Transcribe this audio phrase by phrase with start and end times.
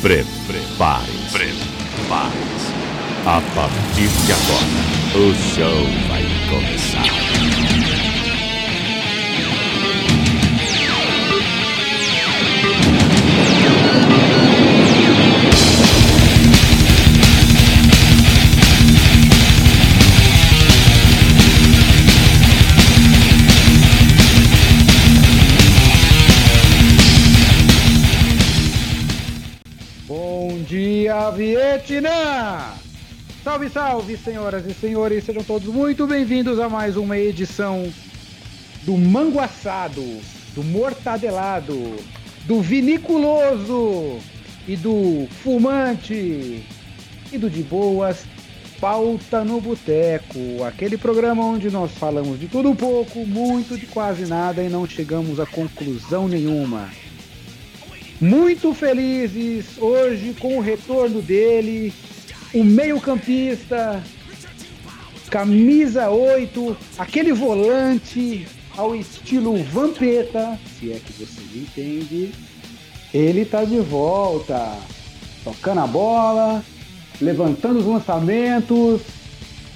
[0.00, 1.30] Prepare-se.
[1.30, 2.72] Prepare-se.
[3.26, 4.64] A partir de agora,
[5.14, 7.79] o show vai começar.
[31.90, 32.74] Vietnã!
[33.42, 37.92] Salve, salve, senhoras e senhores, sejam todos muito bem-vindos a mais uma edição
[38.84, 40.00] do Mango Assado,
[40.54, 41.96] do Mortadelado,
[42.44, 44.20] do Viniculoso
[44.68, 46.64] e do Fumante
[47.32, 48.24] e do De Boas,
[48.80, 54.26] Pauta no Boteco, aquele programa onde nós falamos de tudo um pouco, muito de quase
[54.26, 56.88] nada e não chegamos a conclusão nenhuma.
[58.20, 61.90] Muito felizes hoje com o retorno dele,
[62.52, 64.04] o meio-campista,
[65.30, 68.46] camisa 8, aquele volante
[68.76, 72.32] ao estilo Vampeta, se é que você entende.
[73.14, 74.76] Ele tá de volta,
[75.42, 76.62] tocando a bola,
[77.22, 79.00] levantando os lançamentos.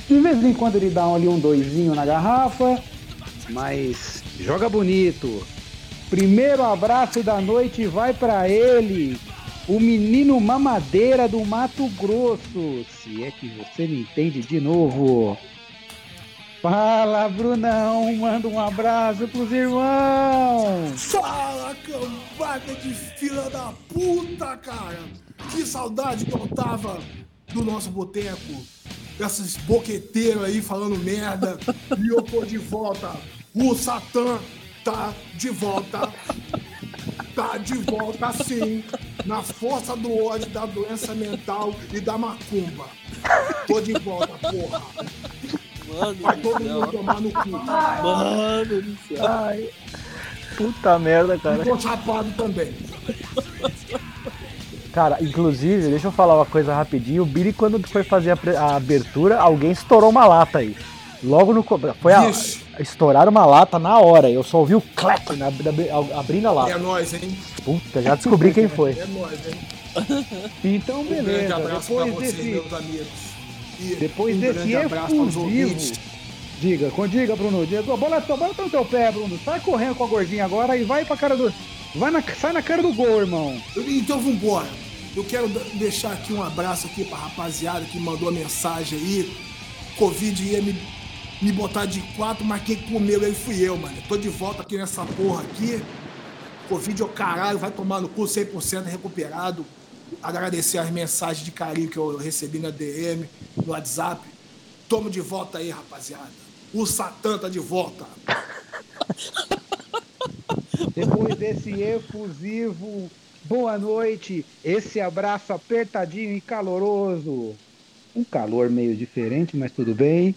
[0.07, 2.79] De vez em quando ele dá ali um doisinho na garrafa,
[3.49, 5.43] mas joga bonito.
[6.15, 9.19] Primeiro abraço da noite vai para ele,
[9.67, 12.87] o menino mamadeira do Mato Grosso.
[13.03, 15.37] Se é que você me entende de novo.
[16.63, 21.03] Fala, Brunão, manda um abraço pros irmãos.
[21.03, 25.01] Fala, cambada de fila da puta, cara!
[25.51, 27.01] Que saudade que eu tava
[27.53, 28.65] do nosso boteco.
[29.19, 31.59] Esses boqueteiros aí falando merda.
[31.99, 33.11] E eu tô de volta.
[33.53, 34.39] O Satã
[34.85, 36.09] tá de volta.
[37.35, 38.85] Tá de volta sim.
[39.25, 42.85] Na força do ódio, da doença mental e da macumba.
[43.67, 44.83] Tô de volta, porra.
[45.89, 46.75] Mano Vai do todo céu.
[46.75, 47.49] mundo tomar no cu.
[47.49, 49.27] Mano do céu.
[49.27, 49.69] Ai,
[50.57, 51.65] puta merda, E cara.
[51.65, 52.73] tô chapado também.
[54.93, 57.23] Cara, inclusive, deixa eu falar uma coisa rapidinho.
[57.25, 60.77] O Billy, quando foi fazer a, a abertura, alguém estourou uma lata aí.
[61.23, 61.65] Logo no.
[62.01, 62.64] Foi a, Vixe.
[62.81, 64.31] Estouraram uma lata na hora.
[64.31, 66.79] Eu só ouvi o clap na, na- abrindo a É lata.
[66.79, 67.37] nóis, hein?
[67.65, 68.93] Puta, já descobri quem foi.
[68.93, 70.27] É nóis, hein?
[70.65, 71.57] Então, Um grande beleza.
[71.57, 73.09] abraço pra Depois vocês, desse, meus amigos.
[73.81, 75.93] E depois um desse efusivo.
[76.61, 77.67] Diga, con- diga, Bruno.
[77.67, 79.39] Diga, bola, bola tá no teu pé, Bruno.
[79.45, 81.53] Sai correndo com a gordinha agora e vai pra cara do.
[81.95, 83.57] Vai na, sai na cara do gol, irmão.
[83.77, 84.67] Então vambora.
[85.17, 89.33] Eu quero deixar aqui um abraço aqui pra rapaziada que mandou a mensagem aí.
[89.97, 90.75] Covid ia me,
[91.43, 93.97] me botar de quatro, mas quem comeu aí fui eu, mano.
[94.09, 95.83] Tô de volta aqui nessa porra aqui.
[96.69, 99.65] Covid o caralho, vai tomar no cu 100% recuperado.
[100.23, 104.23] Agradecer as mensagens de carinho que eu recebi na DM, no WhatsApp.
[104.89, 106.31] Tamo de volta aí, rapaziada.
[106.73, 108.07] O Satã tá de volta.
[110.95, 113.11] Depois desse efusivo,
[113.45, 114.45] boa noite.
[114.65, 117.55] Esse abraço apertadinho e caloroso.
[118.15, 120.35] Um calor meio diferente, mas tudo bem.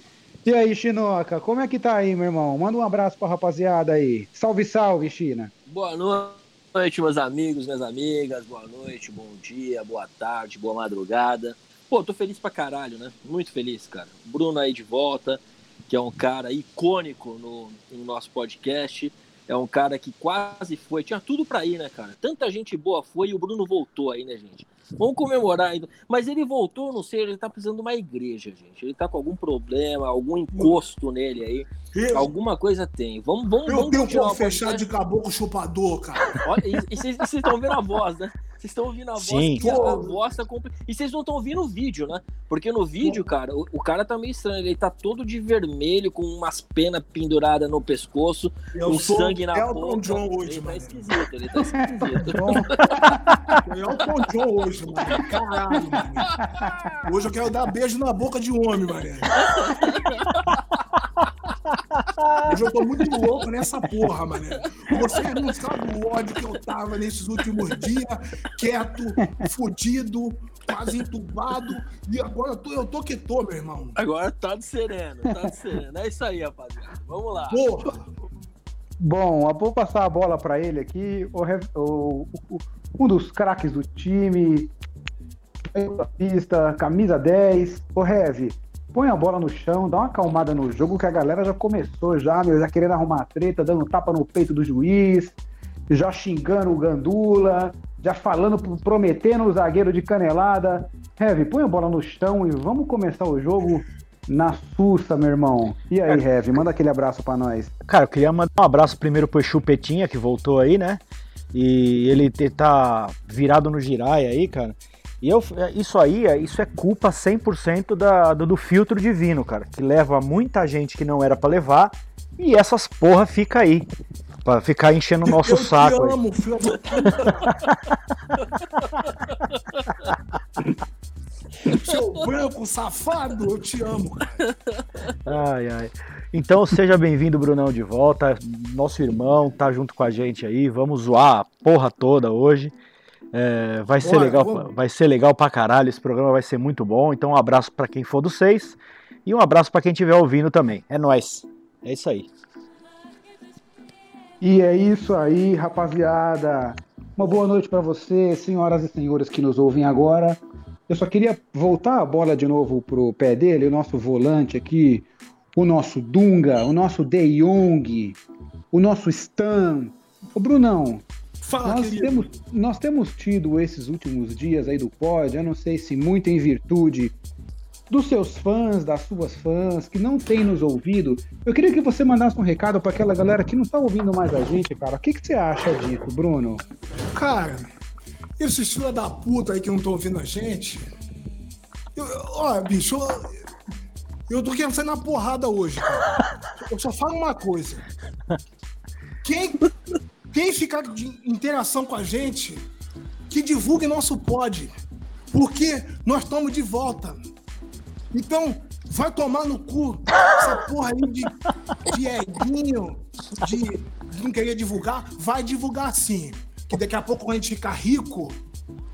[0.48, 2.58] E aí, Chinoca, como é que tá aí, meu irmão?
[2.58, 4.30] Manda um abraço pra rapaziada aí.
[4.32, 5.52] Salve, salve, China.
[5.66, 5.98] Boa
[6.74, 8.46] noite, meus amigos, minhas amigas.
[8.46, 11.54] Boa noite, bom dia, boa tarde, boa madrugada.
[11.90, 13.12] Pô, tô feliz pra caralho, né?
[13.26, 14.08] Muito feliz, cara.
[14.24, 15.38] Bruno aí de volta,
[15.90, 19.12] que é um cara icônico no, no nosso podcast.
[19.50, 21.04] É um cara que quase foi.
[21.04, 22.16] Tinha tudo pra ir, né, cara?
[22.22, 24.66] Tanta gente boa foi e o Bruno voltou aí, né, gente?
[24.96, 25.90] Vamos comemorar ainda.
[26.08, 28.86] Mas ele voltou, não sei, ele tá precisando de uma igreja, gente.
[28.86, 31.66] Ele tá com algum problema, algum encosto nele aí.
[31.96, 33.20] Eu, Alguma coisa tem.
[33.22, 34.78] Vamos, vamos, eu vamos tenho o fechar podcast.
[34.78, 36.44] de caboclo chupador, cara.
[36.48, 36.62] Olha,
[36.92, 38.32] e vocês estão ouvindo a voz, né?
[38.58, 39.58] Vocês estão ouvindo a voz, Sim.
[39.60, 40.72] que a, a voz tá compli...
[40.88, 42.22] E vocês não estão ouvindo o vídeo, né?
[42.50, 44.66] Porque no vídeo, cara, o, o cara tá meio estranho.
[44.66, 49.74] Ele tá todo de vermelho, com umas penas penduradas no pescoço, Eu sangue na Elton
[49.82, 50.02] boca.
[50.02, 50.78] John hoje, ele tá mano.
[50.78, 52.38] esquisito, ele tá esquisito.
[53.76, 55.30] Elton John hoje, mano.
[55.30, 57.16] Caralho, mano.
[57.16, 59.10] Hoje eu quero dar beijo na boca de homem, mano.
[62.52, 64.46] Hoje eu tô muito louco nessa porra, mano.
[65.00, 68.06] Vocês não sabem o ódio que eu tava nesses últimos dias,
[68.58, 69.04] quieto,
[69.50, 70.30] fudido,
[70.66, 71.76] quase entubado.
[72.10, 73.90] E agora eu tô, eu tô que tô, meu irmão.
[73.96, 75.98] Agora tá de sereno, tá de sereno.
[75.98, 76.94] É isso aí, rapaziada.
[77.08, 77.48] Vamos lá.
[77.50, 78.06] Porra.
[79.00, 81.30] Bom, eu vou passar a bola pra ele aqui.
[81.32, 81.44] O,
[81.80, 82.58] o- o-
[83.00, 84.70] um dos craques do time,
[86.18, 87.84] pista, camisa 10.
[87.94, 88.50] Ô, Rev,
[88.94, 92.18] põe a bola no chão, dá uma acalmada no jogo que a galera já começou
[92.18, 95.32] já, meu, já querendo arrumar treta, dando tapa no peito do juiz,
[95.90, 97.72] já xingando o Gandula,
[98.04, 100.90] já falando, prometendo o zagueiro de canelada.
[101.20, 103.84] Heavy, põe a bola no chão e vamos começar o jogo
[104.28, 105.76] na sussa, meu irmão.
[105.90, 107.72] E aí, Heavy, manda aquele abraço para nós.
[107.86, 111.00] Cara, eu queria mandar um abraço primeiro pro Chupetinha, que voltou aí, né?
[111.54, 114.76] E ele tá virado no giraia aí, cara.
[115.22, 119.82] E eu, isso aí, isso é culpa 100% da, do, do filtro divino, cara, que
[119.82, 121.92] leva muita gente que não era para levar
[122.38, 123.82] e essas porra fica aí.
[124.44, 126.08] Pra ficar enchendo o nosso eu saco.
[126.08, 126.58] Te amo, filho
[131.84, 134.56] Seu branco safado, eu te amo, cara.
[135.26, 135.92] Ai, ai.
[136.34, 138.38] Então seja bem-vindo, Brunão, de volta.
[138.74, 140.70] Nosso irmão tá junto com a gente aí.
[140.70, 142.72] Vamos zoar a porra toda hoje.
[143.32, 145.90] É, vai, ser legal, vai ser legal pra caralho.
[145.90, 147.14] Esse programa vai ser muito bom.
[147.14, 148.78] Então, um abraço para quem for dos seis
[149.26, 150.84] e um abraço para quem estiver ouvindo também.
[150.90, 151.46] É nós.
[151.84, 152.28] É isso aí.
[154.40, 156.76] E é isso aí, rapaziada.
[157.18, 160.38] Uma boa noite para você, senhoras e senhores que nos ouvem agora.
[160.90, 165.04] Eu só queria voltar a bola de novo pro pé dele, o nosso volante aqui,
[165.56, 168.14] o nosso Dunga, o nosso De Jong,
[168.72, 169.88] o nosso Stan.
[170.34, 171.00] Ô Brunão,
[171.42, 175.78] Fala, nós, temos, nós temos tido esses últimos dias aí do pod, eu não sei
[175.78, 177.12] se muito em virtude
[177.90, 181.16] dos seus fãs, das suas fãs, que não tem nos ouvido.
[181.46, 184.34] Eu queria que você mandasse um recado para aquela galera que não tá ouvindo mais
[184.34, 184.98] a gente, cara.
[184.98, 186.58] O que, que você acha disso, Bruno?
[187.16, 187.56] Cara,
[188.40, 190.80] esses filha da puta aí que não estão ouvindo a gente.
[191.96, 193.32] Eu, ó, bicho, eu,
[194.30, 196.40] eu tô querendo sair na porrada hoje, cara.
[196.70, 197.82] Eu só falo uma coisa.
[199.24, 199.60] Quem,
[200.32, 202.58] quem ficar de interação com a gente,
[203.30, 204.72] que divulgue nosso pod.
[205.32, 207.16] Porque nós estamos de volta.
[208.14, 211.24] Então, vai tomar no cu essa porra aí de,
[211.96, 212.98] de eguinho,
[213.48, 213.80] de,
[214.22, 215.06] não querer divulgar.
[215.20, 216.32] Vai divulgar sim.
[216.68, 218.28] Que daqui a pouco, quando a gente ficar rico,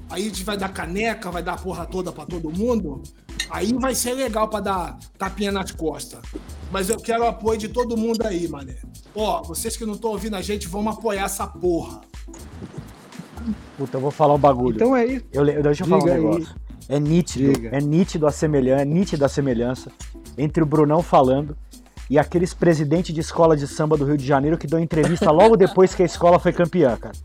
[0.09, 3.01] aí a gente vai dar caneca, vai dar a porra toda pra todo mundo.
[3.49, 6.21] Aí vai ser legal pra dar tapinha nas costas.
[6.71, 8.77] Mas eu quero o apoio de todo mundo aí, mané.
[9.15, 12.01] Ó, vocês que não estão ouvindo a gente, vamos apoiar essa porra.
[13.77, 14.75] Puta, eu vou falar um bagulho.
[14.75, 15.25] Então é isso.
[15.31, 16.47] Eu, deixa eu falar um negócio.
[16.47, 16.63] Aí.
[16.89, 17.69] É nítido, Diga.
[17.69, 19.91] é nítido a semelhança, é nítida a semelhança
[20.37, 21.55] entre o Brunão falando
[22.09, 25.55] e aqueles presidentes de escola de samba do Rio de Janeiro que dão entrevista logo
[25.55, 27.15] depois que a escola foi campeã, cara.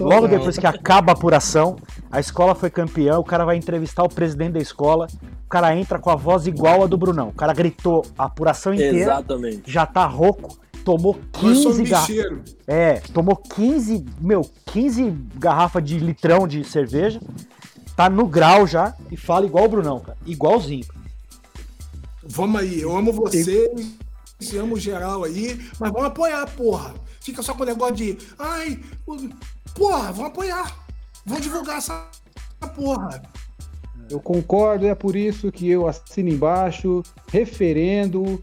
[0.00, 1.76] Logo depois que acaba a apuração,
[2.10, 5.06] a escola foi campeã, o cara vai entrevistar o presidente da escola,
[5.44, 7.28] o cara entra com a voz igual a do Brunão.
[7.28, 9.70] O cara gritou a apuração inteira, Exatamente.
[9.70, 12.56] já tá rouco, tomou 15 garrafas.
[12.66, 17.20] É, tomou 15, meu, 15 garrafas de litrão de cerveja
[17.98, 20.16] tá no grau já e fala igual o Brunão, cara.
[20.24, 20.86] Igualzinho.
[22.30, 23.74] Vamos aí, eu amo você,
[24.38, 26.94] te amo geral aí, mas vamos apoiar, porra.
[27.20, 28.18] Fica só com o negócio de.
[28.38, 28.78] Ai,
[29.74, 30.76] porra, vamos apoiar.
[31.24, 32.06] Vamos divulgar essa
[32.76, 33.22] porra.
[34.10, 38.42] Eu concordo, é por isso que eu assino embaixo, referendo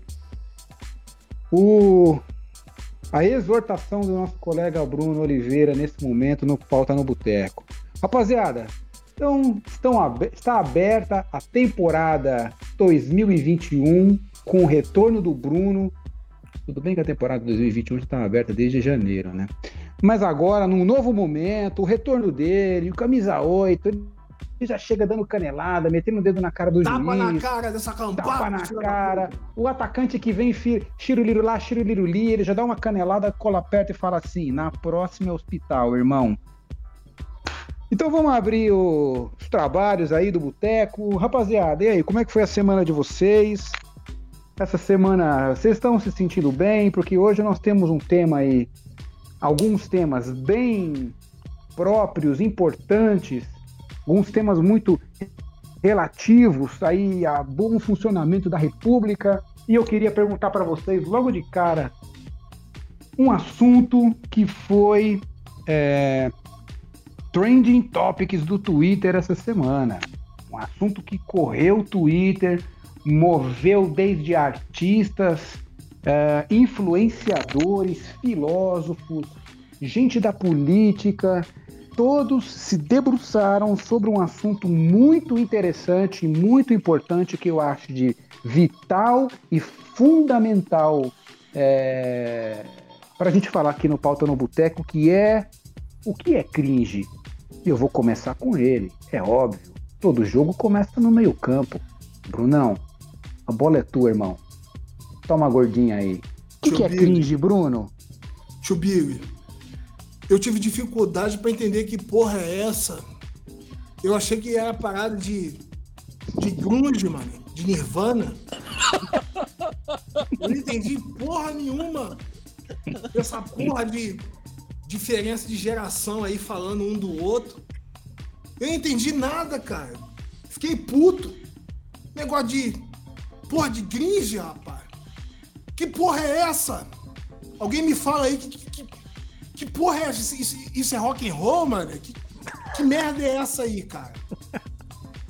[1.51, 2.19] o,
[3.11, 7.63] a exortação do nosso colega Bruno Oliveira nesse momento no Pauta no Boteco.
[8.01, 8.67] Rapaziada,
[9.15, 15.89] então, estão, está aberta a temporada 2021 com o retorno do Bruno.
[16.65, 19.47] Tudo bem que a temporada 2021 está aberta desde janeiro, né?
[20.03, 24.06] Mas agora, num novo momento, o retorno dele, o camisa 8, ele
[24.61, 27.18] já chega dando canelada, metendo o dedo na cara do tapa juiz.
[27.18, 28.30] Tapa na cara dessa campada.
[28.30, 29.30] Tapa na cara.
[29.56, 30.54] O atacante que vem,
[30.97, 34.71] xiruliro lá, xiruliro li, ele já dá uma canelada, cola perto e fala assim, na
[34.71, 36.37] próxima é hospital, irmão.
[37.95, 41.16] Então vamos abrir o, os trabalhos aí do Boteco.
[41.16, 43.71] Rapaziada, e aí, como é que foi a semana de vocês?
[44.59, 46.92] Essa semana, vocês estão se sentindo bem?
[46.92, 48.68] Porque hoje nós temos um tema aí,
[49.40, 51.14] alguns temas bem
[51.73, 53.45] próprios, importantes,
[54.06, 54.99] alguns temas muito
[55.81, 59.42] relativos aí a bom funcionamento da República.
[59.69, 61.94] E eu queria perguntar para vocês logo de cara
[63.18, 65.21] um assunto que foi
[65.66, 66.30] é,
[67.35, 69.99] trending topics do Twitter essa semana.
[70.49, 72.63] Um assunto que correu o Twitter,
[73.06, 79.27] moveu desde artistas, uh, influenciadores, filósofos,
[79.81, 81.45] gente da política,
[81.97, 88.15] todos se debruçaram sobre um assunto muito interessante e muito importante que eu acho de
[88.45, 91.11] vital e fundamental
[91.54, 92.65] é,
[93.18, 95.49] para a gente falar aqui no Pauta no Boteco, que é
[96.06, 97.04] o que é cringe?
[97.66, 99.74] E eu vou começar com ele, é óbvio.
[100.00, 101.81] Todo jogo começa no meio-campo.
[102.30, 102.78] Brunão,
[103.48, 104.38] a bola é tua, irmão.
[105.28, 106.22] Toma a gordinha aí.
[106.57, 107.92] O que, que, é cringe, Bruno?
[108.62, 109.19] Chubiri.
[110.30, 113.04] eu tive dificuldade para entender que porra é essa.
[114.04, 115.57] Eu achei que era parada de,
[116.38, 118.36] de grunge, mano, de Nirvana.
[120.40, 122.16] Eu não entendi porra nenhuma.
[123.16, 124.19] Essa porra de
[124.95, 127.64] diferença de geração aí falando um do outro.
[128.59, 129.94] Eu não entendi nada, cara.
[130.49, 131.33] Fiquei puto.
[132.16, 132.73] Negócio de.
[133.49, 134.83] Porra de gringe, rapaz.
[135.75, 136.87] Que porra é essa?
[137.59, 138.87] Alguém me fala aí que, que,
[139.54, 140.35] que porra é essa?
[140.35, 141.92] Isso, isso, é rock and roll, mano?
[141.99, 142.14] Que,
[142.75, 144.14] que merda é essa aí, cara?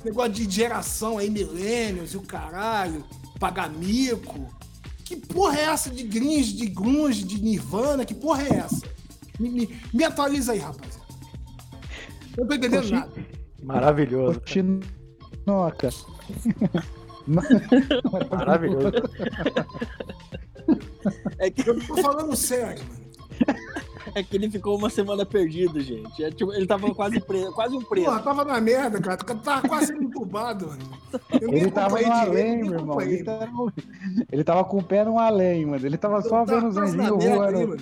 [0.04, 3.04] Negócio de geração aí, milênios e o caralho,
[3.40, 4.48] pagar mico.
[5.04, 8.04] Que porra é essa de gringe, de grunge, de nirvana?
[8.04, 8.95] Que porra é essa?
[9.38, 11.06] Me, me, me atualiza aí, rapaziada.
[12.36, 13.12] Eu não tô entendendo Poxa, nada.
[13.62, 14.40] Maravilhoso.
[15.46, 15.88] Noca.
[18.30, 18.92] Maravilhoso.
[21.38, 23.06] É que eu tô falando sério, mano.
[24.14, 26.24] É que ele ficou uma semana perdido, gente.
[26.24, 28.06] É, tipo, ele tava quase preso, quase um preso.
[28.06, 29.16] Porra, tava na merda, cara.
[29.16, 30.82] Tava quase entubado, mano.
[31.42, 33.00] ele tava no além, meu irmão.
[33.00, 33.46] Ele tava,
[34.32, 35.84] ele tava, com o pé no além, mano.
[35.84, 37.76] Ele tava só vendo os anjinhos voando.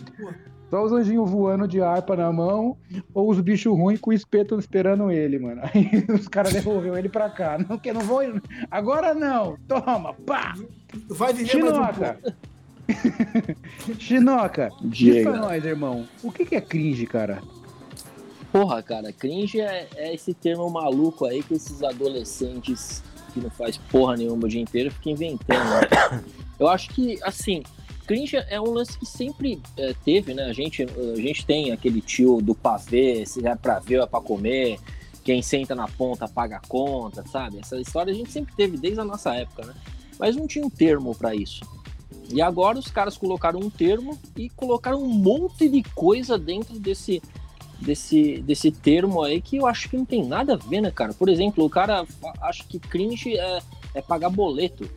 [0.75, 2.76] Só os anjinhos voando de harpa na mão,
[3.14, 5.61] ou os bichos ruins com o espeto esperando ele, mano.
[5.73, 7.57] Aí os caras devolveram ele pra cá.
[7.57, 8.23] Não, que não vou.
[8.69, 9.57] Agora não!
[9.69, 10.52] Toma, pá!
[11.09, 12.19] Vai viver Chinoca.
[13.88, 16.09] um Chinoca, diz pra nós, irmão.
[16.25, 17.40] O que, que é cringe, cara?
[18.50, 23.00] Porra, cara, cringe é, é, esse termo maluco aí que esses adolescentes
[23.33, 25.71] que não faz porra nenhuma o dia inteiro ficam inventando.
[25.71, 26.25] Né?
[26.59, 27.62] Eu acho que, assim,
[28.07, 30.45] cringe é um lance que sempre é, teve, né?
[30.45, 34.07] A gente, a gente tem aquele tio do pavê, se é pra ver ou é
[34.07, 34.79] pra comer,
[35.25, 37.59] quem senta na ponta paga a conta, sabe?
[37.59, 39.75] Essa história a gente sempre teve desde a nossa época, né?
[40.19, 41.65] Mas não tinha um termo para isso.
[42.31, 47.23] E agora os caras colocaram um termo e colocaram um monte de coisa dentro desse,
[47.81, 51.13] desse, desse termo aí que eu acho que não tem nada a ver, né, cara?
[51.13, 52.07] Por exemplo, o cara
[52.41, 53.61] acha que cringe é,
[53.95, 54.89] é pagar boleto.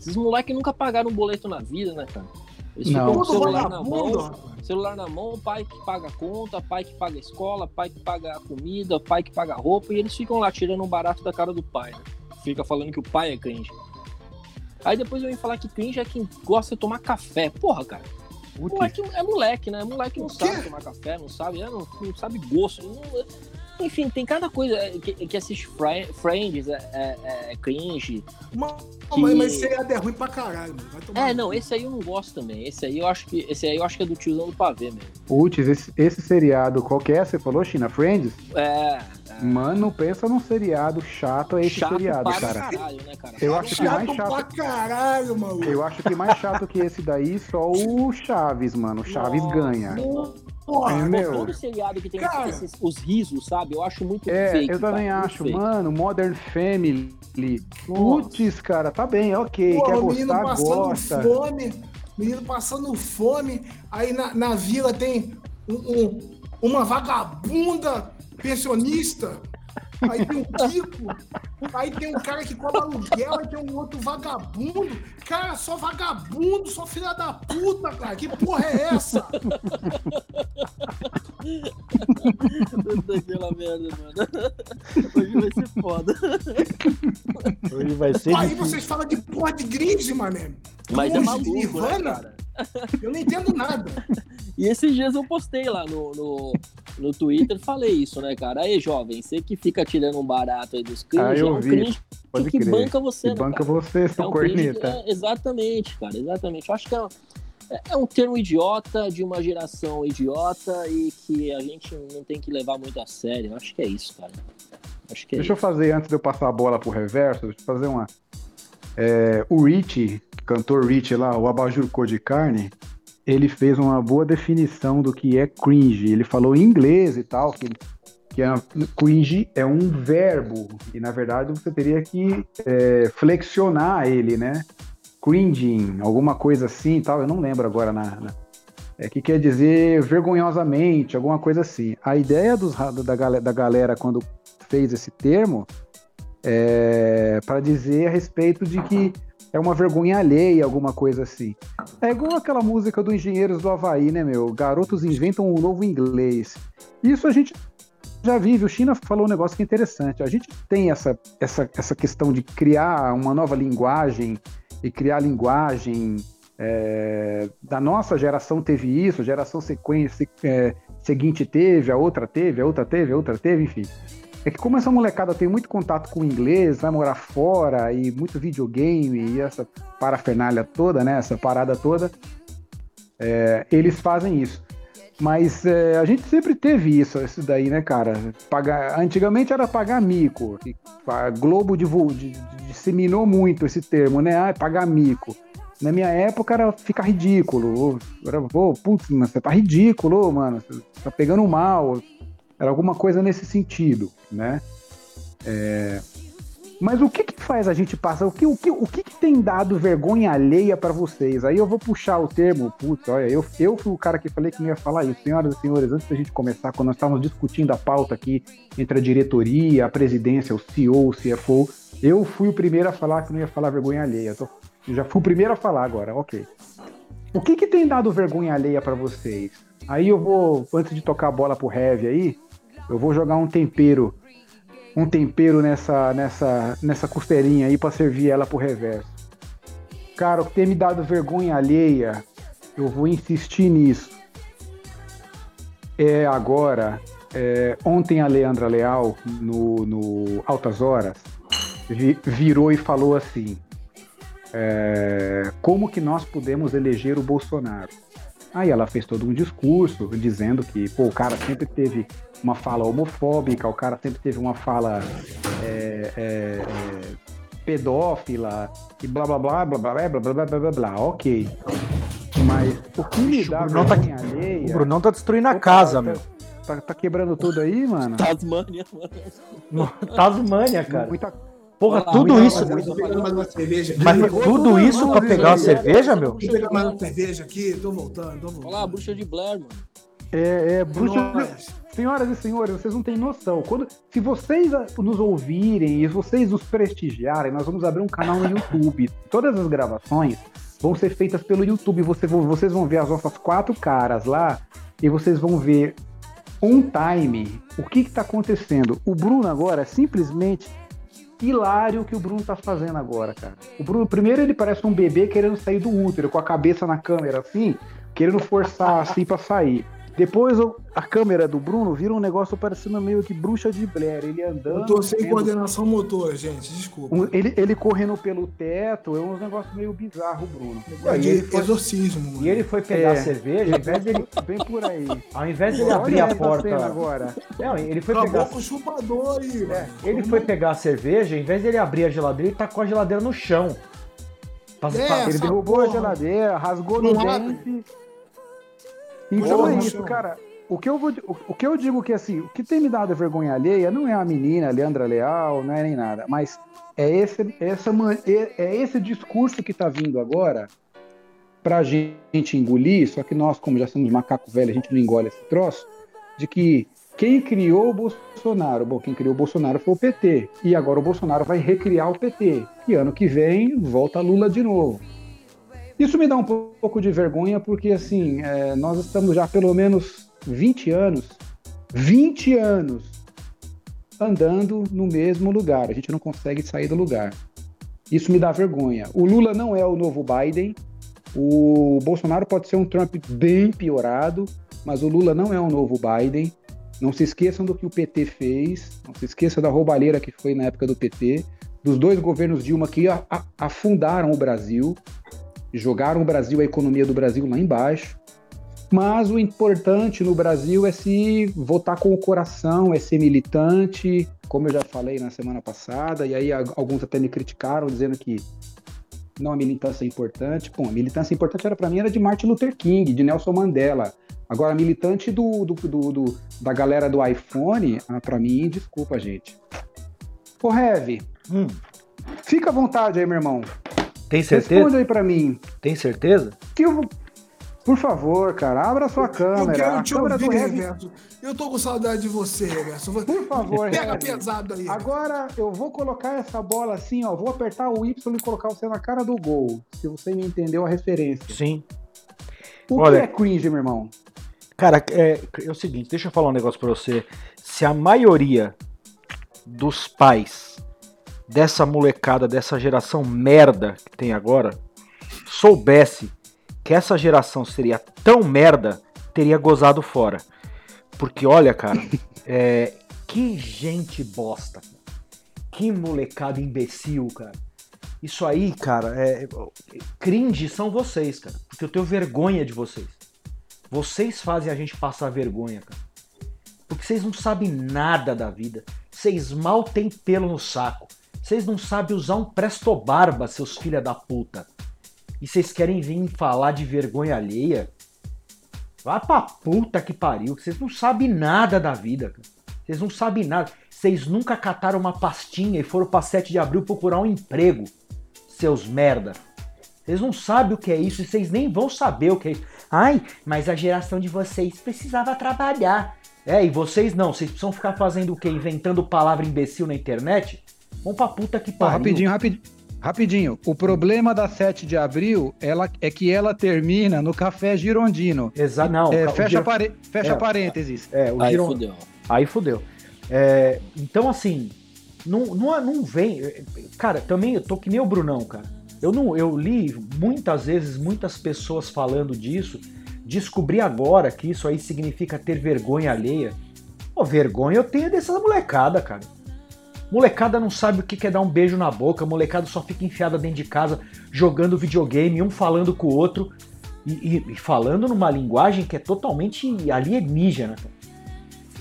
[0.00, 2.26] Esses moleques nunca pagaram um boleto na vida, né, cara?
[2.74, 3.00] Eles não.
[3.00, 6.84] ficam com o celular na mão, celular na mão, pai que paga a conta, pai
[6.84, 9.98] que paga a escola, pai que paga a comida, pai que paga a roupa, e
[9.98, 12.00] eles ficam lá tirando um barato da cara do pai, né?
[12.42, 13.70] Fica falando que o pai é cringe.
[14.82, 17.50] Aí depois eu venho falar que cringe é quem gosta de tomar café.
[17.50, 18.04] Porra, cara.
[18.58, 19.84] Moleque é moleque, né?
[19.84, 22.82] Moleque não sabe tomar café, não sabe, é, não, não sabe gosto.
[22.82, 23.02] Não,
[23.80, 25.68] enfim, tem cada coisa é, que, que assiste
[26.14, 28.24] Friends, é, é, é cringe.
[28.54, 28.72] Mas,
[29.12, 29.20] que...
[29.20, 30.90] mas esse aí é ruim pra caralho, mano.
[31.14, 32.66] é, não, esse aí eu não gosto também.
[32.66, 34.86] Esse aí eu acho que, esse aí eu acho que é do tiozão do pavê
[34.86, 35.00] mesmo.
[35.26, 37.24] Putz, esse, esse seriado, qual que é?
[37.24, 37.88] Você falou, China?
[37.88, 38.32] Friends?
[38.54, 38.62] É.
[38.62, 39.00] é.
[39.42, 42.60] Mano, pensa num seriado chato é esse chato seriado, cara.
[42.60, 43.36] Caralho, né, cara.
[43.40, 44.28] Eu acho que mais chato.
[44.28, 45.64] Pra caralho, mano.
[45.64, 49.02] Eu acho que mais chato que esse daí, só o Chaves, mano.
[49.02, 49.96] O Chaves Nossa, ganha.
[50.70, 51.32] Porra, meu.
[51.32, 53.74] todo seriado que tem cara, esses, os risos, sabe?
[53.74, 55.50] Eu acho muito é, fake, eu também cara, acho.
[55.50, 57.14] Mano, Modern Family.
[57.86, 59.74] Putz, cara, tá bem, ok.
[59.74, 61.22] Porra, Quer gostar, gosta.
[61.22, 61.72] Fome,
[62.16, 63.62] menino passando fome.
[63.90, 65.36] Aí na, na vila tem
[65.68, 69.40] um, um, uma vagabunda pensionista
[70.02, 71.16] aí tem um Kiko,
[71.74, 74.90] aí tem um cara que cobra aluguel, aí tem um outro vagabundo.
[75.26, 78.16] Cara, só vagabundo, só filha da puta, cara.
[78.16, 79.26] Que porra é essa?
[83.06, 84.12] Daquela merda, mano.
[85.16, 86.14] Hoje vai ser foda.
[87.72, 88.34] Hoje vai ser.
[88.34, 88.56] Aí difícil.
[88.56, 90.52] vocês falam de porra de grise, mané.
[90.90, 92.39] Mas é maluco, né, cara?
[93.02, 93.90] Eu não entendo nada.
[94.56, 96.52] E esses dias eu postei lá no, no,
[96.98, 98.62] no Twitter, falei isso, né, cara?
[98.62, 101.60] Aí, jovem, você que fica tirando um barato aí dos cringe, ah, eu é um
[101.60, 101.70] vi.
[101.70, 102.70] cringe Pode que crer.
[102.70, 103.72] banca você, que né, banca cara?
[103.72, 104.80] você, seu é um corneta.
[104.80, 106.68] Cringe, é, exatamente, cara, exatamente.
[106.68, 107.08] Eu acho que é,
[107.90, 112.50] é um termo idiota de uma geração idiota e que a gente não tem que
[112.50, 113.52] levar muito a sério.
[113.52, 114.32] Eu acho que é isso, cara.
[115.10, 115.66] Acho que é Deixa isso.
[115.66, 118.06] eu fazer, antes de eu passar a bola pro reverso, deixa eu fazer uma...
[118.96, 122.70] É, o Rich, cantor Rich lá, o Abajur Cor de Carne,
[123.24, 126.10] ele fez uma boa definição do que é cringe.
[126.10, 127.68] Ele falou em inglês e tal, que,
[128.30, 128.52] que é,
[128.96, 134.64] cringe é um verbo, e na verdade você teria que é, flexionar ele, né?
[135.22, 138.34] Cringing, alguma coisa assim e tal, eu não lembro agora na, na
[138.98, 141.94] é, que quer dizer vergonhosamente, alguma coisa assim.
[142.04, 144.20] A ideia dos, da, da galera quando
[144.68, 145.64] fez esse termo
[146.42, 149.12] é para dizer a respeito de que
[149.52, 151.54] é uma vergonha alheia, alguma coisa assim.
[152.00, 154.52] É igual aquela música do Engenheiros do Havaí, né, meu?
[154.52, 156.56] Garotos inventam um novo inglês.
[157.02, 157.52] Isso a gente
[158.22, 158.64] já vive.
[158.64, 160.22] O China falou um negócio que é interessante.
[160.22, 164.38] A gente tem essa, essa, essa questão de criar uma nova linguagem
[164.82, 166.16] e criar linguagem.
[166.62, 172.66] É, da nossa geração teve isso, geração sequência, é, seguinte teve, a outra teve, a
[172.66, 173.82] outra teve, a outra teve, enfim.
[174.44, 178.10] É que como essa molecada tem muito contato com o inglês, vai morar fora e
[178.10, 179.66] muito videogame e essa
[179.98, 181.18] parafernália toda, né?
[181.18, 182.10] Essa parada toda,
[183.18, 184.62] é, eles fazem isso.
[185.20, 188.14] Mas é, a gente sempre teve isso, isso daí, né, cara?
[188.48, 190.58] Pagar, antigamente era pagar mico.
[191.06, 194.36] A Globo disseminou muito esse termo, né?
[194.36, 195.36] Ah, pagar mico.
[195.82, 197.98] Na minha época era ficar ridículo.
[198.26, 200.62] Era, pô, putz, mas você tá ridículo, mano.
[200.66, 202.00] Você tá pegando mal.
[202.60, 204.60] Era alguma coisa nesse sentido, né?
[205.46, 206.00] É...
[206.80, 208.26] Mas o que que faz a gente passar?
[208.26, 211.44] O que, o que, o que, que tem dado vergonha alheia para vocês?
[211.44, 214.50] Aí eu vou puxar o termo, putz, olha, eu, eu fui o cara que falei
[214.50, 215.22] que não ia falar isso.
[215.22, 218.42] Senhoras e senhores, antes da gente começar, quando nós estávamos discutindo a pauta aqui
[218.78, 221.68] entre a diretoria, a presidência, o CEO, o CFO,
[222.02, 224.34] eu fui o primeiro a falar que não ia falar vergonha alheia.
[224.34, 224.48] Tô,
[224.88, 226.46] já fui o primeiro a falar agora, ok.
[227.34, 229.52] O que que tem dado vergonha alheia para vocês?
[229.86, 232.38] Aí eu vou, antes de tocar a bola pro Heavy aí,
[232.90, 234.14] eu vou jogar um tempero
[234.96, 239.08] um tempero nessa, nessa, nessa costelinha aí para servir ela pro reverso.
[240.16, 242.24] Cara, o que tem me dado vergonha alheia,
[242.76, 244.10] eu vou insistir nisso.
[245.96, 247.00] É agora,
[247.34, 251.16] é, ontem a Leandra Leal, no, no Altas Horas,
[251.88, 253.56] vi, virou e falou assim:
[254.52, 257.90] é, como que nós podemos eleger o Bolsonaro?
[258.52, 262.06] Aí ela fez todo um discurso dizendo que pô, o cara sempre teve
[262.42, 265.00] uma fala homofóbica, o cara sempre teve uma fala
[265.62, 266.64] é, é, é,
[267.64, 268.70] pedófila
[269.02, 270.94] e blá blá blá blá blá blá blá blá blá blá blá.
[270.96, 271.48] Ok.
[272.44, 276.02] Mas o que me dá o tá, alheia, o Brunão tá destruindo a casa, tá,
[276.02, 276.16] meu.
[276.66, 278.16] Tá, tá, quebrando tudo aí, mano?
[278.16, 278.84] Tasmânia,
[279.70, 279.92] mano.
[280.14, 281.06] Tasmânia, cara.
[281.06, 281.32] Muita
[281.80, 282.62] Porra, Olá, tudo isso.
[284.04, 286.32] Mas tudo isso pra pegar uma cerveja, meu?
[286.32, 288.66] Deixa eu pegar mais uma cerveja aqui, tô voltando, tô voltando.
[288.66, 289.89] Olha lá, bruxa de Blair, mano.
[290.32, 290.86] É, é.
[291.92, 293.62] Senhoras e senhores, vocês não têm noção.
[293.62, 298.48] Quando, se vocês nos ouvirem e vocês nos prestigiarem, nós vamos abrir um canal no
[298.48, 299.10] YouTube.
[299.28, 300.38] Todas as gravações
[300.80, 302.02] vão ser feitas pelo YouTube.
[302.02, 304.60] Você, vocês vão ver as nossas quatro caras lá
[305.02, 305.94] e vocês vão ver
[306.62, 309.00] on time o que está acontecendo.
[309.04, 310.70] O Bruno agora simplesmente
[311.42, 313.54] hilário que o Bruno tá fazendo agora, cara.
[313.78, 316.98] O Bruno, primeiro ele parece um bebê querendo sair do útero, com a cabeça na
[316.98, 317.74] câmera assim,
[318.14, 319.84] querendo forçar assim para sair.
[320.20, 320.58] Depois
[320.94, 324.22] a câmera do Bruno vira um negócio parecendo meio que bruxa de Blair.
[324.22, 324.80] Ele andando.
[324.80, 325.30] Eu tô sem vendo...
[325.30, 327.16] coordenação motor, gente, desculpa.
[327.16, 330.84] Um, ele, ele correndo pelo teto, é um negócio meio bizarro, Bruno.
[331.06, 331.60] É de ele foi...
[331.60, 332.32] exorcismo.
[332.32, 332.44] Mano.
[332.44, 333.16] E ele foi pegar é.
[333.16, 334.28] cerveja, ao invés dele.
[334.46, 335.06] Bem por aí.
[335.32, 336.84] Ao invés dele abrir a porta.
[336.84, 337.34] agora.
[337.58, 338.44] Não, ele foi Acabou pegar.
[338.46, 339.88] com o chupador aí, é.
[340.04, 343.22] Ele foi pegar a cerveja, ao invés dele abrir a geladeira, ele tacou a geladeira
[343.22, 343.74] no chão.
[344.82, 345.86] É, ele derrubou porra.
[345.86, 347.84] a geladeira, rasgou no dente.
[349.30, 350.36] Então é isso, cara
[350.70, 352.88] o que, eu vou, o, o, que eu digo que assim, o que tem me
[352.88, 356.60] dado vergonha alheia não é a menina, a Leandra Leal, não é nem nada, mas
[356.96, 357.90] é esse, essa,
[358.24, 360.68] é, é esse discurso que está vindo agora
[361.60, 365.26] pra gente engolir, só que nós, como já somos macaco velho, a gente não engole
[365.26, 365.84] esse troço,
[366.38, 368.86] de que quem criou o Bolsonaro?
[368.86, 370.48] Bom, quem criou o Bolsonaro foi o PT.
[370.64, 372.64] E agora o Bolsonaro vai recriar o PT.
[372.88, 374.98] E ano que vem volta Lula de novo.
[376.00, 380.30] Isso me dá um pouco de vergonha, porque assim, é, nós estamos já pelo menos
[380.46, 381.28] 20 anos,
[381.92, 383.02] 20 anos
[384.18, 385.90] andando no mesmo lugar.
[385.90, 387.34] A gente não consegue sair do lugar.
[388.10, 389.08] Isso me dá vergonha.
[389.12, 390.74] O Lula não é o novo Biden.
[391.36, 394.46] O Bolsonaro pode ser um Trump bem piorado,
[394.86, 396.50] mas o Lula não é o novo Biden.
[396.98, 400.54] Não se esqueçam do que o PT fez, não se esqueçam da roubalheira que foi
[400.54, 401.44] na época do PT,
[401.84, 403.04] dos dois governos Dilma que
[403.58, 404.96] afundaram o Brasil,
[405.72, 408.18] jogaram o Brasil, a economia do Brasil lá embaixo.
[408.92, 414.66] Mas o importante no Brasil é se votar com o coração, é ser militante, como
[414.66, 418.36] eu já falei na semana passada, e aí alguns até me criticaram dizendo que
[419.38, 420.72] não a militância é importante.
[420.76, 424.12] Bom, a militância importante era para mim era de Martin Luther King, de Nelson Mandela.
[424.48, 429.56] Agora, militante do, do, do, do da galera do iPhone, ah, para mim, desculpa, gente.
[430.60, 431.68] Ô, Heavy, hum.
[432.42, 433.60] fica à vontade aí, meu irmão.
[434.30, 434.74] Tem certeza?
[434.76, 435.58] Responde aí para mim.
[435.80, 436.52] Tem certeza?
[436.74, 437.00] Que eu,
[437.84, 439.60] por favor, cara, abra sua câmera.
[439.62, 441.10] Eu quero te ouvir, Reverso.
[441.42, 443.12] Eu tô com saudade de você, Reverso.
[443.12, 444.26] Por favor, Pega Heavy.
[444.26, 444.88] pesado aí.
[444.88, 447.34] Agora eu vou colocar essa bola assim, ó.
[447.34, 449.82] Vou apertar o Y e colocar você na cara do gol.
[450.00, 451.52] Se você me entendeu a referência.
[451.52, 451.82] Sim.
[452.88, 454.08] O Olha, que é cringe, meu irmão?
[454.76, 457.24] Cara, é, é o seguinte, deixa eu falar um negócio pra você.
[457.56, 458.74] Se a maioria
[459.66, 460.69] dos pais
[461.50, 464.78] dessa molecada, dessa geração merda que tem agora,
[465.46, 466.30] soubesse
[466.84, 469.02] que essa geração seria tão merda,
[469.34, 470.38] teria gozado fora.
[471.18, 472.00] porque olha, cara,
[472.46, 472.94] é,
[473.26, 474.80] que gente bosta.
[475.72, 477.52] Que molecada imbecil, cara.
[478.22, 479.48] Isso aí, cara, é,
[480.18, 481.56] cringe são vocês, cara.
[481.68, 483.06] Porque eu tenho vergonha de vocês.
[483.90, 486.00] Vocês fazem a gente passar vergonha, cara.
[486.86, 488.84] Porque vocês não sabem nada da vida.
[489.10, 491.08] Vocês mal têm pelo no saco.
[491.42, 494.66] Vocês não sabem usar um presto-barba, seus filha da puta.
[495.40, 497.90] E vocês querem vir falar de vergonha alheia?
[499.02, 500.54] Vá pra puta que pariu.
[500.54, 502.32] Vocês não sabem nada da vida.
[502.84, 503.72] Vocês não sabem nada.
[503.88, 507.84] Vocês nunca cataram uma pastinha e foram pra 7 de abril procurar um emprego.
[508.48, 509.32] Seus merda.
[510.04, 512.52] Vocês não sabem o que é isso e vocês nem vão saber o que é
[512.52, 512.64] isso.
[512.90, 516.16] Ai, mas a geração de vocês precisava trabalhar.
[516.44, 517.32] É, e vocês não.
[517.32, 518.48] Vocês precisam ficar fazendo o quê?
[518.48, 520.62] Inventando palavra imbecil na internet?
[521.02, 521.98] Vão pra puta que pariu.
[521.98, 522.62] rapidinho, rapidinho.
[523.00, 528.52] Rapidinho, o problema da 7 de abril ela, é que ela termina no Café Girondino.
[528.54, 529.10] Exato, não.
[529.10, 529.64] É, fecha Giro...
[529.64, 529.92] pare...
[530.02, 531.08] fecha é, parênteses.
[531.10, 531.66] É, o Aí Giron...
[531.68, 531.94] fudeu.
[532.28, 532.82] Aí fudeu.
[533.30, 534.70] É, então, assim,
[535.24, 536.42] não, não, não vem.
[536.98, 538.64] Cara, também eu tô que nem o Brunão, cara.
[539.00, 542.78] Eu, não, eu li muitas vezes muitas pessoas falando disso.
[543.24, 546.52] Descobri agora que isso aí significa ter vergonha alheia.
[547.14, 549.22] Pô, vergonha eu tenho dessa molecada, cara.
[550.10, 553.38] Molecada não sabe o que é dar um beijo na boca, molecada só fica enfiada
[553.38, 556.50] dentro de casa jogando videogame, um falando com o outro
[557.06, 560.76] e, e, falando numa linguagem que é totalmente alienígena.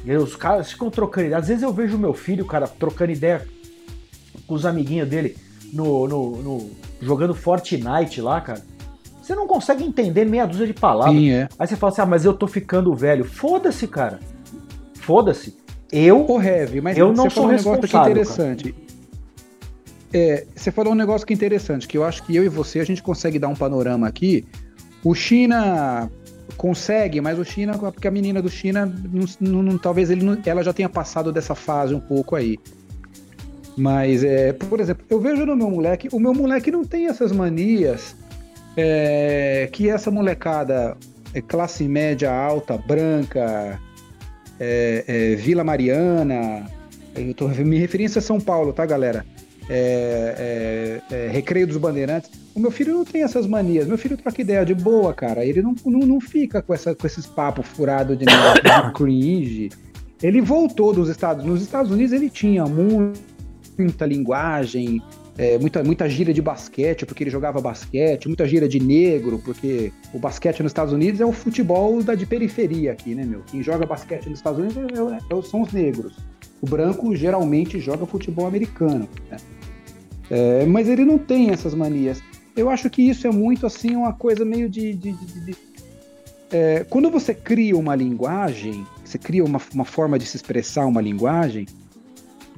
[0.06, 1.40] E os caras ficam trocando ideia.
[1.40, 3.46] Às vezes eu vejo meu filho, cara, trocando ideia
[4.48, 5.36] com os amiguinhos dele
[5.74, 8.64] no, no, no jogando Fortnite lá, cara.
[9.22, 11.16] Você não consegue entender meia dúzia de palavras.
[11.16, 11.50] Sim, é.
[11.58, 13.24] Aí você fala assim: ah, mas eu tô ficando velho.
[13.24, 14.20] Foda-se, cara.
[14.96, 15.59] Foda-se.
[15.92, 18.76] Eu, Ô, Heavy, mas eu não você sou falou um negócio aqui responsável, interessante.
[20.14, 22.80] É, você falou um negócio que é interessante, que eu acho que eu e você
[22.80, 24.46] a gente consegue dar um panorama aqui.
[25.04, 26.10] O China
[26.58, 28.92] consegue, mas o China, porque a menina do China,
[29.40, 32.60] não, não, talvez ele não, ela já tenha passado dessa fase um pouco aí.
[33.78, 37.32] Mas, é, por exemplo, eu vejo no meu moleque, o meu moleque não tem essas
[37.32, 38.16] manias
[38.76, 40.98] é, que essa molecada
[41.34, 43.80] é, classe média alta, branca,
[44.60, 46.70] é, é, Vila Mariana,
[47.16, 49.26] eu tô me referindo a São Paulo, tá, galera?
[49.70, 52.32] É, é, é, Recreio dos Bandeirantes.
[52.56, 53.88] O meu filho não tem essas manias.
[53.88, 55.46] Meu filho troca ideia de boa, cara.
[55.46, 58.34] Ele não, não, não fica com, essa, com esses papos furados de, de
[58.96, 59.70] cringe.
[60.22, 65.02] Ele voltou dos Estados Nos Estados Unidos ele tinha muita linguagem,
[65.40, 69.90] é, muita, muita gíria de basquete, porque ele jogava basquete, muita gíria de negro, porque
[70.14, 73.40] o basquete nos Estados Unidos é o futebol da de periferia aqui, né, meu?
[73.50, 76.18] Quem joga basquete nos Estados Unidos é, é, são os negros.
[76.62, 79.38] O branco geralmente joga futebol americano, né?
[80.30, 82.22] É, mas ele não tem essas manias.
[82.54, 84.94] Eu acho que isso é muito assim uma coisa meio de.
[84.94, 85.56] de, de, de
[86.52, 91.00] é, quando você cria uma linguagem, você cria uma, uma forma de se expressar uma
[91.00, 91.66] linguagem,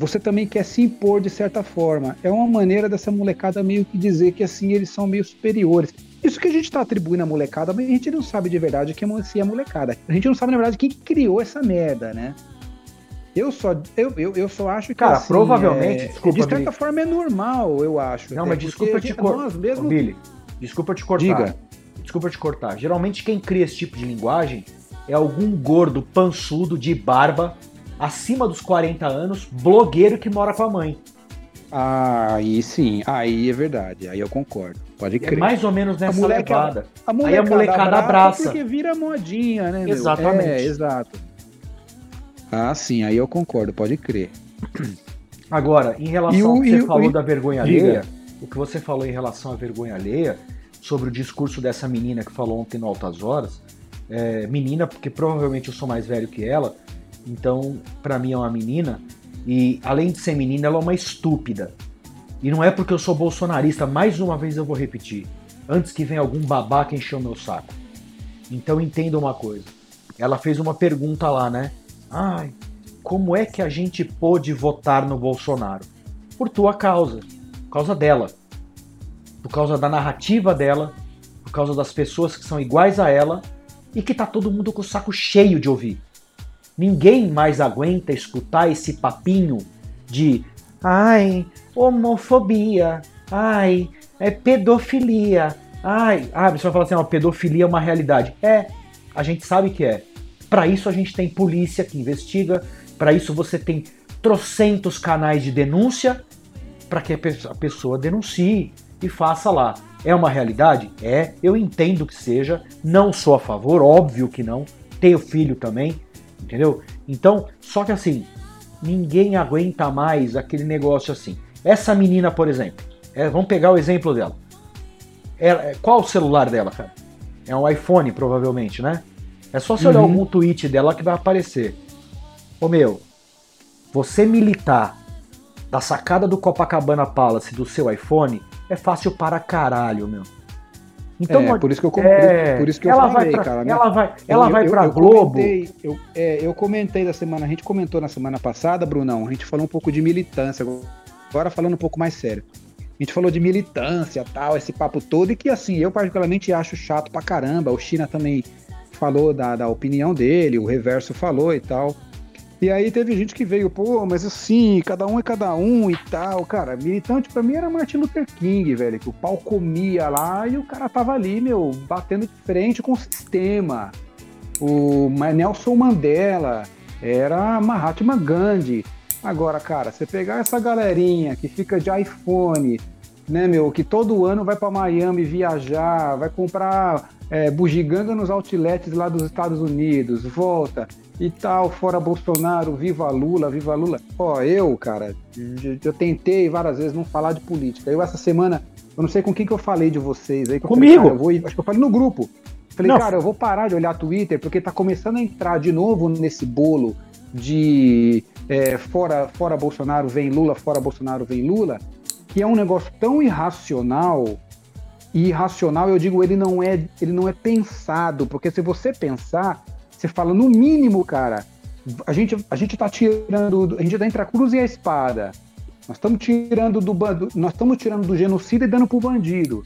[0.01, 2.17] você também quer se impor de certa forma.
[2.23, 5.93] É uma maneira dessa molecada meio que dizer que assim eles são meio superiores.
[6.23, 8.95] Isso que a gente está atribuindo à molecada, mas a gente não sabe de verdade
[8.95, 9.95] quem é a molecada.
[10.09, 12.33] A gente não sabe, na verdade, quem criou essa merda, né?
[13.35, 14.95] Eu só, eu, eu, eu só acho que.
[14.95, 16.39] Cara, assim, provavelmente, é, desculpa.
[16.39, 16.71] De certa Billy.
[16.71, 18.33] forma é normal, eu acho.
[18.33, 19.57] Não, até, mas desculpa te cortar.
[19.57, 19.87] mesmo...
[19.87, 20.15] Billy,
[20.59, 21.25] desculpa te cortar.
[21.25, 21.55] Diga.
[22.01, 22.77] Desculpa te cortar.
[22.77, 24.65] Geralmente quem cria esse tipo de linguagem
[25.07, 27.55] é algum gordo pançudo de barba
[28.01, 30.97] acima dos 40 anos, blogueiro que mora com a mãe.
[31.71, 34.79] Ah, aí sim, aí é verdade, aí eu concordo.
[34.97, 35.37] Pode crer.
[35.37, 36.85] É mais ou menos nessa moleca- levada.
[37.07, 38.43] A Aí a molecada abraça.
[38.43, 39.85] Porque vira modinha, né?
[39.85, 39.89] meu?
[39.95, 40.49] Exatamente.
[40.49, 41.19] É, exato.
[42.51, 44.29] Ah, sim, aí eu concordo, pode crer.
[45.49, 48.03] Agora, em relação E ao que e você falou da vergonha alheia,
[48.41, 50.37] o que você falou em relação à vergonha alheia,
[50.81, 53.61] sobre o discurso dessa menina que falou ontem no Altas Horas,
[54.09, 56.75] é, menina, porque provavelmente eu sou mais velho que ela,
[57.27, 59.01] então pra mim é uma menina,
[59.45, 61.73] e além de ser menina, ela é uma estúpida.
[62.43, 65.27] E não é porque eu sou bolsonarista, mais uma vez eu vou repetir,
[65.67, 67.73] antes que venha algum babaca encher o meu saco.
[68.49, 69.65] Então entenda uma coisa.
[70.17, 71.71] Ela fez uma pergunta lá, né?
[72.09, 72.51] Ai,
[73.01, 75.85] como é que a gente pôde votar no Bolsonaro?
[76.37, 77.19] Por tua causa,
[77.63, 78.29] por causa dela,
[79.41, 80.93] por causa da narrativa dela,
[81.43, 83.41] por causa das pessoas que são iguais a ela
[83.93, 85.99] e que tá todo mundo com o saco cheio de ouvir.
[86.81, 89.59] Ninguém mais aguenta escutar esse papinho
[90.07, 90.43] de
[90.83, 93.87] ai, homofobia, ai,
[94.19, 98.33] é pedofilia, ai, ah, você vai falar assim, ó, pedofilia é uma realidade.
[98.41, 98.65] É,
[99.13, 100.01] a gente sabe que é.
[100.49, 102.63] Para isso a gente tem polícia que investiga,
[102.97, 103.83] para isso você tem
[104.19, 106.23] trocentos canais de denúncia
[106.89, 107.19] para que a
[107.51, 109.75] a pessoa denuncie e faça lá.
[110.03, 110.89] É uma realidade?
[111.03, 114.65] É, eu entendo que seja, não sou a favor, óbvio que não,
[114.99, 115.95] tenho filho também,
[116.41, 116.81] Entendeu?
[117.07, 118.25] Então, só que assim,
[118.81, 121.37] ninguém aguenta mais aquele negócio assim.
[121.63, 124.35] Essa menina, por exemplo, é, vamos pegar o exemplo dela.
[125.37, 126.91] Ela, é, qual o celular dela, cara?
[127.47, 129.03] É um iPhone, provavelmente, né?
[129.53, 130.05] É só você olhar Uhum.
[130.05, 131.75] algum tweet dela que vai aparecer.
[132.59, 133.01] Ô meu,
[133.93, 134.97] você militar
[135.69, 140.23] da sacada do Copacabana Palace do seu iPhone é fácil para caralho, meu.
[141.21, 143.43] Então, é, por isso que eu, é, por isso que eu ela falei, vai pra,
[143.43, 143.71] cara, né?
[143.71, 145.31] ela vai, ela Eu- vai eu Globo.
[145.33, 149.31] Comentei, eu, é, eu comentei da semana, a gente comentou na semana passada, Brunão, a
[149.31, 150.65] gente falou um pouco de militância,
[151.29, 152.43] agora falando um pouco mais sério.
[152.99, 156.75] A gente falou de militância, tal, esse papo todo, e que assim, eu particularmente acho
[156.75, 157.71] chato pra caramba.
[157.71, 158.43] O China também
[158.91, 161.95] falou da, da opinião dele, o Reverso falou e tal.
[162.61, 165.97] E aí teve gente que veio, pô, mas assim, cada um é cada um e
[166.11, 166.45] tal.
[166.45, 170.59] Cara, militante pra mim era Martin Luther King, velho, que o pau comia lá e
[170.59, 173.91] o cara tava ali, meu, batendo de frente com o sistema.
[174.59, 176.61] O Nelson Mandela
[177.01, 178.85] era Mahatma Gandhi.
[179.23, 182.79] Agora, cara, você pegar essa galerinha que fica de iPhone,
[183.27, 188.93] né, meu, que todo ano vai pra Miami viajar, vai comprar é, bugiganga nos outlets
[188.93, 190.87] lá dos Estados Unidos, volta
[191.23, 193.99] e tal, fora Bolsonaro, viva Lula, viva Lula.
[194.17, 195.15] Ó, eu, cara,
[195.85, 197.91] eu- tentei várias vezes não falar de política.
[197.91, 198.63] Eu essa semana,
[198.97, 200.59] eu não sei com quem que eu falei de vocês aí.
[200.59, 201.03] que eu falei, Comigo.
[201.03, 202.27] cara, eu vou, acho que eu falei no grupo.
[202.71, 202.97] Falei, Não.
[202.97, 206.43] cara, eu vou parar de olhar Twitter porque tá começando a entrar de novo nesse
[206.43, 206.95] bolo
[207.31, 211.79] de é, fora, fora Bolsonaro vem Lula, fora Bolsonaro vem Lula,
[212.29, 214.25] que é um negócio tão irracional.
[215.13, 219.63] E irracional, eu digo, ele não é, ele não é pensado, porque se você pensar,
[220.01, 221.45] você fala no mínimo, cara,
[222.07, 225.31] a gente, a gente tá tirando, a gente tá entre a cruz e a espada.
[225.87, 229.63] Nós estamos tirando do bando, nós estamos tirando do genocida e dando pro bandido.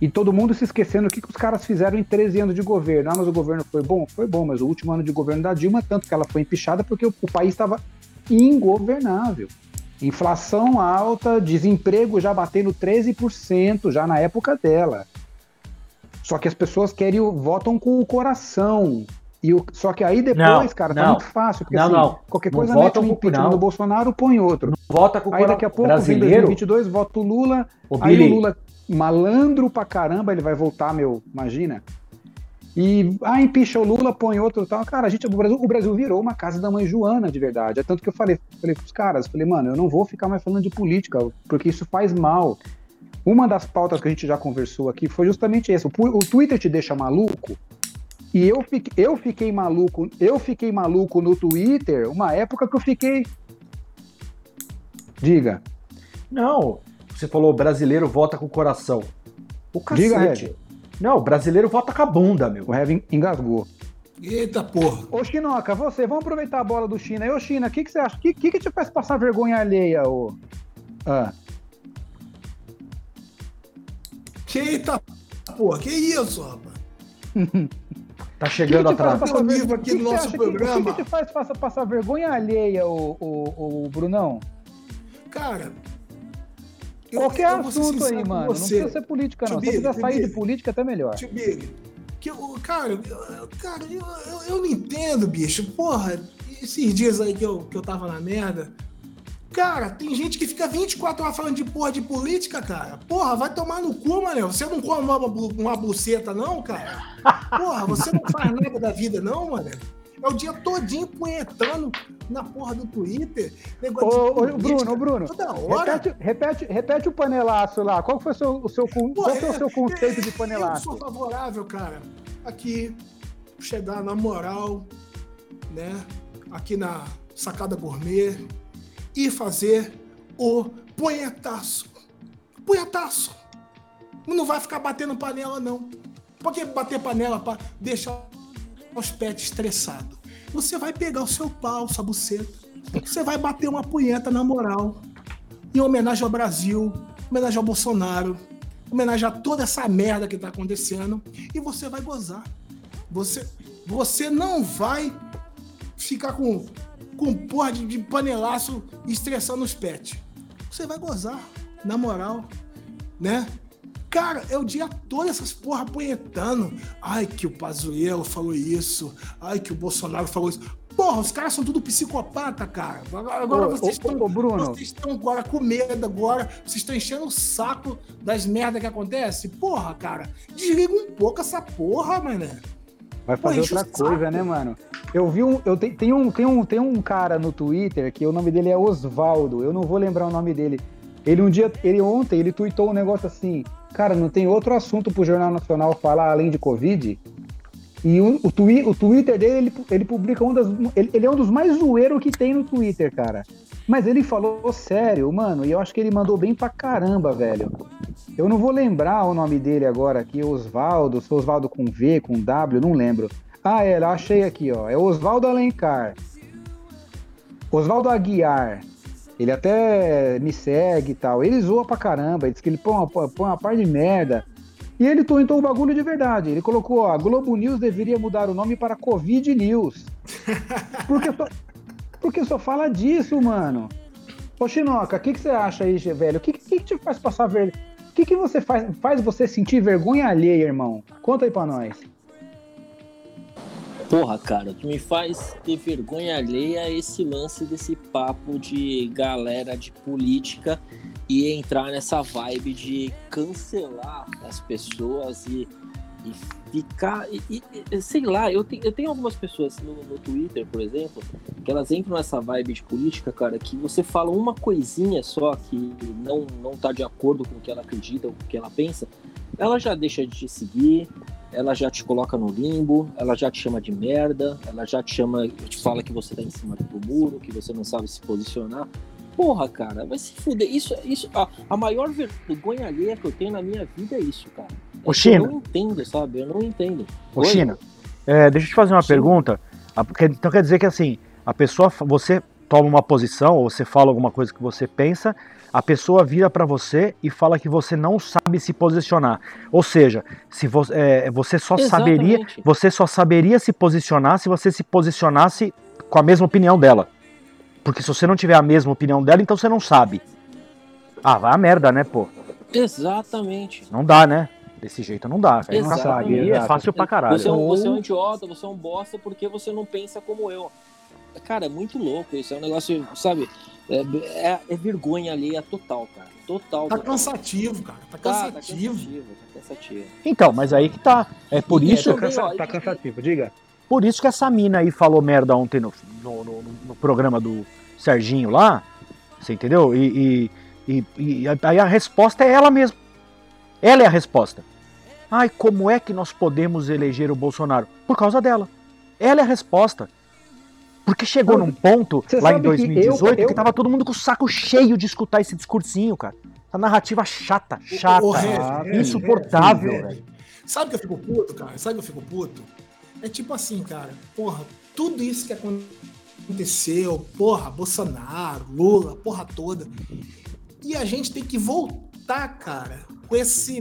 [0.00, 2.62] E todo mundo se esquecendo o que, que os caras fizeram em 13 anos de
[2.62, 3.10] governo.
[3.10, 4.06] Ah, mas o governo foi bom?
[4.06, 6.84] Foi bom, mas o último ano de governo da Dilma, tanto que ela foi empichada
[6.84, 7.80] porque o, o país estava
[8.30, 9.48] ingovernável.
[10.00, 15.04] Inflação alta, desemprego já batendo 13% já na época dela.
[16.22, 19.04] Só que as pessoas querem votam com o coração.
[19.42, 21.02] E o, só que aí depois, Não, cara, não.
[21.02, 21.64] tá muito fácil.
[21.64, 22.18] Porque Não, assim, não.
[22.30, 23.50] qualquer Não coisa mete um impeachment não.
[23.50, 24.72] do Bolsonaro, põe outro.
[24.88, 26.46] Vota com o Aí daqui a pouco, vem brasileiro.
[26.46, 27.66] 2022, vota o Lula.
[27.90, 28.56] Ô, Aí Billy, o Lula,
[28.88, 31.82] malandro pra caramba, ele vai voltar, meu, imagina.
[32.76, 34.84] E, ah, empicha o Lula, põe outro tal.
[34.86, 37.80] Cara, a gente, o Brasil, o Brasil virou uma casa da mãe Joana, de verdade.
[37.80, 40.42] É tanto que eu falei, falei pros caras, falei, mano, eu não vou ficar mais
[40.42, 42.56] falando de política, porque isso faz mal.
[43.26, 45.86] Uma das pautas que a gente já conversou aqui foi justamente essa.
[45.86, 47.56] O, o Twitter te deixa maluco.
[48.32, 52.80] E eu fiquei, eu fiquei maluco, eu fiquei maluco no Twitter, uma época que eu
[52.80, 53.26] fiquei.
[55.20, 55.62] Diga.
[56.30, 56.80] Não,
[57.14, 59.02] você falou brasileiro vota com o coração.
[59.72, 60.46] O Diga, cacete.
[60.46, 60.54] Red.
[61.00, 62.64] Não, brasileiro vota com a bunda, meu.
[62.68, 63.66] O Heavy engasgou.
[64.22, 65.06] Eita porra.
[65.10, 67.26] Ô, Chinoca, você, vamos aproveitar a bola do China.
[67.34, 68.16] Ô, China, o que, que você acha?
[68.16, 70.34] O que, que, que te faz passar vergonha alheia, ô?
[71.04, 71.32] Ah,
[74.54, 75.00] Eita
[75.56, 76.74] porra, que isso, rapaz?
[78.42, 79.20] Tá chegando atrás.
[79.46, 80.94] vivo aqui que no nosso que- O que, programa.
[80.94, 84.40] que te faz passar, passar vergonha alheia, ô, ô, ô, Brunão?
[85.30, 85.70] Cara.
[87.12, 88.46] eu- Qualquer eu assunto aí, mano.
[88.46, 89.60] Não precisa ser política, não.
[89.60, 91.14] Se Tio você quiser sair de política, até melhor.
[91.30, 91.70] Big,
[92.18, 95.64] que eu, cara, eu- cara eu, eu, eu não entendo, bicho.
[95.76, 96.20] Porra,
[96.60, 98.72] esses dias aí que eu, que eu tava na merda.
[99.52, 102.98] Cara, tem gente que fica 24 horas falando de porra de política, cara.
[103.06, 104.46] Porra, vai tomar no cu, mano.
[104.50, 107.02] Você não come uma, uma buceta, não, cara?
[107.50, 109.70] Porra, você não faz nada da vida, não, mano.
[110.22, 111.90] É o dia todinho punhetando
[112.30, 113.52] na porra do Twitter.
[113.82, 115.92] Negócio de Ô, ô, política, Bruno, ô, Bruno, Toda hora.
[115.94, 118.00] Repete, repete, repete o panelaço lá.
[118.02, 120.34] Qual foi o seu, o seu, Pô, qual é o é- seu conceito de Eu
[120.34, 120.84] panelaço?
[120.84, 122.00] sou favorável, cara,
[122.44, 122.96] aqui,
[123.58, 124.86] chegar na moral,
[125.72, 125.92] né?
[126.52, 128.36] Aqui na Sacada Gourmet
[129.14, 129.92] e fazer
[130.36, 130.64] o
[130.96, 131.86] punhetaço.
[132.64, 133.34] Punhetaço.
[134.26, 135.90] Não vai ficar batendo panela, não.
[136.38, 138.28] Porque bater panela para deixar
[138.94, 140.18] os pets estressados.
[140.52, 142.46] Você vai pegar o seu pau, sua buceta.
[143.04, 145.00] Você vai bater uma punheta na moral.
[145.74, 146.92] Em homenagem ao Brasil,
[147.24, 148.36] em homenagem ao Bolsonaro,
[148.88, 151.22] em homenagem a toda essa merda que tá acontecendo.
[151.54, 152.44] E você vai gozar.
[153.10, 153.48] Você,
[153.86, 155.12] você não vai
[155.96, 156.66] ficar com,
[157.16, 160.18] com porra de, de panelaço estressando os pets.
[160.70, 161.40] Você vai gozar,
[161.84, 162.48] na moral,
[163.20, 163.46] né?
[164.08, 166.72] Cara, é o dia todo essas porra punhetando.
[167.00, 169.14] Ai, que o Pazuello falou isso.
[169.40, 170.60] Ai, que o Bolsonaro falou isso.
[170.94, 173.02] Porra, os caras são tudo psicopata, cara.
[173.10, 174.20] Agora Ô, vocês ô, estão.
[174.20, 174.66] ô, Bruno.
[174.66, 176.44] Vocês estão agora com medo agora.
[176.64, 179.48] Vocês estão enchendo o saco das merdas que acontece.
[179.48, 180.30] Porra, cara.
[180.54, 182.60] Desliga um pouco essa porra, mané.
[183.26, 184.76] Vai fazer Pô, outra coisa, né, mano?
[185.14, 185.60] Eu vi um.
[185.64, 188.70] Eu te, tem, um, tem, um, tem um cara no Twitter que o nome dele
[188.70, 189.62] é Osvaldo.
[189.62, 190.80] Eu não vou lembrar o nome dele.
[191.24, 193.64] Ele um dia, ele ontem, ele tweetou um negócio assim.
[193.94, 197.18] Cara, não tem outro assunto pro Jornal Nacional falar além de Covid?
[198.04, 200.66] E o, o, twi, o Twitter dele, ele, ele publica um das.
[200.96, 203.44] Ele, ele é um dos mais zoeiros que tem no Twitter, cara.
[203.86, 207.70] Mas ele falou sério, mano, e eu acho que ele mandou bem pra caramba, velho.
[208.36, 212.40] Eu não vou lembrar o nome dele agora aqui, Osvaldo, se Osvaldo com V, com
[212.40, 213.28] W, não lembro.
[213.62, 214.88] Ah, é, eu achei aqui, ó.
[214.88, 216.14] É Osvaldo Alencar.
[217.70, 218.80] Osvaldo Aguiar.
[219.38, 221.44] Ele até me segue e tal.
[221.44, 222.46] Ele zoa pra caramba.
[222.46, 224.44] Ele diz que ele põe uma, põe uma par de merda.
[224.98, 226.50] E ele tweetou o bagulho de verdade.
[226.50, 230.06] Ele colocou, ó, Globo News deveria mudar o nome para Covid News.
[231.06, 231.48] Porque só,
[232.20, 233.88] porque só fala disso, mano.
[234.60, 236.36] Ô, Chinoca, o que, que você acha aí, velho?
[236.36, 237.91] O que, que, que te faz passar vergonha?
[238.12, 241.02] O que, que você faz, faz você sentir vergonha alheia, irmão?
[241.22, 241.98] Conta aí pra nós.
[244.10, 249.90] Porra, cara, que me faz ter vergonha alheia esse lance desse papo de galera de
[249.90, 250.78] política
[251.26, 255.66] e entrar nessa vibe de cancelar as pessoas e,
[256.26, 256.32] e
[256.72, 257.28] ficar.
[257.30, 261.22] E, e, sei lá, eu, te, eu tenho algumas pessoas no, no Twitter, por exemplo,
[261.62, 265.76] que elas entram nessa vibe de política, cara, que você fala uma coisinha só que
[266.24, 268.70] não, não tá de acordo com o que ela acredita ou com o que ela
[268.70, 269.06] pensa,
[269.58, 271.08] ela já deixa de te seguir,
[271.52, 275.14] ela já te coloca no limbo, ela já te chama de merda, ela já te
[275.14, 278.20] chama, te fala que você tá em cima do muro, que você não sabe se
[278.20, 278.88] posicionar.
[279.36, 280.68] Porra, cara, vai se fuder.
[280.68, 284.48] Isso, isso, a, a maior vergonha alheia que eu tenho na minha vida é isso,
[284.50, 284.68] cara.
[284.70, 285.44] É Ô, China.
[285.44, 286.40] Eu não entendo, sabe?
[286.40, 287.06] Eu não entendo.
[287.34, 287.46] Ô, Oi?
[287.46, 287.78] China,
[288.26, 289.08] é, deixa eu te fazer uma Sim.
[289.08, 289.60] pergunta.
[290.22, 294.30] Então quer dizer que assim, a pessoa, você toma uma posição, ou você fala alguma
[294.30, 295.36] coisa que você pensa,
[295.72, 299.40] a pessoa vira pra você e fala que você não sabe se posicionar.
[299.70, 302.62] Ou seja, se vo, é, você só saberia, Exatamente.
[302.64, 305.72] você só saberia se posicionar se você se posicionasse
[306.10, 307.08] com a mesma opinião dela.
[307.84, 310.20] Porque se você não tiver a mesma opinião dela, então você não sabe.
[311.22, 312.28] Ah, vai a merda, né, pô?
[312.72, 313.84] Exatamente.
[313.90, 314.48] Não dá, né?
[314.80, 315.84] Desse jeito não dá, velho.
[315.84, 316.34] Não sabe.
[316.34, 317.38] E é fácil pra caralho.
[317.38, 320.20] Você é, um, você é um idiota, você é um bosta porque você não pensa
[320.20, 320.70] como eu.
[321.44, 322.52] Cara, é muito louco isso.
[322.52, 323.48] É um negócio, sabe?
[323.88, 324.00] É,
[324.50, 326.28] é- é vergonha alheia total, cara.
[326.46, 326.88] Total.
[326.88, 327.12] Tá total.
[327.12, 327.98] cansativo, cara.
[328.10, 328.94] Tá Tá, tá cansativo.
[328.94, 329.24] cansativo.
[329.54, 330.04] Tá cansativo.
[330.24, 331.26] Então, mas aí que tá.
[331.50, 333.52] É por E isso, é também, ó, tá cansativo, diga.
[333.88, 335.92] Por isso que essa mina aí falou merda ontem no,
[336.22, 337.64] no, no- no programa do
[337.98, 338.82] Serginho lá.
[339.40, 339.94] Você entendeu?
[339.94, 340.50] E,
[340.88, 342.96] e, e- e aí a resposta é ela mesma.
[343.80, 344.64] Ela é a resposta.
[345.30, 347.86] Ai, como é que nós podemos eleger o Bolsonaro?
[348.06, 348.68] Por causa dela.
[349.18, 350.08] Ela é a resposta.
[351.04, 353.90] Porque chegou num ponto, você lá em sabe que eu- 2018, que, eu- tava todo
[353.90, 356.34] mundo com o saco cheio de escutar esse discursinho, cara.
[356.68, 358.24] Essa narrativa chata, chata,
[358.60, 360.16] Ah, Rê, insuportável.
[360.64, 361.72] Sabe que eu fico puto, cara?
[361.76, 362.62] Sabe que eu fico puto?
[363.22, 369.86] É tipo assim, cara, porra, tudo isso que aconteceu, porra, Bolsonaro, Lula, porra toda.
[370.82, 373.80] E a gente tem que voltar, cara, com esse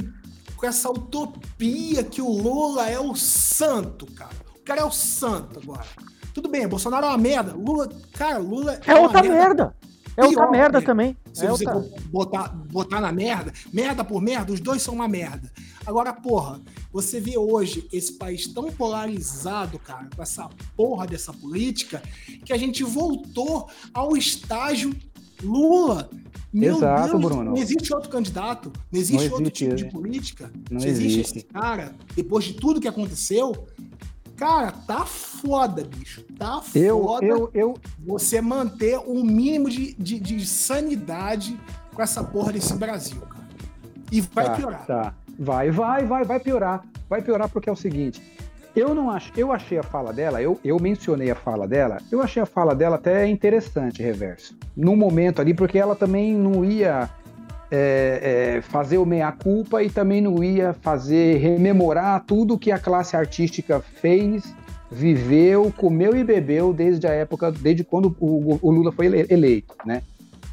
[0.55, 4.35] com essa utopia que o Lula é o santo, cara.
[4.55, 5.87] O cara é o santo agora.
[6.35, 7.53] Tudo bem, Bolsonaro é uma merda.
[7.53, 9.75] Lula, cara, Lula É uma outra merda.
[10.17, 10.85] É outra Pior, merda né?
[10.85, 11.17] também.
[11.33, 11.89] Se É você outra...
[12.09, 15.51] botar, botar na merda, merda por merda, os dois são uma merda.
[15.85, 16.59] Agora, porra,
[16.91, 22.01] você vê hoje esse país tão polarizado, cara, com essa porra dessa política,
[22.45, 24.93] que a gente voltou ao estágio
[25.41, 26.09] Lula.
[26.53, 27.43] Meu Exato, Deus, Bruno.
[27.45, 29.89] não existe outro candidato, não existe, Não outro existe, tipo de né?
[29.91, 30.51] política.
[30.69, 31.37] Não Se existe existe.
[31.39, 33.65] esse cara, depois de tudo que aconteceu,
[34.41, 36.23] cara, tá foda, bicho.
[36.35, 41.59] Tá Eu, foda eu, eu, você manter um mínimo de, de, de sanidade
[41.93, 43.45] com essa porra desse Brasil, cara.
[44.11, 44.85] E vai tá, piorar.
[44.87, 45.13] Tá.
[45.37, 46.83] Vai, vai, vai, vai piorar.
[47.07, 48.19] Vai piorar porque é o seguinte.
[48.75, 52.21] Eu não acho, eu achei a fala dela, eu, eu mencionei a fala dela, eu
[52.21, 54.57] achei a fala dela até interessante, reverso.
[54.75, 57.09] No momento ali, porque ela também não ia
[57.71, 63.15] é, é, fazer o meia-culpa e também não ia fazer rememorar tudo que a classe
[63.15, 64.53] artística fez,
[64.91, 69.73] viveu, comeu e bebeu desde a época, desde quando o, o Lula foi ele- eleito,
[69.85, 70.01] né?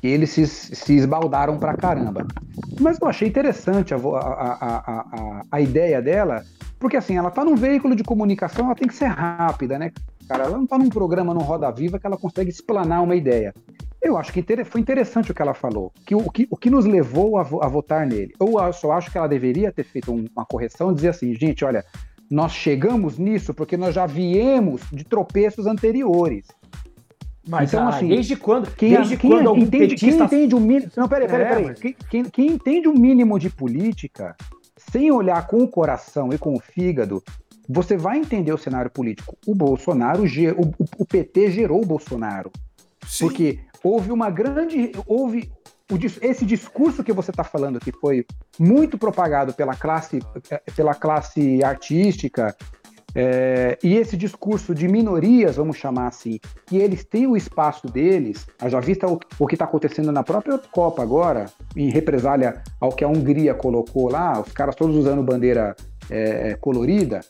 [0.01, 2.25] E eles se, se esbaldaram pra caramba.
[2.81, 6.45] Mas eu achei interessante a, a, a, a, a ideia dela,
[6.79, 9.91] porque assim, ela tá num veículo de comunicação, ela tem que ser rápida, né?
[10.29, 13.55] Cara, ela não tá num programa no Roda Viva que ela consegue explanar uma ideia.
[14.01, 16.85] Eu acho que foi interessante o que ela falou, que o, que, o que nos
[16.85, 18.33] levou a, a votar nele.
[18.39, 21.35] Eu a- só acho que ela deveria ter feito um- uma correção e dizer assim,
[21.35, 21.85] gente, olha,
[22.31, 26.47] nós chegamos nisso porque nós já viemos de tropeços anteriores.
[27.49, 30.25] Mas Então, ah, assim, desde quando, Quem, desde quem quando entende, quem, um petista...
[30.25, 30.93] entende o mínimo.
[30.97, 31.65] Não, peraí, peraí, É, peraí.
[31.69, 34.37] mas- Quem, quem- quem entende o mínimo de política,
[34.77, 37.23] sem olhar com o coração, e com o fígado,
[37.69, 39.37] você vai entender o cenário político.
[39.47, 42.51] O Bolsonaro, o, o PT gerou o Bolsonaro.
[43.07, 43.27] Sim.
[43.27, 44.93] Porque houve uma grande.
[45.07, 45.51] Houve
[46.21, 48.27] esse discurso que você está falando, que foi
[48.59, 50.19] muito propagado pela classe,
[50.77, 52.55] pela classe artística,
[53.15, 58.47] é, e esse discurso de minorias, vamos chamar assim, que eles têm o espaço deles,
[58.67, 63.03] já vista o, o que está acontecendo na própria Copa agora, em represália ao que
[63.03, 65.75] a Hungria colocou lá, os caras todos usando bandeira
[66.11, 67.21] é, colorida,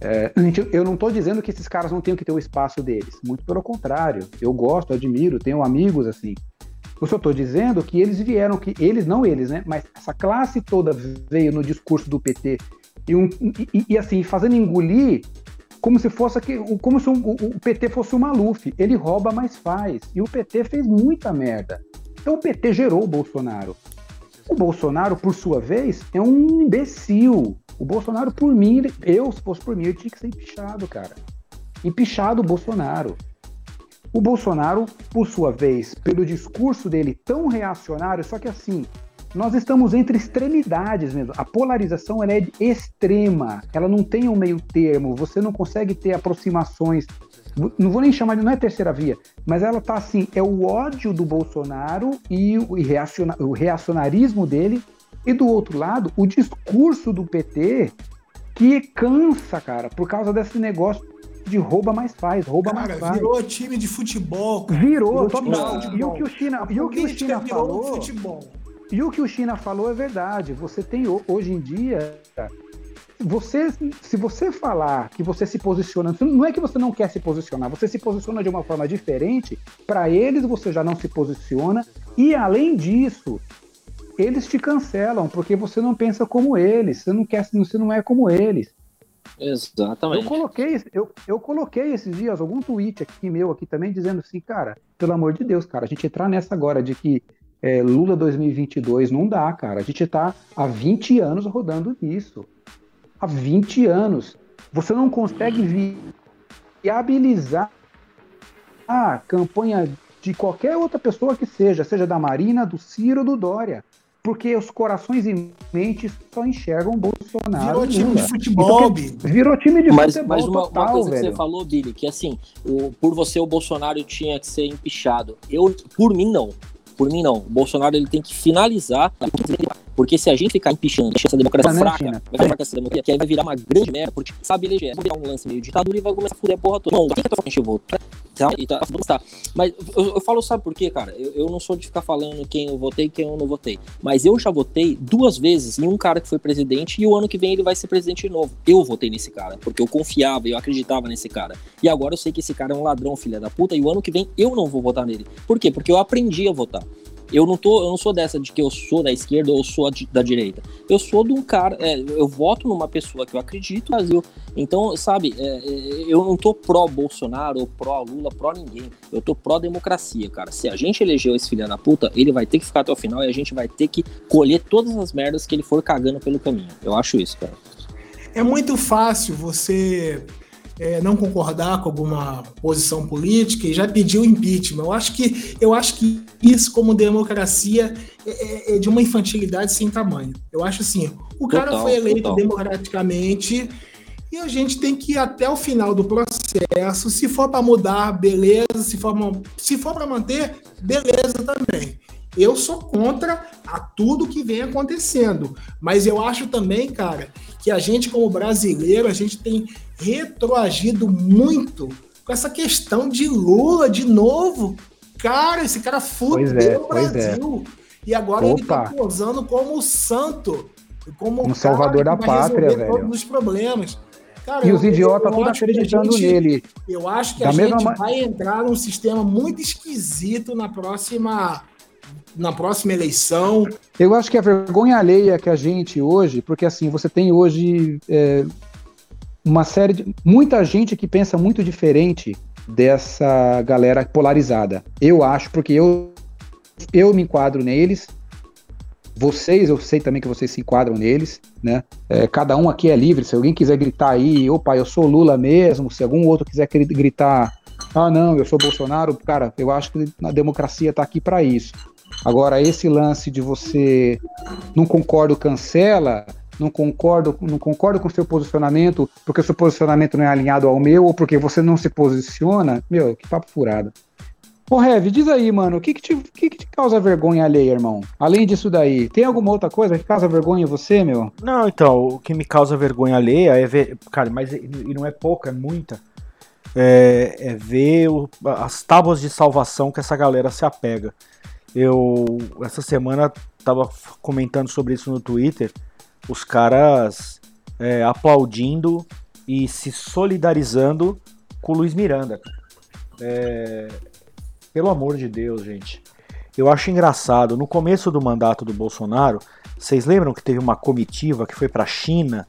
[0.00, 0.32] é,
[0.72, 3.44] eu não estou dizendo que esses caras não tenham que ter o espaço deles, muito
[3.44, 4.26] pelo contrário.
[4.40, 6.34] Eu gosto, admiro, tenho amigos assim.
[7.00, 9.62] Eu só estou dizendo que eles vieram, que eles, não eles, né?
[9.66, 10.92] Mas essa classe toda
[11.30, 12.58] veio no discurso do PT
[13.08, 13.28] e, um,
[13.72, 15.22] e, e assim, fazendo engolir
[15.80, 16.38] como se fosse
[16.82, 18.72] como se o, o, PT fosse o Maluf.
[18.76, 20.02] Ele rouba, mas faz.
[20.14, 21.80] E o PT fez muita merda.
[22.20, 23.76] Então o PT gerou o Bolsonaro.
[24.48, 27.56] O Bolsonaro, por sua vez, é um imbecil.
[27.78, 31.14] O Bolsonaro, por mim, eu, se fosse por mim, eu tinha que ser empichado, cara.
[31.84, 33.16] Empichado o Bolsonaro.
[34.12, 38.84] O Bolsonaro, por sua vez, pelo discurso dele tão reacionário, só que assim,
[39.34, 41.34] nós estamos entre extremidades mesmo.
[41.36, 46.14] A polarização ela é extrema, ela não tem um meio termo, você não consegue ter
[46.14, 47.06] aproximações.
[47.78, 50.64] Não vou nem chamar de não é terceira via, mas ela tá assim, é o
[50.64, 52.68] ódio do Bolsonaro e o,
[53.40, 54.82] o reacionarismo dele
[55.28, 57.92] e do outro lado, o discurso do PT
[58.54, 61.06] que cansa, cara, por causa desse negócio
[61.46, 63.14] de rouba mais faz, rouba cara, mais faz.
[63.14, 64.64] Virou time de futebol.
[64.64, 64.80] Cara.
[64.80, 65.94] Virou, virou total.
[65.94, 67.94] E o que o China, e o que o China falou.
[67.96, 68.40] Futebol.
[68.90, 70.54] E o que o China falou é verdade.
[70.54, 72.18] Você tem hoje em dia,
[73.20, 73.68] você,
[74.00, 77.68] se você falar que você se posiciona, não é que você não quer se posicionar,
[77.68, 79.58] você se posiciona de uma forma diferente.
[79.86, 81.84] Para eles você já não se posiciona
[82.16, 83.38] e além disso,
[84.18, 88.02] eles te cancelam porque você não pensa como eles, você não quer, você não é
[88.02, 88.74] como eles.
[89.38, 90.22] Exatamente.
[90.22, 94.40] Eu coloquei, eu, eu coloquei esses dias algum tweet aqui meu aqui também dizendo assim,
[94.40, 97.22] cara, pelo amor de Deus, cara, a gente entrar nessa agora de que
[97.62, 99.80] é, Lula 2022 não dá, cara.
[99.80, 102.44] A gente tá há 20 anos rodando isso.
[103.20, 104.36] Há 20 anos.
[104.72, 105.96] Você não consegue
[106.82, 107.70] viabilizar
[108.86, 109.88] a campanha
[110.20, 113.84] de qualquer outra pessoa que seja, seja da Marina, do Ciro, do Dória
[114.28, 117.80] porque os corações e mentes só enxergam Bolsonaro.
[117.80, 120.36] Virou time de futebol, então, Virou time de mas, futebol.
[120.36, 121.22] Mas uma, total, uma coisa velho.
[121.22, 125.38] que você falou, Billy, que assim, o, por você o Bolsonaro tinha que ser empichado.
[125.48, 126.50] Eu, por mim, não.
[126.94, 127.36] Por mim, não.
[127.36, 129.10] O Bolsonaro ele tem que finalizar.
[129.96, 133.02] Porque se a gente ficar empichando, essa democracia tá fraca, vai ficar fraca essa democracia,
[133.02, 135.60] que aí vai virar uma grande merda, porque sabe eleger, vai virar um lance meio
[135.60, 136.96] ditadura e vai começar a fuder a porra toda.
[136.96, 137.80] Não, quem que eu tô vou?
[138.38, 139.20] Tá, e tá, tá.
[139.54, 141.14] Mas eu, eu, falo, sabe por quê, cara?
[141.18, 143.78] Eu, eu não sou de ficar falando quem eu votei e quem eu não votei.
[144.00, 147.28] Mas eu já votei duas vezes em um cara que foi presidente e o ano
[147.28, 148.52] que vem ele vai ser presidente de novo.
[148.66, 151.56] Eu votei nesse cara, porque eu confiava, eu acreditava nesse cara.
[151.82, 153.90] E agora eu sei que esse cara é um ladrão, filha da puta, e o
[153.90, 155.26] ano que vem eu não vou votar nele.
[155.46, 155.70] Por quê?
[155.70, 156.82] Porque eu aprendi a votar.
[157.32, 159.90] Eu não, tô, eu não sou dessa de que eu sou da esquerda ou sou
[160.12, 160.62] da direita.
[160.88, 164.22] Eu sou de um cara, é, eu voto numa pessoa que eu acredito Brasil.
[164.56, 168.90] Então, sabe, é, é eu não tô pró-Bolsonaro pró-Lula, pró ninguém.
[169.12, 170.50] Eu tô pró-democracia, cara.
[170.50, 172.96] Se a gente elegeu esse filho da puta, ele vai ter que ficar até o
[172.96, 176.18] final e a gente vai ter que colher todas as merdas que ele for cagando
[176.20, 176.68] pelo caminho.
[176.82, 177.52] Eu acho isso, cara.
[178.34, 180.24] É muito fácil você
[180.78, 184.84] é, não concordar com alguma posição política e já pediu impeachment.
[184.84, 187.94] Eu acho que, eu acho que isso, como democracia,
[188.26, 190.32] é, é, é de uma infantilidade sem tamanho.
[190.52, 192.36] Eu acho assim, o cara total, foi eleito total.
[192.36, 193.68] democraticamente
[194.30, 197.08] e a gente tem que ir até o final do processo.
[197.10, 198.82] Se for para mudar, beleza.
[198.82, 199.14] Se for,
[199.56, 201.98] se for para manter, beleza também.
[202.36, 207.78] Eu sou contra a tudo que vem acontecendo, mas eu acho também, cara, que a
[207.78, 209.66] gente como brasileiro, a gente tem
[209.98, 211.88] retroagido muito
[212.24, 214.76] com essa questão de Lula de novo.
[215.18, 216.88] Cara, esse cara fudeu é, o é.
[216.88, 217.64] Brasil.
[217.66, 217.78] É.
[218.06, 218.58] E agora Opa.
[218.58, 220.70] ele tá posando como santo,
[221.18, 222.90] como um salvador da pátria, velho.
[222.90, 223.98] Todos os problemas.
[224.46, 226.64] Cara, e eu, os idiotas todos acreditando gente, nele.
[226.88, 231.62] Eu acho que da a gente vai entrar num sistema muito esquisito na próxima
[232.34, 233.66] na próxima eleição.
[233.98, 237.98] Eu acho que a vergonha alheia que a gente hoje, porque assim, você tem hoje
[238.08, 238.46] é,
[239.44, 240.14] uma série de.
[240.24, 242.36] muita gente que pensa muito diferente
[242.68, 244.84] dessa galera polarizada.
[245.00, 246.12] Eu acho, porque eu,
[246.92, 248.08] eu me enquadro neles.
[249.16, 251.82] Vocês, eu sei também que vocês se enquadram neles, né?
[252.08, 253.24] É, cada um aqui é livre.
[253.24, 255.90] Se alguém quiser gritar aí, opa, eu sou Lula mesmo.
[255.90, 257.52] Se algum outro quiser gritar,
[257.94, 261.72] ah, não, eu sou Bolsonaro, cara, eu acho que a democracia está aqui para isso.
[262.24, 264.18] Agora, esse lance de você
[264.74, 266.26] não concordo, cancela,
[266.58, 270.68] não concordo, não concordo com o seu posicionamento, porque o seu posicionamento não é alinhado
[270.68, 273.92] ao meu, ou porque você não se posiciona, meu, que papo furado.
[274.70, 277.72] Ô, Rev, diz aí, mano, o que que, te, que que te causa vergonha alheia,
[277.72, 278.02] irmão?
[278.18, 281.32] Além disso daí, tem alguma outra coisa que causa vergonha em você, meu?
[281.42, 283.96] Não, então, o que me causa vergonha alheia é ver.
[284.12, 285.98] Cara, mas e não é pouca, é muita.
[286.76, 291.14] É, é ver o, as tábuas de salvação que essa galera se apega.
[291.74, 292.26] Eu,
[292.62, 293.32] essa semana,
[293.64, 293.88] tava
[294.20, 295.72] comentando sobre isso no Twitter.
[296.28, 297.40] Os caras
[297.78, 299.06] é, aplaudindo
[299.46, 301.18] e se solidarizando
[301.60, 302.40] com o Luiz Miranda.
[303.20, 303.88] É,
[304.72, 306.02] pelo amor de Deus, gente.
[306.56, 307.56] Eu acho engraçado.
[307.56, 309.38] No começo do mandato do Bolsonaro,
[309.78, 312.46] vocês lembram que teve uma comitiva que foi para a China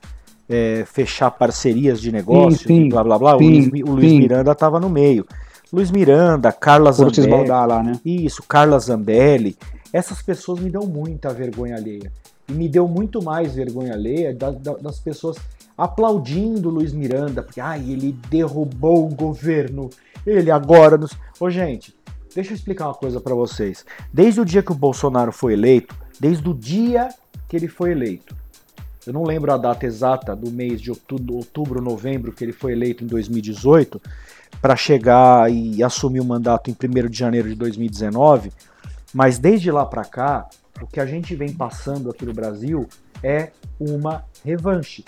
[0.49, 3.37] é, fechar parcerias de negócio, sim, sim, blá blá blá?
[3.37, 5.25] Sim, o Luiz, o Luiz Miranda estava no meio.
[5.71, 7.47] Luiz Miranda, Carla Zambelli.
[7.47, 7.99] Lá, né?
[8.03, 9.55] Isso, Carla Zambelli.
[9.93, 12.11] Essas pessoas me dão muita vergonha alheia.
[12.49, 15.37] E me deu muito mais vergonha alheia das, das pessoas
[15.77, 19.89] aplaudindo Luiz Miranda, porque ai, ele derrubou o governo,
[20.25, 21.17] ele agora nos.
[21.39, 21.95] Ô, gente,
[22.35, 23.85] deixa eu explicar uma coisa para vocês.
[24.11, 27.09] Desde o dia que o Bolsonaro foi eleito, desde o dia
[27.47, 28.35] que ele foi eleito,
[29.07, 32.73] eu não lembro a data exata do mês de outubro, outubro novembro que ele foi
[32.73, 34.01] eleito em 2018,
[34.61, 38.51] para chegar e assumir o mandato em 1 de janeiro de 2019,
[39.13, 40.49] mas desde lá para cá,
[40.81, 42.87] o que a gente vem passando aqui no Brasil
[43.23, 45.03] é uma revanche.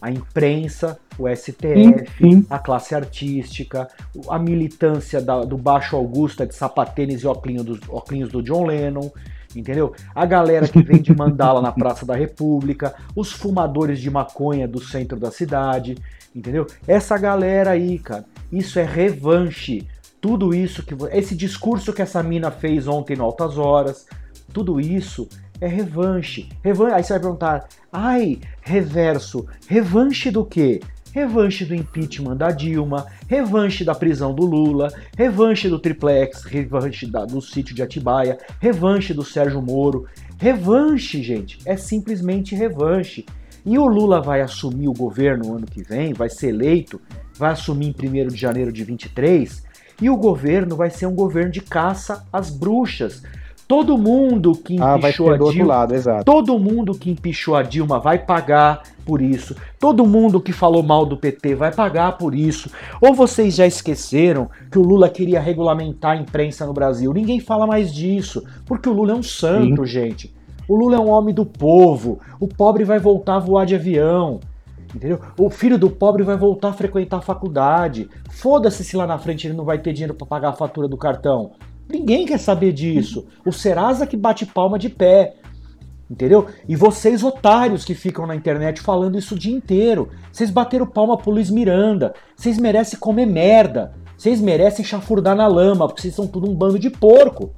[0.00, 3.88] A imprensa, o STF, sim, a classe artística,
[4.28, 9.10] a militância da, do Baixo Augusta de sapatênis e óculos do, óculos do John Lennon,
[9.54, 9.94] entendeu?
[10.12, 14.82] A galera que vem de mandala na Praça da República, os fumadores de maconha do
[14.82, 15.96] centro da cidade,
[16.34, 16.66] entendeu?
[16.86, 19.86] Essa galera aí, cara, isso é revanche.
[20.20, 24.06] Tudo isso que esse discurso que essa mina fez ontem no Altas Horas,
[24.52, 25.28] tudo isso
[25.60, 26.48] é revanche.
[26.62, 30.80] Revan Aí você vai perguntar: "Ai, reverso, revanche do quê?"
[31.12, 37.26] Revanche do impeachment da Dilma, revanche da prisão do Lula, revanche do triplex, revanche da,
[37.26, 40.06] do sítio de Atibaia, revanche do Sérgio Moro.
[40.38, 43.26] Revanche, gente, é simplesmente revanche.
[43.64, 46.98] E o Lula vai assumir o governo ano que vem, vai ser eleito,
[47.38, 49.64] vai assumir em 1 de janeiro de 23,
[50.00, 53.22] e o governo vai ser um governo de caça às bruxas.
[53.72, 55.94] Todo mundo que ah, empichou a Dilma, lado,
[56.26, 59.56] todo mundo que empichou a Dilma vai pagar por isso.
[59.80, 62.70] Todo mundo que falou mal do PT vai pagar por isso.
[63.00, 67.14] Ou vocês já esqueceram que o Lula queria regulamentar a imprensa no Brasil?
[67.14, 69.90] Ninguém fala mais disso, porque o Lula é um santo, Sim.
[69.90, 70.34] gente.
[70.68, 72.20] O Lula é um homem do povo.
[72.38, 74.40] O pobre vai voltar a voar de avião.
[74.94, 75.18] Entendeu?
[75.38, 78.06] O filho do pobre vai voltar a frequentar a faculdade.
[78.30, 80.98] Foda-se se lá na frente ele não vai ter dinheiro para pagar a fatura do
[80.98, 81.52] cartão.
[81.88, 83.26] Ninguém quer saber disso.
[83.46, 85.36] O Serasa que bate palma de pé.
[86.10, 86.46] Entendeu?
[86.68, 90.10] E vocês, otários, que ficam na internet falando isso o dia inteiro.
[90.30, 92.14] Vocês bateram palma pro Luiz Miranda.
[92.36, 93.94] Vocês merecem comer merda.
[94.16, 97.50] Vocês merecem chafurdar na lama, porque vocês são tudo um bando de porco.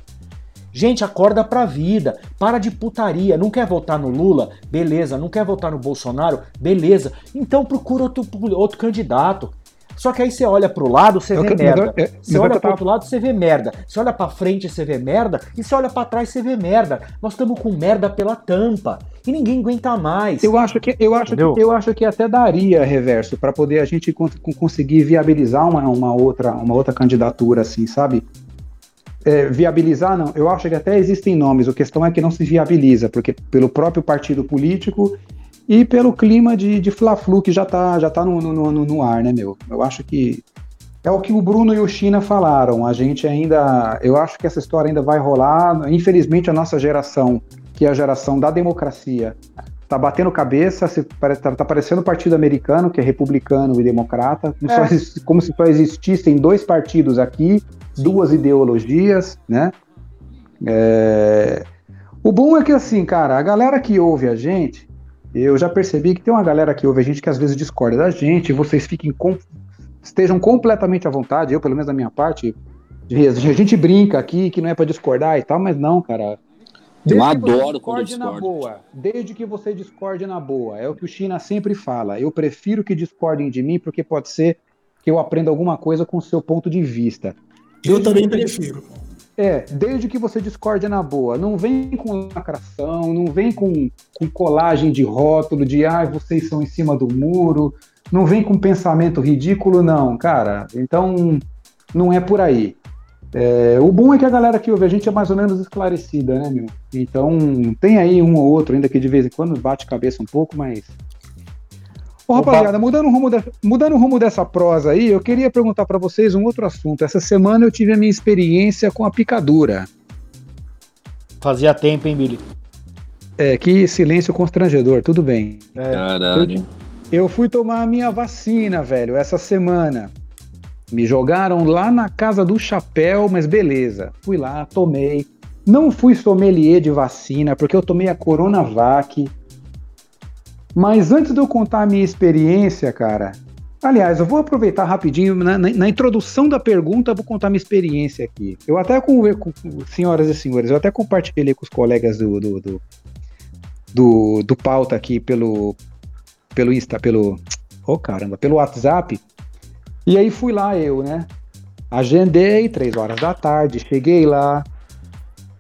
[0.72, 3.36] Gente, acorda pra vida, para de putaria.
[3.36, 4.50] Não quer votar no Lula?
[4.68, 5.18] Beleza.
[5.18, 6.40] Não quer votar no Bolsonaro?
[6.58, 7.12] Beleza.
[7.34, 9.50] Então procura outro, outro candidato.
[9.96, 11.94] Só que aí você olha pro lado, você vê merda.
[11.96, 13.72] É, você olha pro outro lado, você vê merda.
[13.86, 15.40] Você olha pra frente, você vê merda.
[15.56, 17.00] E você olha para trás, você vê merda.
[17.22, 18.98] Nós estamos com merda pela tampa.
[19.26, 20.42] E ninguém aguenta mais.
[20.42, 23.84] Eu acho que eu acho, que, eu acho que até daria reverso para poder a
[23.84, 28.22] gente conseguir viabilizar uma, uma, outra, uma outra candidatura, assim, sabe?
[29.24, 30.32] é, viabilizar, não.
[30.34, 33.68] Eu acho que até existem nomes, a questão é que não se viabiliza, porque pelo
[33.68, 35.16] próprio partido político
[35.68, 39.02] e pelo clima de, de fla-flu que já tá, já tá no, no, no, no,
[39.02, 39.56] ar, né, meu?
[39.68, 40.42] Eu acho que
[41.02, 42.86] é o que o Bruno e o China falaram.
[42.86, 43.98] A gente ainda.
[44.02, 45.90] Eu acho que essa história ainda vai rolar.
[45.90, 47.40] Infelizmente, a nossa geração,
[47.72, 49.36] que é a geração da democracia,
[49.88, 54.54] tá batendo cabeça, se, tá, tá parecendo o partido americano, que é republicano e democrata,
[54.58, 54.88] como, é.
[54.88, 57.62] só, como se só existissem dois partidos aqui
[57.96, 59.72] duas ideologias, né?
[60.66, 61.64] É...
[62.22, 64.83] O bom é que, assim, cara, a galera que ouve a gente,
[65.42, 67.96] eu já percebi que tem uma galera que ouve a gente que às vezes discorda
[67.96, 69.36] da gente, vocês fiquem com...
[70.02, 72.54] estejam completamente à vontade, eu, pelo menos da minha parte,
[73.10, 76.38] a gente brinca aqui que não é para discordar e tal, mas não, cara.
[77.04, 78.80] Desde eu adoro quando discorde na boa.
[78.92, 80.78] Desde que você discorde na boa.
[80.78, 82.18] É o que o China sempre fala.
[82.18, 84.56] Eu prefiro que discordem de mim, porque pode ser
[85.02, 87.36] que eu aprenda alguma coisa com o seu ponto de vista.
[87.84, 88.82] Eu também prefiro.
[89.36, 91.36] É, desde que você discorde na boa.
[91.36, 96.62] Não vem com lacração, não vem com, com colagem de rótulo, de ah, vocês são
[96.62, 97.74] em cima do muro.
[98.12, 100.66] Não vem com pensamento ridículo, não, cara.
[100.74, 101.38] Então,
[101.92, 102.76] não é por aí.
[103.34, 105.58] É, o bom é que a galera que ouve a gente é mais ou menos
[105.58, 106.66] esclarecida, né, meu?
[106.94, 107.36] Então,
[107.80, 110.56] tem aí um ou outro ainda que de vez em quando bate cabeça um pouco,
[110.56, 110.84] mas.
[112.26, 115.84] Ô, rapaziada, mudando o, rumo de, mudando o rumo dessa prosa aí, eu queria perguntar
[115.84, 117.04] para vocês um outro assunto.
[117.04, 119.86] Essa semana eu tive a minha experiência com a picadura.
[121.40, 122.38] Fazia tempo, hein, Billy?
[123.36, 125.58] É, que silêncio constrangedor, tudo bem.
[125.74, 126.64] É, Caralho.
[127.12, 130.10] Eu, eu fui tomar a minha vacina, velho, essa semana.
[130.90, 134.12] Me jogaram lá na casa do chapéu, mas beleza.
[134.22, 135.26] Fui lá, tomei.
[135.66, 139.28] Não fui sommelier de vacina, porque eu tomei a Coronavac.
[140.74, 143.32] Mas antes de eu contar a minha experiência, cara.
[143.82, 148.24] Aliás, eu vou aproveitar rapidinho, na, na, na introdução da pergunta, vou contar minha experiência
[148.24, 148.56] aqui.
[148.66, 149.52] Eu até, com, com,
[149.86, 152.82] senhoras e senhores, eu até compartilhei com os colegas do, do, do,
[153.92, 155.76] do, do pauta aqui pelo,
[156.54, 157.38] pelo Insta, pelo.
[157.86, 159.20] Oh caramba, pelo WhatsApp
[160.06, 161.26] e aí fui lá eu, né?
[161.90, 164.62] Agendei, três horas da tarde, cheguei lá.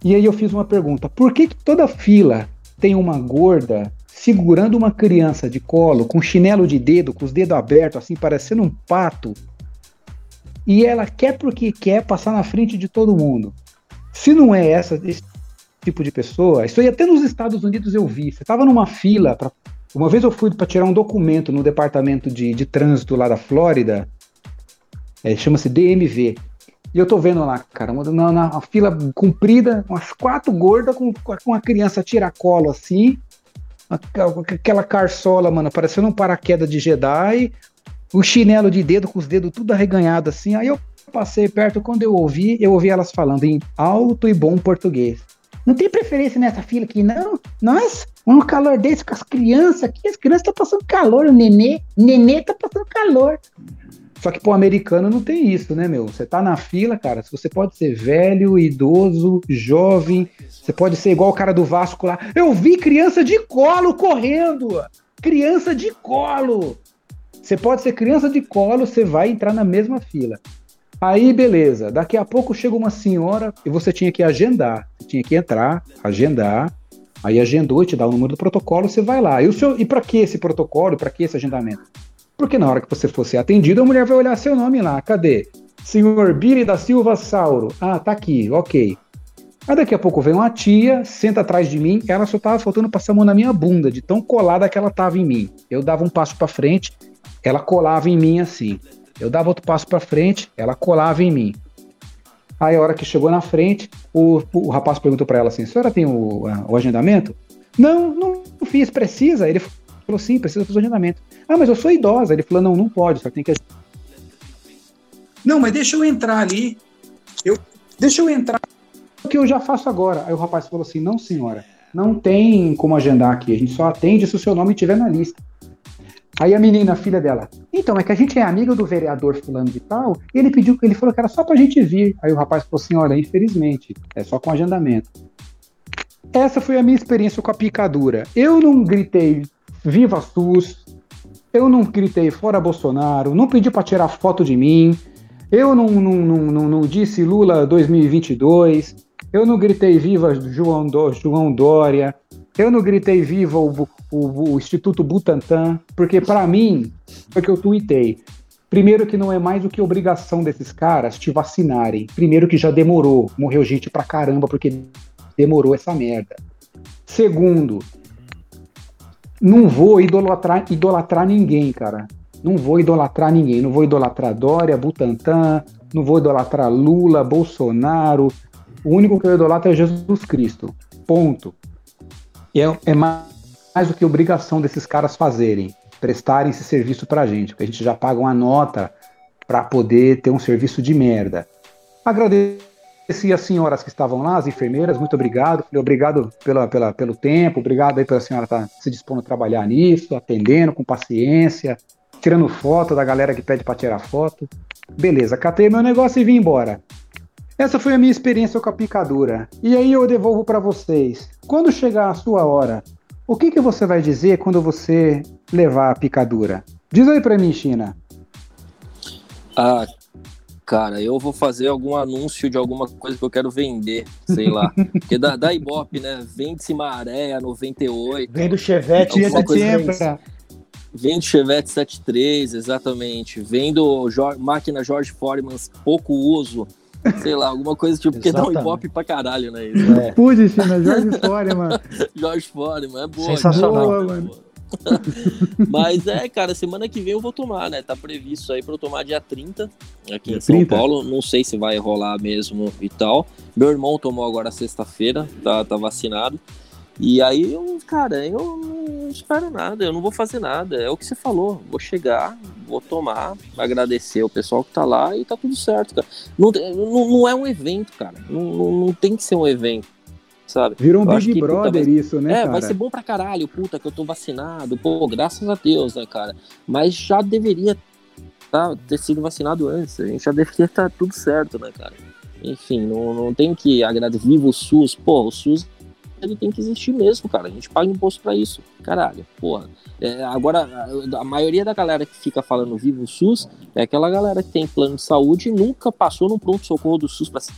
[0.02, 2.48] E aí eu fiz uma pergunta: por que, que toda fila
[2.78, 3.90] tem uma gorda
[4.24, 8.62] segurando uma criança de colo, com chinelo de dedo, com os dedos abertos, assim, parecendo
[8.62, 9.34] um pato?
[10.66, 13.52] E ela quer porque quer passar na frente de todo mundo.
[14.14, 15.22] Se não é essa, esse
[15.84, 18.32] tipo de pessoa, isso aí até nos Estados Unidos eu vi.
[18.32, 19.52] Você estava numa fila para
[19.94, 23.36] uma vez eu fui para tirar um documento no departamento de, de trânsito lá da
[23.36, 24.08] Flórida
[25.22, 26.34] é, chama-se DMV.
[26.94, 31.12] E eu tô vendo lá, cara, uma, na, na fila comprida, umas quatro gordas com,
[31.12, 33.18] com a criança tiracolo assim,
[33.88, 37.52] aquela carçola, mano, parecendo um paraquedas de Jedi,
[38.12, 40.54] o chinelo de dedo com os dedos tudo arreganhado assim.
[40.54, 40.78] Aí eu
[41.12, 45.20] passei perto, quando eu ouvi, eu ouvi elas falando em alto e bom português.
[45.64, 47.40] Não tem preferência nessa fila aqui, não?
[47.62, 51.80] Nós, um calor desse com as crianças aqui, as crianças estão passando calor, o nenê,
[51.96, 53.38] nenê tá passando calor.
[54.24, 56.06] Só que pro americano não tem isso, né, meu?
[56.06, 61.28] Você tá na fila, cara, você pode ser velho, idoso, jovem, você pode ser igual
[61.28, 62.18] o cara do Vasco lá.
[62.34, 64.82] Eu vi criança de colo correndo!
[65.20, 66.78] Criança de colo!
[67.34, 70.40] Você pode ser criança de colo, você vai entrar na mesma fila.
[70.98, 71.92] Aí, beleza.
[71.92, 74.88] Daqui a pouco chega uma senhora e você tinha que agendar.
[74.98, 76.72] Você tinha que entrar, agendar.
[77.22, 79.42] Aí agendou, te dá o número do protocolo, você vai lá.
[79.42, 80.96] E, o seu, e para que esse protocolo?
[80.96, 81.82] Para que esse agendamento?
[82.36, 85.00] Porque na hora que você for ser atendido, a mulher vai olhar seu nome lá.
[85.00, 85.48] Cadê?
[85.84, 87.68] Senhor Billy da Silva Sauro.
[87.80, 88.96] Ah, tá aqui, ok.
[89.66, 92.90] Aí daqui a pouco vem uma tia, senta atrás de mim, ela só tava faltando
[92.90, 95.48] passar a mão na minha bunda, de tão colada que ela tava em mim.
[95.70, 96.92] Eu dava um passo para frente,
[97.42, 98.78] ela colava em mim assim.
[99.18, 101.54] Eu dava outro passo para frente, ela colava em mim.
[102.60, 105.66] Aí a hora que chegou na frente, o, o rapaz perguntou para ela assim: "A
[105.66, 107.34] senhora tem o, o agendamento?"
[107.78, 109.48] "Não, não fiz, precisa".
[109.48, 111.22] Ele falou: "Sim, precisa do agendamento".
[111.48, 112.32] Ah, mas eu sou idosa.
[112.32, 113.54] Ele falou: não, não pode, só tem que.
[115.44, 116.78] Não, mas deixa eu entrar ali.
[117.44, 117.58] Eu,
[117.98, 118.60] deixa eu entrar.
[119.22, 120.24] O que eu já faço agora.
[120.26, 123.54] Aí o rapaz falou assim: não, senhora, não tem como agendar aqui.
[123.54, 125.42] A gente só atende se o seu nome estiver na lista.
[126.40, 129.36] Aí a menina, a filha dela, então, é que a gente é amigo do vereador
[129.36, 132.16] fulano de tal, e ele pediu, ele falou que era só pra gente vir.
[132.20, 135.08] Aí o rapaz falou assim, olha, infelizmente, é só com agendamento.
[136.32, 138.24] Essa foi a minha experiência com a picadura.
[138.34, 139.42] Eu não gritei,
[139.84, 140.83] viva SUS,
[141.54, 144.98] eu não gritei fora Bolsonaro, não pedi para tirar foto de mim,
[145.52, 148.96] eu não, não, não, não, disse Lula 2022,
[149.32, 152.12] eu não gritei viva João, João Dória,
[152.58, 156.92] eu não gritei viva o, o, o Instituto Butantan, porque para mim,
[157.30, 158.18] foi que eu tuitei.
[158.68, 162.08] Primeiro que não é mais do que obrigação desses caras te vacinarem.
[162.16, 164.82] Primeiro que já demorou, morreu gente pra caramba porque
[165.38, 166.34] demorou essa merda.
[167.06, 167.78] Segundo,
[169.44, 172.08] não vou idolatrar, idolatrar ninguém, cara.
[172.42, 173.60] Não vou idolatrar ninguém.
[173.60, 178.32] Não vou idolatrar Dória, Butantan, não vou idolatrar Lula, Bolsonaro.
[178.82, 180.74] O único que eu idolatro é Jesus Cristo.
[181.06, 181.54] Ponto.
[182.54, 183.24] E é, é mais,
[183.74, 187.84] mais do que obrigação desses caras fazerem, prestarem esse serviço pra gente, porque a gente
[187.84, 188.90] já paga uma nota
[189.46, 191.46] para poder ter um serviço de merda.
[192.02, 192.73] Agradeço
[193.04, 195.62] Agradeci as senhoras que estavam lá, as enfermeiras, muito obrigado.
[195.64, 199.22] Falei, obrigado pela, pela, pelo tempo, obrigado aí pela senhora estar tá se dispondo a
[199.22, 201.76] trabalhar nisso, atendendo com paciência,
[202.20, 204.48] tirando foto da galera que pede para tirar foto.
[204.98, 206.80] Beleza, catei meu negócio e vim embora.
[207.58, 209.48] Essa foi a minha experiência com a picadura.
[209.62, 211.28] E aí eu devolvo para vocês.
[211.46, 212.82] Quando chegar a sua hora,
[213.26, 216.64] o que, que você vai dizer quando você levar a picadura?
[216.90, 217.96] Diz aí para mim, China.
[219.56, 219.86] Ah,
[220.66, 224.72] Cara, eu vou fazer algum anúncio de alguma coisa que eu quero vender, sei lá.
[224.92, 226.26] Porque da, da Ibope, né?
[226.34, 228.32] Vende-se Maré 98.
[228.32, 230.18] Vende o Chevette sempre.
[230.94, 233.42] Vende Chevette 73, exatamente.
[233.42, 234.08] Vendo
[234.38, 236.66] máquina Jorge Foreman pouco uso,
[237.20, 239.66] Sei lá, alguma coisa tipo, porque dá um ibope pra caralho, né?
[239.66, 239.92] Isso.
[239.92, 240.12] É.
[240.12, 241.80] Pude, China, Jorge Foreman.
[242.14, 243.26] Jorge Foreman, é boa.
[243.26, 243.84] Sensacional.
[243.84, 244.28] Boa, mano.
[244.28, 244.44] boa.
[245.68, 247.82] Mas é, cara, semana que vem eu vou tomar, né?
[247.82, 249.70] Tá previsto aí pra eu tomar dia 30
[250.12, 250.74] aqui Dia em São 30?
[250.74, 251.02] Paulo.
[251.02, 253.26] Não sei se vai rolar mesmo e tal.
[253.56, 256.38] Meu irmão tomou agora sexta-feira, tá, tá vacinado.
[256.98, 260.76] E aí, eu, cara, eu não espero nada, eu não vou fazer nada.
[260.76, 261.60] É o que você falou.
[261.68, 266.06] Vou chegar, vou tomar, agradecer o pessoal que tá lá e tá tudo certo, cara.
[266.38, 268.14] Não, não, não é um evento, cara.
[268.30, 269.88] Não, não, não tem que ser um evento,
[270.46, 270.76] sabe?
[270.78, 272.52] Virou um Eu Big que, puta, Brother vai- isso, né, é, cara?
[272.52, 274.76] vai ser bom pra caralho, puta, que eu tô vacinado.
[274.76, 276.34] Pô, graças a Deus, né, cara?
[276.66, 277.76] Mas já deveria
[278.50, 279.98] tá, ter sido vacinado antes.
[280.00, 281.92] A gente já deveria estar tudo certo, né, cara?
[282.42, 284.26] Enfim, não, não tem que agradecer.
[284.26, 284.94] Viva o SUS.
[284.94, 285.66] Pô, o SUS
[286.20, 287.48] ele tem que existir mesmo, cara.
[287.48, 288.62] A gente paga imposto pra isso.
[288.82, 289.68] Caralho, porra.
[290.00, 290.60] É, agora,
[291.12, 294.50] a, a maioria da galera que fica falando viva o SUS é aquela galera que
[294.50, 297.52] tem plano de saúde e nunca passou no pronto-socorro do SUS pra ser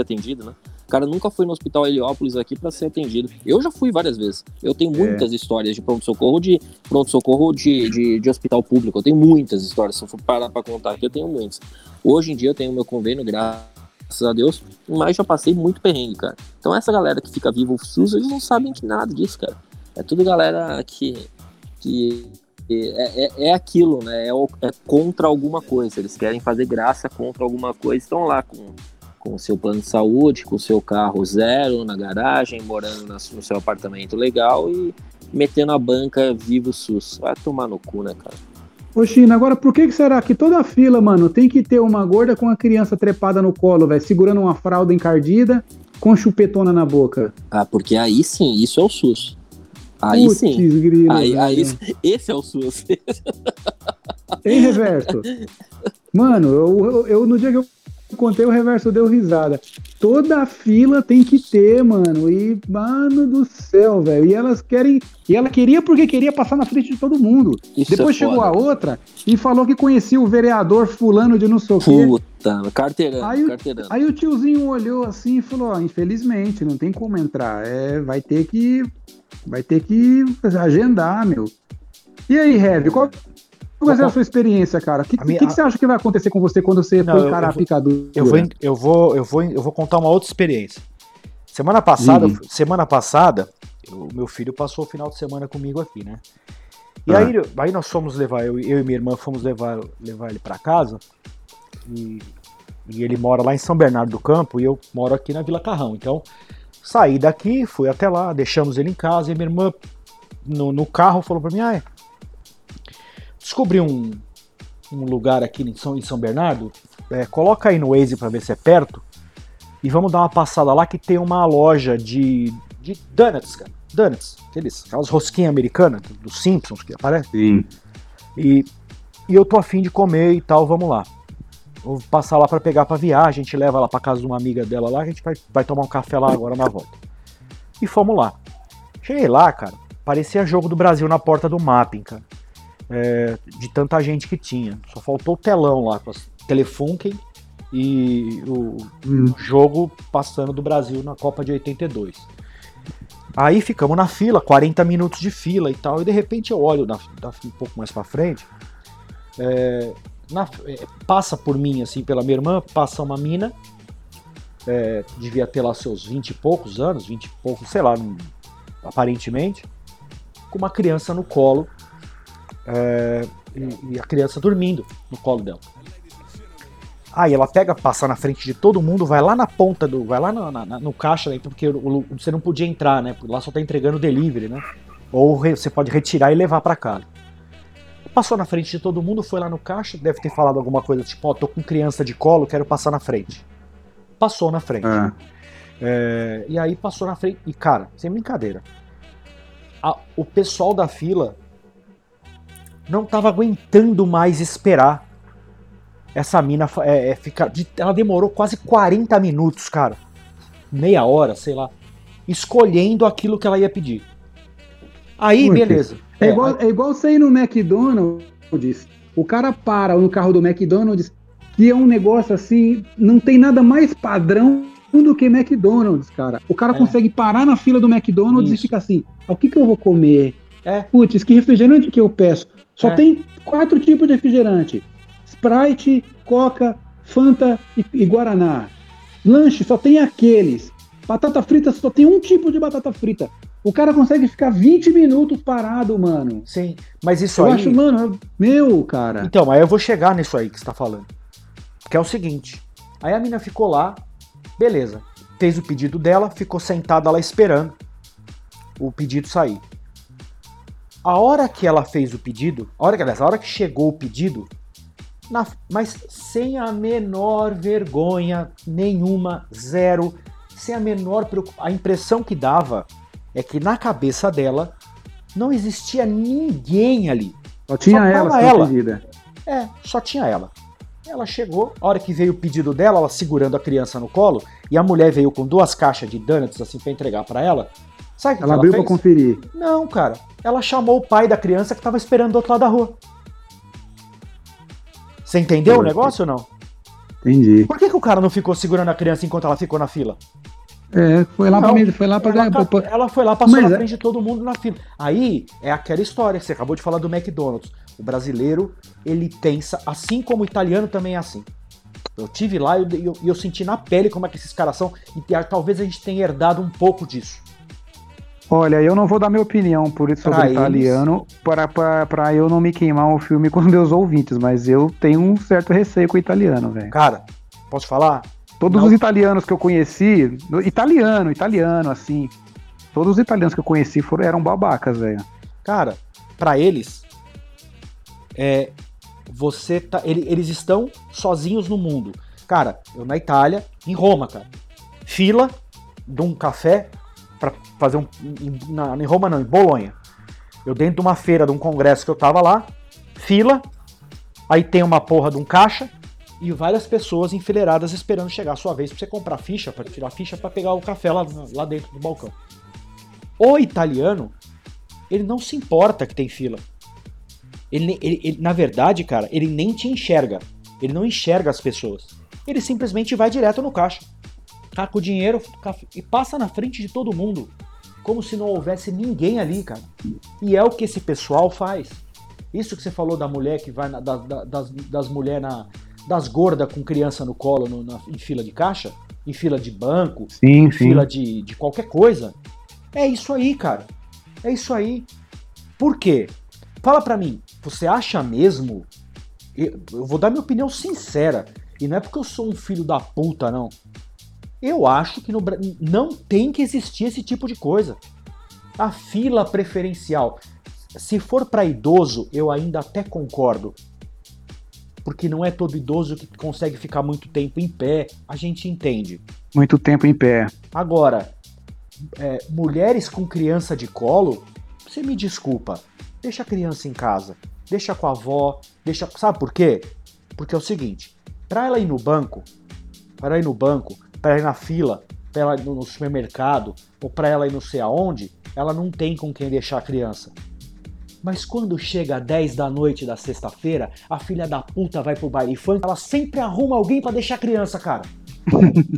[0.00, 0.54] atendido, né?
[0.88, 3.28] O cara nunca foi no hospital Heliópolis aqui pra ser atendido.
[3.44, 4.42] Eu já fui várias vezes.
[4.62, 6.58] Eu tenho muitas histórias de pronto-socorro, de
[6.88, 8.98] pronto-socorro de, de, de hospital público.
[8.98, 9.96] Eu tenho muitas histórias.
[9.96, 11.60] Se eu for parar pra contar aqui, eu tenho muitas.
[12.02, 16.16] Hoje em dia eu tenho meu convênio, graças a Deus, mas já passei muito perrengue,
[16.16, 16.36] cara.
[16.58, 19.58] Então essa galera que fica viva o SUS, eles não sabem que nada disso, cara.
[19.94, 21.18] É tudo galera que,
[21.80, 22.26] que
[22.70, 24.26] é, é, é aquilo, né?
[24.26, 26.00] É, é contra alguma coisa.
[26.00, 28.02] Eles querem fazer graça contra alguma coisa.
[28.02, 28.74] Estão lá com
[29.18, 33.42] com o seu plano de saúde, com o seu carro zero na garagem, morando no
[33.42, 34.94] seu apartamento legal e
[35.32, 37.18] metendo a banca vivo SUS.
[37.20, 38.34] Vai tomar no cu, né, cara?
[38.94, 42.04] Ô, China, agora por que, que será que toda fila, mano, tem que ter uma
[42.04, 45.64] gorda com a criança trepada no colo, velho, segurando uma fralda encardida
[46.00, 47.32] com chupetona na boca?
[47.50, 49.36] Ah, porque aí sim, isso é o SUS.
[50.00, 50.56] Aí sim.
[50.80, 51.64] grilo, Aí, aí,
[52.02, 52.84] esse é o SUS.
[54.44, 55.20] Em reverso.
[56.12, 57.66] Mano, eu, eu, eu- no dia que eu
[58.16, 59.60] contei, o reverso deu risada.
[60.00, 62.30] Toda fila tem que ter, mano.
[62.30, 64.24] E, mano do céu, velho.
[64.26, 65.00] E elas querem.
[65.28, 67.56] E ela queria porque queria passar na frente de todo mundo.
[67.76, 71.58] Isso Depois é chegou a outra e falou que conhecia o vereador fulano de não
[71.58, 72.06] sei o quê.
[72.06, 73.88] Puta, carteirando, Aí, o- carteirando.
[73.90, 77.66] aí o tiozinho olhou assim e falou: ó, infelizmente, não tem como entrar.
[77.66, 78.82] É, vai ter que.
[79.46, 80.24] Vai ter que
[80.58, 81.44] agendar, meu.
[82.28, 83.10] E aí, Heavy, qual
[83.86, 85.02] vai ser a sua experiência, cara?
[85.02, 87.02] O que, A minha- que que você acha que vai acontecer com você quando você
[87.02, 88.10] Não, for eu- encarar eu a vou- picadura?
[88.14, 90.82] Eu vou, eu vou, eu vou, eu vou contar uma outra experiência.
[91.46, 92.36] Semana passada, Uhum.
[92.48, 93.48] semana passada,
[93.90, 96.18] o meu filho passou o final de semana comigo aqui, né?
[97.06, 97.18] E Ah.
[97.18, 100.58] aí, aí nós fomos levar, eu, eu e minha irmã fomos levar, levar ele pra
[100.58, 100.98] casa.
[101.88, 102.18] E,
[102.88, 105.58] e ele mora lá em São Bernardo do Campo e eu moro aqui na Vila
[105.60, 105.94] Carrão.
[105.94, 106.22] Então,
[106.82, 109.72] saí daqui, fui até lá, deixamos ele em casa e minha irmã
[110.46, 111.82] no, no carro falou pra mim: ah, é,
[113.48, 114.10] descobri um,
[114.92, 116.70] um lugar aqui em São, em São Bernardo,
[117.10, 119.02] é, coloca aí no Waze pra ver se é perto
[119.82, 123.70] e vamos dar uma passada lá que tem uma loja de, de donuts, cara.
[123.94, 127.30] Donuts, aqueles, aquelas rosquinhas americanas do- dos Simpsons que aparecem.
[127.30, 127.64] Sim.
[128.36, 128.64] E,
[129.26, 131.04] e eu tô afim de comer e tal, vamos lá.
[131.82, 134.36] Vou passar lá pra pegar pra viagem, a gente leva ela pra casa de uma
[134.36, 136.98] amiga dela lá, a gente vai, vai tomar um café lá agora na volta.
[137.80, 138.34] E fomos lá.
[139.00, 139.72] Cheguei lá, cara,
[140.04, 142.22] parecia jogo do Brasil na porta do mapping, cara.
[142.90, 144.78] É, de tanta gente que tinha.
[144.94, 147.12] Só faltou o telão lá com as Telefunken
[147.72, 149.34] e o, Hum.
[149.36, 152.16] jogo passando do Brasil na Copa de 82.
[153.36, 156.86] Aí ficamos na fila, 40 minutos de fila e tal, e de repente eu olho
[156.86, 158.44] na, na- um pouco mais pra frente,
[159.38, 159.92] é,
[160.30, 163.52] na- é, passa por mim, assim, pela minha irmã, passa uma mina,
[164.66, 167.94] é, devia ter lá seus 20 e poucos anos, 20 e poucos, sei lá,
[168.82, 169.62] aparentemente,
[170.50, 171.68] com uma criança no colo,
[172.68, 175.58] é, e, e a criança dormindo no colo dela.
[177.12, 180.04] Aí ela pega, passa na frente de todo mundo, vai lá na ponta do.
[180.04, 183.14] Vai lá na- na- no caixa, né, porque o- você não podia entrar, né?
[183.14, 184.62] Porque lá só tá entregando delivery, né?
[185.10, 187.04] Ou re- você pode retirar e levar pra casa.
[188.14, 191.02] Passou na frente de todo mundo, foi lá no caixa, deve ter falado alguma coisa
[191.02, 193.44] tipo, ó, tô com criança de colo, quero passar na frente.
[194.18, 194.86] Passou na frente.
[194.86, 195.12] Ah,
[195.80, 197.38] É, e aí passou na frente.
[197.46, 198.62] E, cara, sem brincadeira.
[199.82, 201.36] a- o pessoal da fila
[202.88, 205.06] não tava aguentando mais esperar
[206.14, 207.52] essa mina é, é, ficar.
[207.76, 209.96] ela demorou quase 40 minutos, cara.
[210.72, 211.70] Meia hora, sei lá.
[212.26, 214.02] Escolhendo aquilo que ela ia pedir.
[215.18, 215.58] Aí, Putz.
[215.60, 215.96] beleza.
[216.20, 220.46] é, É, igual, é igual você ir no McDonald's, o cara para no carro do
[220.46, 221.12] McDonald's,
[221.56, 226.40] que é um negócio assim, não tem nada mais padrão do que McDonald's, cara.
[226.48, 226.78] O cara É.
[226.78, 228.62] consegue parar na fila do McDonald's e Isso.
[228.62, 230.34] fica assim, "Ah, o que que eu vou comer?
[230.64, 230.82] É.
[230.82, 232.46] Putz, que refrigerante que eu peço?
[232.78, 232.94] Só É.
[232.94, 234.82] tem quatro tipos de refrigerante.
[235.26, 238.68] Sprite, Coca, Fanta e, e Guaraná.
[239.24, 240.72] Lanche só tem aqueles.
[241.06, 243.30] Batata frita só tem um tipo de batata frita.
[243.64, 246.42] O cara consegue ficar 20 minutos parado, mano.
[246.44, 247.52] Sim, mas isso Eu aí.
[247.54, 249.24] acho, mano, meu, cara.
[249.24, 251.06] Então, aí eu vou chegar nisso aí que você tá falando.
[251.90, 252.62] Que é o seguinte.
[253.02, 253.94] Aí a mina ficou lá,
[254.58, 255.02] beleza.
[255.40, 257.72] Fez o pedido dela, ficou sentada lá esperando
[258.78, 259.58] o pedido sair.
[261.08, 263.88] A hora que ela fez o pedido, a hora que, aliás, a hora que chegou
[263.88, 264.46] o pedido,
[265.30, 270.14] na- mas sem a menor vergonha nenhuma, zero,
[270.54, 271.64] sem a menor preocupação.
[271.64, 272.86] A impressão que dava
[273.34, 274.74] é que na cabeça dela
[275.34, 277.34] não existia ninguém ali.
[277.66, 278.66] Só tinha só ela, ela.
[278.66, 279.02] pedida.
[279.46, 280.50] É, só tinha ela.
[281.06, 284.42] Ela chegou, a hora que veio o pedido dela, ela segurando a criança no colo,
[284.70, 287.70] e a mulher veio com duas caixas de donuts assim pra entregar pra ela.
[288.18, 288.88] Sabe o que Ela que abriu pra fez?
[288.88, 289.38] conferir.
[289.54, 290.14] Não, cara.
[290.44, 292.98] Ela chamou o pai da criança que tava esperando do outro lado da rua.
[295.24, 295.96] Você entendeu o Perfeito.
[295.96, 296.46] negócio ou não?
[297.20, 297.64] Entendi.
[297.66, 300.16] Por que, que o cara não ficou segurando a criança enquanto ela ficou na fila?
[300.92, 302.86] É, foi lá pra Não, mim, foi lá pra ela, ganhar.
[302.90, 304.76] ela foi lá, passou Mas na é- frente de todo mundo na fila.
[304.98, 307.70] Aí é aquela história que você acabou de falar do McDonald's.
[307.98, 311.44] O brasileiro, ele pensa, assim como o italiano também é assim.
[312.16, 314.76] Eu tive lá e eu, eu, eu senti na pele como é que esses caras
[314.76, 317.38] são, e talvez a gente tenha herdado um pouco disso.
[318.50, 322.34] Olha, eu não vou dar minha opinião por isso sobre Pra italiano, para, para, para
[322.34, 325.72] eu não me queimar o filme com os meus ouvintes, mas eu tenho um certo
[325.72, 326.90] receio com o italiano, velho.
[326.90, 327.24] Cara,
[327.70, 328.22] posso falar?
[328.58, 328.88] Todos Não.
[328.88, 332.28] os italianos que eu conheci, no- italiano, italiano, assim,
[332.94, 335.22] todos os italianos que eu conheci foram, eram babacas, velho.
[335.62, 335.96] Cara,
[336.38, 337.02] pra eles,
[338.34, 338.70] é,
[339.30, 342.12] você tá, ele- eles estão sozinhos no mundo.
[342.46, 344.46] Cara, eu na Itália, em Roma, cara,
[345.04, 345.50] fila
[346.06, 346.88] de um café
[347.38, 349.94] pra fazer um em, na- em Roma não, em Bolonha.
[350.66, 352.66] Eu dentro de uma feira, de um congresso que eu tava lá,
[353.14, 353.62] fila,
[354.48, 355.88] aí tem uma porra de um caixa
[356.40, 360.10] e várias pessoas enfileiradas esperando chegar a sua vez pra você comprar ficha, pra tirar
[360.10, 362.30] ficha pra pegar o café lá, lá dentro do balcão.
[363.38, 364.32] O italiano,
[365.10, 366.58] ele não se importa que tem fila.
[367.70, 370.38] Ele, ele- ele- na verdade, cara, ele nem te enxerga.
[370.80, 372.06] Ele não enxerga as pessoas.
[372.46, 374.00] Ele simplesmente vai direto no caixa.
[374.78, 375.42] Taca o dinheiro
[375.92, 377.50] e passa na frente de todo mundo.
[378.00, 379.80] Como se não houvesse ninguém ali, cara.
[380.40, 381.88] E é o que esse pessoal faz.
[382.54, 385.66] Isso que você falou da mulher que vai na- da- da- das, das mulheres na.
[386.06, 388.92] das gordas com criança no colo no- na- em fila de caixa,
[389.26, 392.32] em fila de banco, Sim, em fila de, de qualquer coisa.
[392.94, 393.84] É isso aí, cara.
[394.44, 395.04] É isso aí.
[395.76, 396.28] Por quê?
[396.84, 398.86] Fala pra mim, você acha mesmo?
[399.56, 401.46] Eu, eu vou dar minha opinião sincera.
[401.80, 403.68] E não é porque eu sou um filho da puta, não.
[404.60, 405.40] Eu acho que no
[405.80, 407.96] não tem que existir esse tipo de coisa.
[408.78, 410.38] A fila preferencial.
[410.96, 413.74] Se for pra idoso, eu ainda até concordo.
[415.04, 418.08] Porque não é todo idoso que consegue ficar muito tempo em pé.
[418.26, 419.20] A gente entende.
[419.54, 420.46] Muito tempo em pé.
[420.74, 421.32] Agora,
[422.18, 424.44] é, mulheres com criança de colo,
[424.86, 425.80] você me desculpa,
[426.20, 427.36] deixa a criança em casa,
[427.68, 429.08] deixa com a avó, deixa.
[429.16, 429.80] Sabe por quê?
[430.36, 431.16] Porque é o seguinte:
[431.48, 432.42] para ela ir no banco,
[433.16, 435.02] para ir no banco, para ir na fila,
[435.32, 439.16] para ela ir no supermercado, ou para ela ir não sei aonde, ela não tem
[439.16, 440.32] com quem deixar a criança.
[441.22, 445.56] Mas quando chega 10 da noite da sexta-feira, a filha da puta vai pro baile
[445.56, 448.02] funk, ela sempre arruma alguém pra deixar a criança, cara.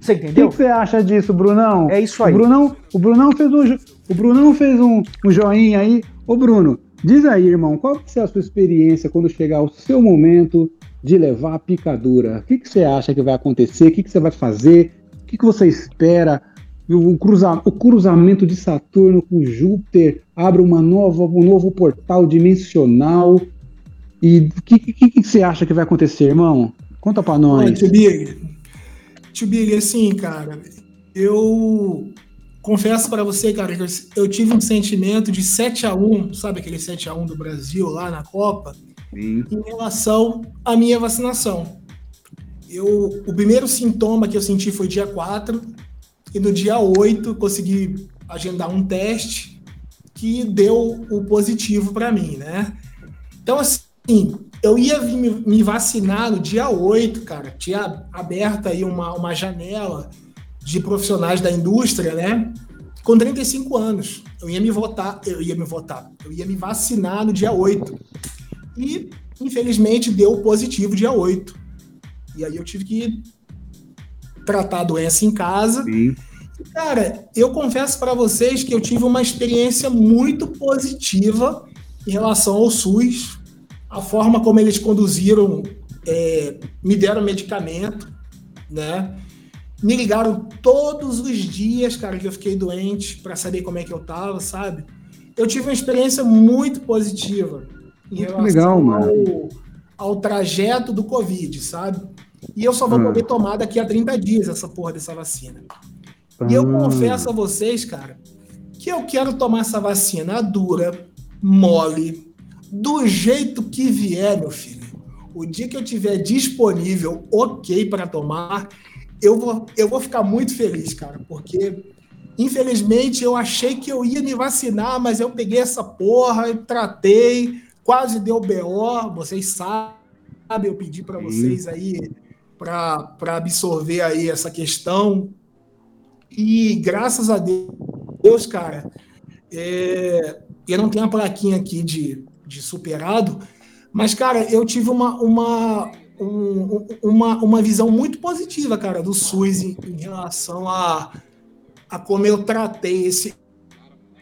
[0.00, 0.48] Você O que, entendeu?
[0.48, 1.90] que você acha disso, Brunão?
[1.90, 2.32] É isso aí.
[2.32, 3.76] O Brunão, o Brunão fez um,
[4.08, 6.02] o Brunão fez um, um joinha aí.
[6.26, 10.00] Ô, Bruno, diz aí, irmão, qual que é a sua experiência quando chegar o seu
[10.00, 10.70] momento
[11.02, 12.38] de levar a picadura?
[12.38, 13.88] O que, que você acha que vai acontecer?
[13.88, 14.92] O que, que você vai fazer?
[15.22, 16.42] O que, que você espera?
[16.88, 23.40] O, cruza- o cruzamento de Saturno com Júpiter abre uma nova, um novo portal dimensional.
[24.22, 26.72] E o que, que, que você acha que vai acontecer, irmão?
[27.00, 27.78] Conta pra nós.
[27.78, 28.36] Tio Big,
[29.32, 30.58] Tio Big, assim, cara,
[31.14, 32.08] eu
[32.60, 33.86] confesso pra você, cara, que eu,
[34.16, 37.88] eu tive um sentimento de 7 a 1 sabe aquele 7 a 1 do Brasil
[37.88, 38.74] lá na Copa,
[39.12, 39.44] Sim.
[39.50, 41.80] em relação à minha vacinação.
[42.68, 45.60] Eu, o primeiro sintoma que eu senti foi dia 4,
[46.32, 49.60] e no dia 8 consegui agendar um teste
[50.14, 52.76] que deu o positivo para mim, né?
[53.42, 57.50] Então, assim, eu ia me- me vacinar no dia 8, cara.
[57.58, 60.08] Tinha aberto aí uma, uma janela
[60.62, 62.52] de profissionais da indústria, né?
[63.02, 64.22] Com 35 anos.
[64.40, 67.98] Eu ia me votar, eu ia me votar, eu ia me vacinar no dia 8.
[68.80, 69.10] E,
[69.40, 71.54] infelizmente, deu positivo dia 8.
[72.36, 73.22] E aí eu tive que
[74.46, 75.84] tratar a doença em casa.
[75.84, 76.16] Sim.
[76.72, 81.66] Cara, eu confesso para vocês que eu tive uma experiência muito positiva
[82.06, 83.38] em relação ao SUS,
[83.88, 85.62] a forma como eles conduziram
[86.06, 88.10] é, me deram medicamento,
[88.70, 89.18] né?
[89.82, 93.92] Me ligaram todos os dias, cara, que eu fiquei doente para saber como é que
[93.92, 94.84] eu tava, sabe?
[95.36, 97.66] Eu tive uma experiência muito positiva
[98.10, 99.48] Muito legal, mano.
[99.96, 102.00] ao, ao trajeto do Covid, sabe?
[102.56, 103.04] E eu só vou Ah.
[103.04, 105.62] poder tomar daqui a 30 dias essa porra dessa vacina.
[106.48, 106.80] E eu Ah.
[106.84, 108.18] confesso a vocês, cara,
[108.78, 111.06] que eu quero tomar essa vacina dura,
[111.42, 112.32] mole,
[112.72, 114.80] do jeito que vier, meu filho.
[115.34, 118.68] O dia que eu tiver disponível, ok para tomar,
[119.22, 121.84] eu vou, eu vou ficar muito feliz, cara, porque
[122.38, 128.20] infelizmente eu achei que eu ia me vacinar, mas eu peguei essa porra, tratei, quase
[128.20, 129.94] deu BO, vocês sabem,
[130.64, 132.10] eu pedi para vocês aí
[132.58, 135.30] para absorver aí essa questão.
[136.30, 138.90] E graças a Deus, cara,
[139.52, 143.38] é, eu não tenho a plaquinha aqui de, de superado,
[143.92, 149.62] mas, cara, eu tive uma, uma, um- uma, uma visão muito positiva, cara, do SUS
[149.62, 151.10] em, em relação a,
[151.88, 153.34] a como eu tratei esse,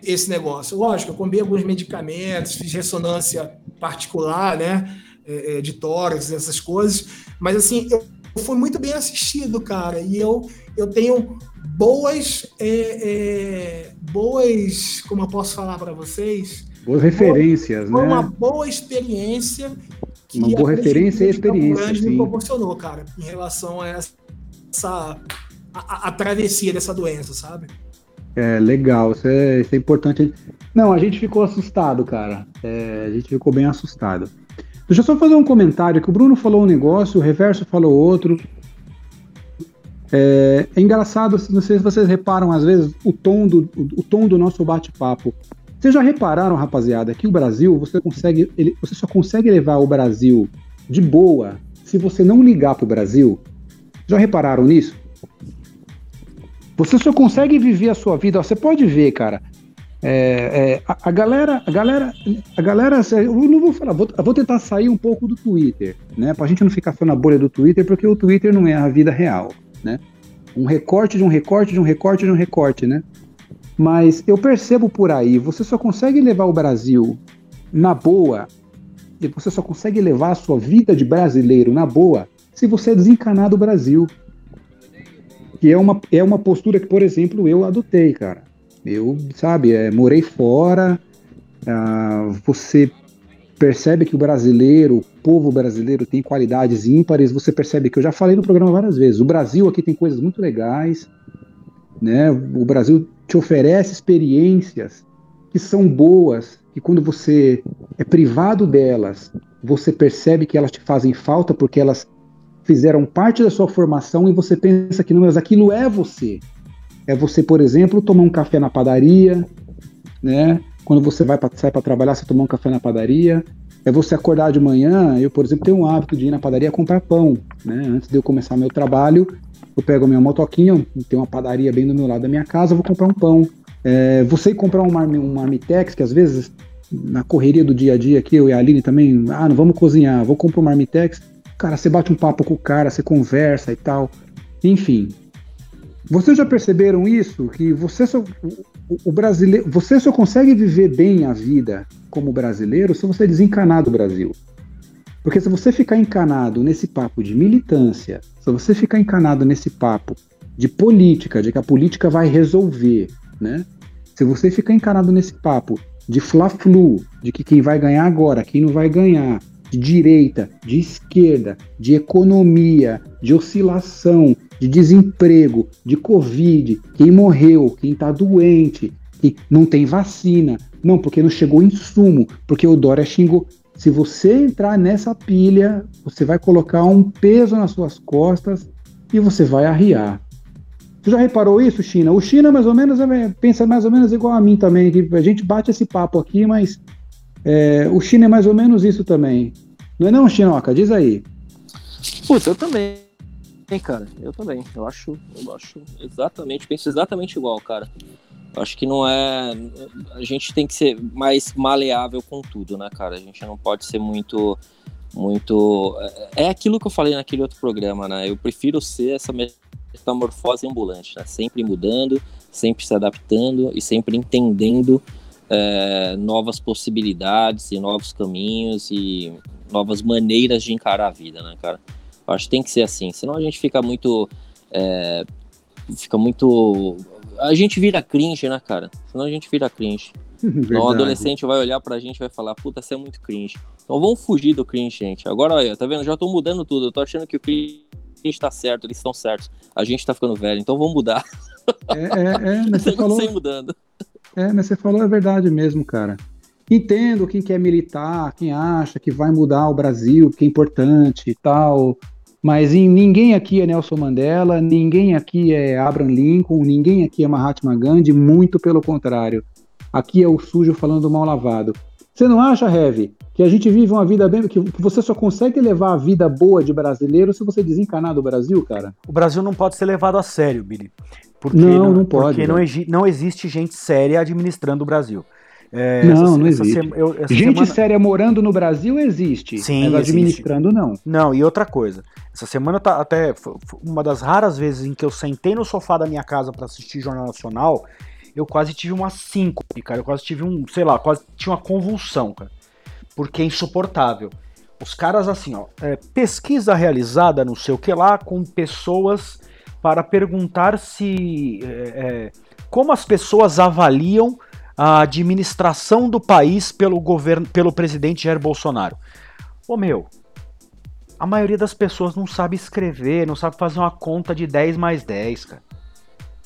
[0.02, 0.76] esse negócio.
[0.76, 7.06] Lógico, eu comi alguns medicamentos, fiz ressonância particular, né, é, é, de tórax, essas coisas,
[7.40, 8.04] mas, assim, eu
[8.42, 11.38] fui muito bem assistido, cara, e eu, eu tenho
[11.76, 18.30] boas, é, é, boas, como eu posso falar para vocês, Boas referências, foi uma né?
[18.38, 19.70] boa experiência
[20.26, 22.10] que Uma boa referência e experiência, Grande sim.
[22.10, 24.10] me proporcionou, cara, em relação a essa
[24.72, 25.16] a,
[25.74, 27.66] a- a travessia dessa doença, sabe?
[28.38, 30.32] É legal, isso é, isso é importante.
[30.72, 32.46] Não, a gente ficou assustado, cara.
[32.62, 34.30] É, a gente ficou bem assustado.
[34.86, 37.92] Deixa eu só fazer um comentário, que o Bruno falou um negócio, o Reverso falou
[37.92, 38.38] outro.
[40.12, 44.02] É, é engraçado, não sei se vocês reparam, às vezes, o tom do, o, o
[44.04, 45.34] tom do nosso bate-papo.
[45.80, 49.86] Vocês já repararam, rapaziada, que o Brasil, você consegue, ele, você só consegue levar o
[49.86, 50.48] Brasil
[50.88, 53.36] de boa se você não ligar pro Brasil?
[54.06, 54.94] Já repararam nisso?
[56.78, 58.38] Você só consegue viver a sua vida.
[58.38, 59.42] ó, Você pode ver, cara.
[60.00, 62.12] é, é, a, a galera, a galera,
[62.56, 63.00] a galera.
[63.12, 63.92] Eu não vou falar.
[63.92, 66.32] Vou, vou tentar sair um pouco do Twitter, né?
[66.32, 68.88] Pra gente não ficar só na bolha do Twitter, porque o Twitter não é a
[68.88, 69.52] vida real,
[69.82, 69.98] né?
[70.56, 73.02] Um recorte de um recorte de um recorte de um recorte, né?
[73.76, 77.16] Mas eu percebo por aí, você só consegue levar o Brasil
[77.72, 78.48] na boa,
[79.20, 82.94] e você só consegue levar a sua vida de brasileiro na boa se você é
[82.94, 84.06] desencanar do Brasil.
[85.60, 88.42] Que é uma, é uma postura que, por exemplo, eu adotei, cara.
[88.84, 90.98] Eu, sabe, é, morei fora,
[91.66, 92.90] ah, você
[93.58, 98.12] percebe que o brasileiro, o povo brasileiro tem qualidades ímpares, você percebe que eu já
[98.12, 101.08] falei no programa várias vezes, o Brasil aqui tem coisas muito legais,
[102.00, 102.30] né?
[102.30, 105.04] O Brasil te oferece experiências
[105.50, 107.62] que são boas, que quando você
[107.98, 109.32] é privado delas,
[109.62, 112.06] você percebe que elas te fazem falta porque elas
[112.68, 116.38] fizeram parte da sua formação e você pensa que não, mas aquilo é você.
[117.06, 119.42] É você, por exemplo, tomar um café na padaria,
[120.22, 120.60] né?
[120.84, 123.42] Quando você vai pra, sai para trabalhar, você tomar um café na padaria.
[123.86, 125.18] É você acordar de manhã.
[125.18, 127.86] Eu, por exemplo, tenho um hábito de ir na padaria comprar pão, né?
[127.88, 129.26] Antes de eu começar meu trabalho,
[129.74, 132.74] eu pego a minha motoquinha, tem uma padaria bem do meu lado da minha casa,
[132.74, 133.48] vou comprar um pão.
[133.82, 136.52] É, você comprar um, um marmitex, que às vezes
[136.92, 139.78] na correria do dia a dia aqui, eu e a Aline também, ah, não vamos
[139.78, 141.22] cozinhar, vou comprar um marmitex.
[141.58, 144.10] Cara, você bate um papo com o cara, você conversa e tal.
[144.62, 145.08] Enfim.
[146.08, 147.48] Vocês já perceberam isso?
[147.48, 152.94] Que você só, o, o brasileiro, você só consegue viver bem a vida como brasileiro
[152.94, 154.32] se você desencanar do Brasil.
[155.22, 160.14] Porque se você ficar encanado nesse papo de militância, se você ficar encanado nesse papo
[160.56, 163.08] de política, de que a política vai resolver,
[163.40, 163.66] né?
[164.14, 165.78] Se você ficar encanado nesse papo
[166.08, 169.40] de fla-flu, de que quem vai ganhar agora, quem não vai ganhar,
[169.70, 177.92] de direita, de esquerda, de economia, de oscilação, de desemprego, de covid, quem morreu, quem
[177.92, 183.46] está doente, que não tem vacina, não, porque não chegou insumo, porque o Dória xingou.
[183.74, 188.68] Se você entrar nessa pilha, você vai colocar um peso nas suas costas
[189.12, 190.20] e você vai arriar.
[191.00, 192.12] Você já reparou isso, China?
[192.12, 195.08] O China mais ou menos é- pensa mais ou menos igual a mim também, que
[195.14, 196.80] a gente bate esse papo aqui, mas
[197.44, 199.52] é, o China é mais ou menos isso também.
[199.98, 200.74] Não é não, Chinoca?
[200.74, 201.22] Diz aí.
[202.26, 202.96] Putz, eu também,
[203.70, 204.06] hein, cara.
[204.20, 204.62] Eu também.
[204.74, 207.88] Eu acho, eu acho exatamente, penso exatamente igual, cara.
[208.54, 209.56] Eu acho que não é.
[210.12, 213.16] A gente tem que ser mais maleável com tudo, né, cara?
[213.16, 214.58] A gente não pode ser muito.
[215.14, 215.96] Muito.
[216.34, 218.28] É é aquilo que eu falei naquele outro programa, né?
[218.28, 221.24] Eu prefiro ser essa metamorfose ambulante, né?
[221.24, 222.20] Sempre mudando,
[222.52, 225.02] sempre se adaptando e sempre entendendo
[225.50, 229.32] é, novas possibilidades e novos caminhos e,
[229.70, 231.80] novas maneiras de encarar a vida, né, cara?
[232.26, 234.28] Eu acho que tem que ser assim, senão a gente fica muito.
[234.70, 235.24] É,
[235.96, 236.96] fica muito.
[237.38, 238.90] A gente vira cringe, né, cara?
[239.10, 240.12] Senão a gente vira cringe.
[240.40, 243.56] Então o adolescente vai olhar pra gente e vai falar, puta, você é muito cringe.
[243.82, 245.28] Então vamos fugir do cringe, gente.
[245.28, 246.04] Agora, olha, tá vendo?
[246.04, 246.86] Já tô mudando tudo.
[246.86, 247.82] Eu tô achando que o cringe
[248.38, 249.50] tá certo, eles estão certos.
[249.74, 251.24] A gente tá ficando velho, então vamos mudar.
[251.88, 253.32] É, é, é mas você falou.
[253.32, 253.74] mudando.
[254.36, 256.16] É, mas você falou a verdade mesmo, cara.
[256.70, 261.34] Entendo quem quer militar, quem acha que vai mudar o Brasil, que é importante e
[261.34, 261.96] tal.
[262.42, 267.28] Mas em, ninguém aqui é Nelson Mandela, ninguém aqui é Abraham Lincoln, ninguém aqui é
[267.28, 269.42] Mahatma Gandhi, muito pelo contrário.
[269.92, 271.72] Aqui é o sujo falando mal lavado.
[272.14, 274.46] Você não acha, Heavy, que a gente vive uma vida bem.
[274.46, 278.62] que você só consegue levar a vida boa de brasileiro se você desencanar do Brasil,
[278.64, 278.92] cara?
[279.06, 280.90] O Brasil não pode ser levado a sério, Billy.
[281.40, 282.36] Porque não, não, não pode.
[282.36, 282.56] Porque não,
[282.88, 285.24] não existe gente séria administrando o Brasil.
[285.70, 286.72] É, não, essa, não existe.
[286.72, 287.66] Sema, eu, Gente semana...
[287.66, 290.94] séria morando no Brasil existe, Sim, mas administrando não.
[291.04, 292.02] Não, e outra coisa.
[292.32, 293.34] Essa semana tá até
[293.84, 297.00] uma das raras vezes em que eu sentei no sofá da minha casa para assistir
[297.00, 297.84] Jornal Nacional,
[298.34, 300.00] eu quase tive uma síncope, cara.
[300.00, 302.50] Eu quase tive um, sei lá, quase tinha uma convulsão, cara.
[303.14, 304.30] Porque é insuportável.
[304.80, 309.40] Os caras, assim, ó, é, pesquisa realizada, não sei o que lá, com pessoas
[309.82, 311.60] para perguntar se.
[311.62, 312.32] É, é,
[312.70, 314.38] como as pessoas avaliam
[314.76, 318.96] a administração do país pelo governo, pelo presidente Jair Bolsonaro.
[319.66, 320.06] Ô meu,
[321.18, 325.02] a maioria das pessoas não sabe escrever, não sabe fazer uma conta de 10 mais
[325.02, 325.62] 10, cara.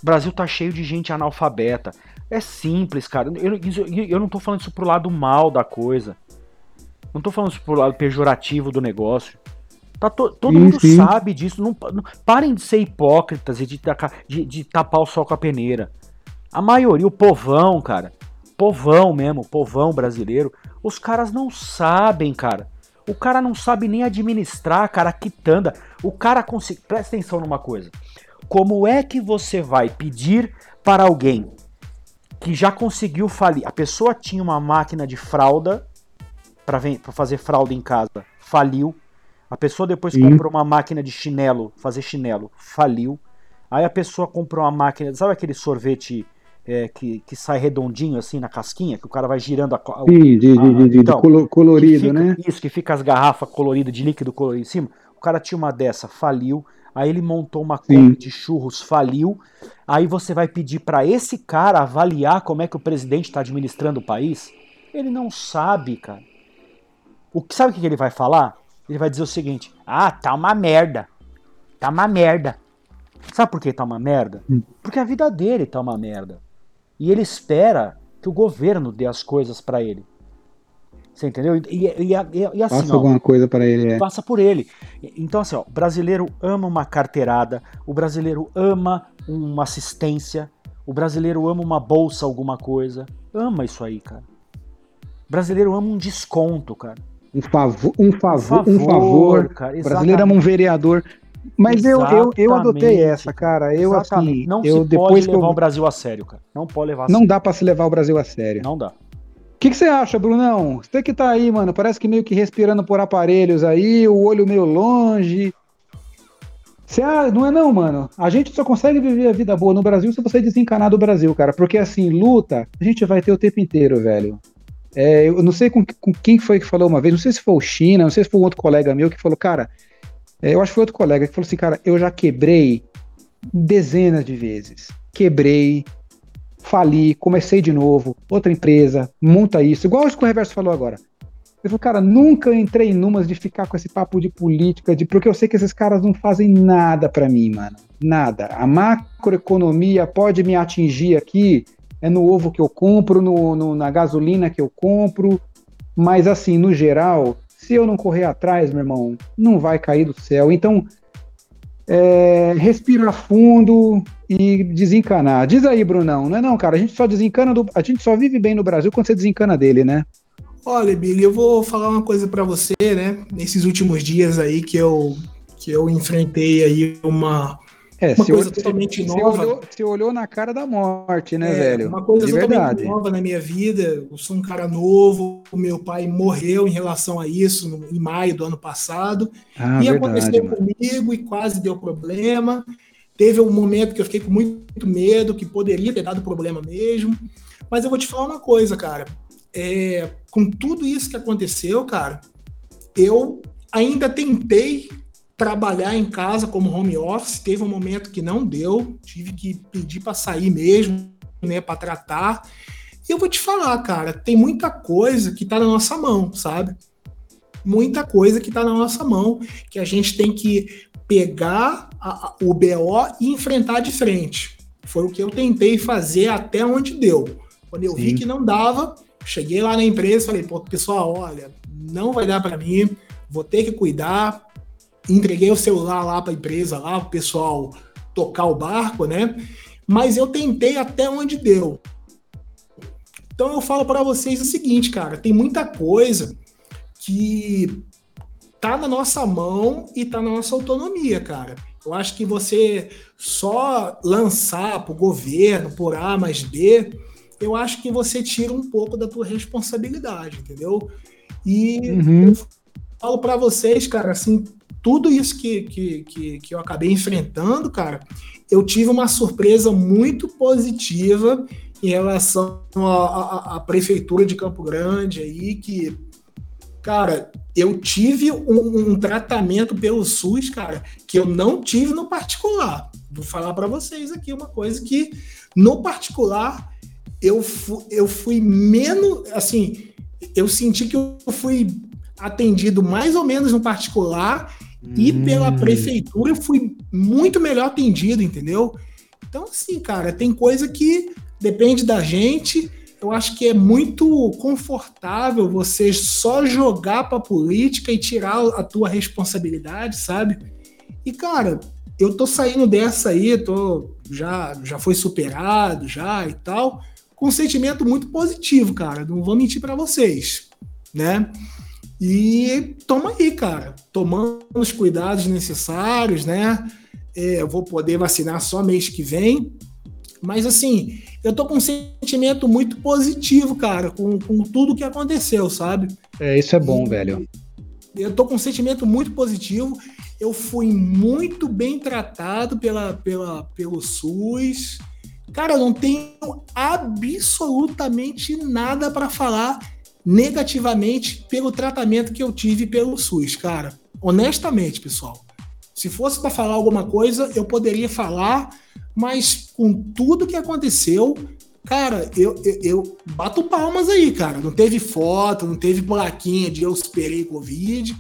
[0.03, 1.93] O Brasil tá cheio de gente analfabeta.
[2.31, 3.31] É simples, cara.
[3.37, 6.17] Eu, eu, eu não tô falando isso pro lado mal da coisa.
[7.13, 9.39] Não tô falando isso pro lado pejorativo do negócio.
[10.03, 10.97] Tá to, todo sim, mundo sim.
[10.97, 11.63] sabe disso.
[11.63, 13.81] Não, não, parem de ser hipócritas e de,
[14.27, 15.93] de, de tapar o sol com a peneira.
[16.53, 18.13] A maioria, o povão, cara,
[18.57, 22.69] povão mesmo, povão brasileiro, os caras não sabem, cara.
[23.09, 25.73] O cara não sabe nem administrar, cara, a quitanda.
[26.03, 26.81] O cara consegue.
[26.81, 27.89] Presta atenção numa coisa.
[28.49, 31.49] Como é que você vai pedir para alguém
[32.41, 33.65] que já conseguiu falir?
[33.65, 35.87] A pessoa tinha uma máquina de fralda
[36.67, 36.81] para
[37.13, 38.97] fazer fralda em casa, faliu.
[39.53, 40.31] A pessoa depois Sim.
[40.31, 43.21] comprou uma máquina de chinelo, fazer chinelo, faliu.
[43.71, 46.25] Aí a pessoa comprou uma máquina, sabe aquele sorvete
[46.67, 49.77] é, que, que sai redondinho assim na casquinha, que o cara vai girando a.
[49.77, 52.35] a Sim, de, a, de, de, então, de colorido, fica, né?
[52.49, 54.89] Isso, que fica as garrafas coloridas de líquido colorido em cima.
[55.15, 56.65] O cara tinha uma dessa, faliu.
[56.95, 59.39] Aí ele montou uma conta de churros, faliu.
[59.87, 64.01] Aí você vai pedir para esse cara avaliar como é que o presidente está administrando
[64.01, 64.51] o país?
[64.95, 66.23] Ele não sabe, cara.
[67.35, 68.62] O que sabe o que ele vai falar?
[68.93, 71.09] Ele vai dizer o seguinte: "Ah, tá uma merda.
[71.81, 72.57] Tá uma merda."
[73.33, 74.43] Sabe por que tá uma merda?
[74.51, 74.63] Hum.
[74.83, 76.41] Porque a vida dele tá uma merda.
[76.99, 80.05] E ele espera que o governo dê as coisas para ele.
[81.15, 81.57] Você entendeu?
[81.57, 83.93] E, e, e, e assim, passa ó, alguma coisa para ele.
[83.93, 83.99] É.
[83.99, 84.69] Passa por ele.
[85.17, 90.51] Então, assim, ó, o brasileiro ama uma carteirada, o brasileiro ama uma assistência,
[90.87, 93.07] o brasileiro ama uma bolsa, alguma coisa.
[93.33, 94.25] Ama isso aí, cara.
[95.29, 96.99] O brasileiro ama um desconto, cara.
[97.35, 98.69] Um favor, um favor, um favor.
[98.69, 101.03] Um favor cara, o brasileiro ama um vereador.
[101.57, 103.75] Mas eu, eu, eu adotei essa, cara.
[103.75, 104.31] Eu exatamente.
[104.31, 105.51] assim, não eu, se pode levar eu...
[105.51, 106.43] o Brasil a sério, cara.
[106.55, 107.09] Não pode levar.
[107.09, 107.29] não sério.
[107.29, 108.63] dá para se levar o Brasil a sério.
[108.63, 108.89] Não dá.
[108.89, 110.81] O que, que você acha, Brunão?
[110.83, 114.47] Você que tá aí, mano, parece que meio que respirando por aparelhos aí, o olho
[114.47, 115.55] meio longe.
[116.85, 118.11] Você, ah, não é não, mano.
[118.19, 121.35] A gente só consegue viver a vida boa no Brasil se você desencanar do Brasil,
[121.35, 121.53] cara.
[121.53, 124.39] Porque assim, luta, a gente vai ter o tempo inteiro, velho.
[124.95, 127.41] É, eu não sei com, com, quem foi que falou uma vez, não sei se
[127.41, 129.71] foi o China, não sei se foi um outro colega meu que falou, cara,
[130.41, 132.85] é, eu acho que foi outro colega que falou assim, cara, eu já quebrei
[133.53, 134.89] dezenas de vezes.
[135.13, 135.85] Quebrei,
[136.59, 140.97] fali, comecei de novo, outra empresa, monta isso, igual o que o Reverso falou agora.
[141.63, 145.29] Ele falou, cara, nunca entrei numas de ficar com esse papo de política, de porque
[145.29, 147.77] eu sei que esses caras não fazem nada para mim, mano.
[148.03, 148.47] Nada.
[148.47, 151.65] A macroeconomia pode me atingir aqui,
[152.03, 155.41] é no ovo que eu compro, no, no, na gasolina que eu compro,
[155.95, 160.21] mas assim, no geral, se eu não correr atrás, meu irmão, não vai cair do
[160.21, 160.51] céu.
[160.51, 160.85] Então,
[161.87, 165.47] é, respira fundo e desencanar.
[165.47, 166.75] Diz aí, Brunão, não é não, cara?
[166.77, 169.57] A gente só desencana do, a gente só vive bem no Brasil quando você desencana
[169.57, 170.05] dele, né?
[170.67, 173.19] Olha, Billy, eu vou falar uma coisa para você, né?
[173.33, 175.17] Nesses últimos dias aí que eu
[175.59, 177.57] que eu enfrentei aí uma
[178.03, 179.43] é, uma coisa totalmente nova.
[179.43, 181.89] Olhou, você olhou na cara da morte, né, é, velho?
[181.89, 182.85] Uma coisa De totalmente verdade.
[182.85, 184.05] nova na minha vida.
[184.11, 185.45] Eu sou um cara novo.
[185.53, 189.31] O meu pai morreu em relação a isso no, em maio do ano passado.
[189.57, 190.57] Ah, e verdade, aconteceu mano.
[190.57, 192.67] comigo e quase deu problema.
[193.17, 197.17] Teve um momento que eu fiquei com muito medo, que poderia ter dado problema mesmo.
[197.71, 199.05] Mas eu vou te falar uma coisa, cara.
[199.55, 202.21] É, com tudo isso que aconteceu, cara,
[202.97, 204.89] eu ainda tentei
[205.37, 210.01] trabalhar em casa como home office, teve um momento que não deu, tive que pedir
[210.01, 212.43] para sair mesmo, né, para tratar.
[213.09, 216.77] E eu vou te falar, cara, tem muita coisa que está na nossa mão, sabe?
[217.65, 219.41] Muita coisa que está na nossa mão,
[219.71, 224.57] que a gente tem que pegar a, a, o BO e enfrentar de frente.
[224.85, 227.25] Foi o que eu tentei fazer até onde deu.
[227.71, 228.03] Quando eu Sim.
[228.03, 228.95] vi que não dava,
[229.25, 232.91] cheguei lá na empresa e falei, pô, pessoal, olha, não vai dar para mim,
[233.29, 234.52] vou ter que cuidar.
[235.09, 237.75] Entreguei o celular lá para a empresa, lá, o pessoal
[238.15, 239.37] tocar o barco, né?
[239.87, 241.81] Mas eu tentei até onde deu.
[243.35, 246.37] Então eu falo para vocês o seguinte, cara, tem muita coisa
[247.01, 247.85] que
[248.61, 251.57] tá na nossa mão e tá na nossa autonomia, cara.
[251.85, 256.93] Eu acho que você só lançar para o governo por A mais B,
[257.41, 260.89] eu acho que você tira um pouco da tua responsabilidade, entendeu?
[261.45, 262.29] E uhum.
[262.29, 262.47] eu
[263.01, 264.45] falo para vocês, cara, assim,
[264.83, 268.01] tudo isso que, que, que, que eu acabei enfrentando, cara,
[268.51, 271.47] eu tive uma surpresa muito positiva
[271.83, 275.97] em relação à prefeitura de Campo Grande aí, que,
[276.81, 282.91] cara, eu tive um, um, tratamento pelo SUS, cara, que eu não tive no particular.
[283.11, 285.11] Vou falar para vocês aqui uma coisa que,
[285.57, 286.73] no particular,
[287.21, 289.89] eu, fu, eu fui menos, assim,
[290.37, 291.67] eu senti que eu fui
[292.19, 294.55] atendido mais ou menos no particular.
[294.97, 298.75] E pela prefeitura eu fui muito melhor atendido, entendeu?
[299.29, 302.71] Então, assim, cara, tem coisa que depende da gente.
[303.01, 308.89] Eu acho que é muito confortável você só jogar para política e tirar a tua
[308.89, 310.39] responsabilidade, sabe?
[311.05, 311.59] E cara,
[311.99, 316.83] eu tô saindo dessa aí, tô já já foi superado já e tal,
[317.17, 319.05] com um sentimento muito positivo, cara.
[319.05, 320.49] Não vou mentir para vocês,
[320.93, 321.31] né?
[322.05, 326.69] E toma aí, cara, tomando os cuidados necessários, né?
[327.15, 329.53] É, eu vou poder vacinar só mês que vem.
[330.21, 335.49] Mas assim, eu tô com um sentimento muito positivo, cara, com, com tudo que aconteceu,
[335.49, 335.97] sabe?
[336.19, 337.25] É, isso é bom, e, velho.
[337.95, 339.79] Eu tô com um sentimento muito positivo.
[340.19, 344.79] Eu fui muito bem tratado pela, pela, pelo SUS.
[345.33, 349.61] Cara, eu não tenho absolutamente nada para falar
[350.05, 353.79] negativamente pelo tratamento que eu tive pelo SUS, cara.
[354.01, 355.25] Honestamente, pessoal.
[355.75, 358.51] Se fosse para falar alguma coisa, eu poderia falar
[358.95, 361.17] mas com tudo que aconteceu,
[361.65, 364.39] cara, eu, eu, eu, bato palmas aí, cara.
[364.39, 367.97] Não teve foto, não teve plaquinha de eu esperei Covid.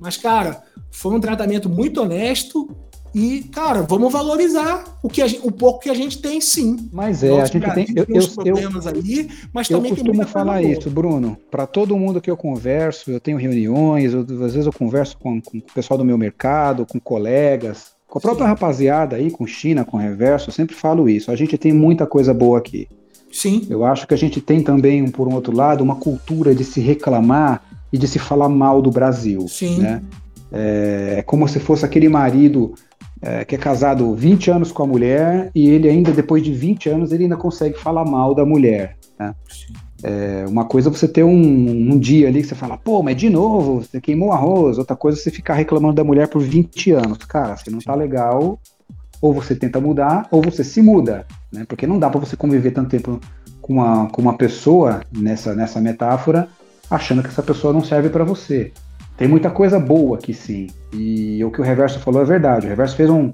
[0.00, 2.68] Mas, cara, foi um tratamento muito honesto.
[3.14, 6.88] E, cara, vamos valorizar o, que gente, o pouco que a gente tem, sim.
[6.92, 7.86] Mas é, a gente tem.
[7.94, 11.36] Eu, eu, problemas aí, mas eu também costumo falar isso, Bruno.
[11.50, 15.40] Para todo mundo que eu converso, eu tenho reuniões, eu, às vezes eu converso com,
[15.40, 18.50] com o pessoal do meu mercado, com colegas, com a própria Sim.
[18.50, 21.30] rapaziada aí, com China, com Reverso, eu sempre falo isso.
[21.30, 22.88] A gente tem muita coisa boa aqui.
[23.32, 23.66] Sim.
[23.68, 26.80] Eu acho que a gente tem também, por um outro lado, uma cultura de se
[26.80, 27.62] reclamar
[27.92, 29.46] e de se falar mal do Brasil.
[29.48, 29.78] Sim.
[29.78, 30.02] Né?
[30.52, 32.74] É, é como se fosse aquele marido
[33.24, 36.90] é, que é casado 20 anos com a mulher e ele ainda, depois de 20
[36.90, 38.98] anos, ele ainda consegue falar mal da mulher.
[39.18, 39.34] Né?
[40.02, 43.16] É, uma coisa é você ter um, um, dia ali que você fala, pô, mas
[43.16, 44.76] de novo, você queimou arroz.
[44.76, 47.16] Outra coisa é você ficar reclamando da mulher por 20 anos.
[47.18, 48.60] Cara, se não tá legal,
[49.22, 51.64] ou você tenta mudar, ou você se muda, né?
[51.66, 53.18] Porque não dá para você conviver tanto tempo
[53.62, 56.46] com uma, com uma pessoa, nessa, nessa metáfora,
[56.90, 58.70] achando que essa pessoa não serve para você.
[59.16, 60.66] Tem muita coisa boa aqui sim.
[60.92, 62.66] E o que o Reverso falou é verdade.
[62.66, 63.30] O Reverso fez um,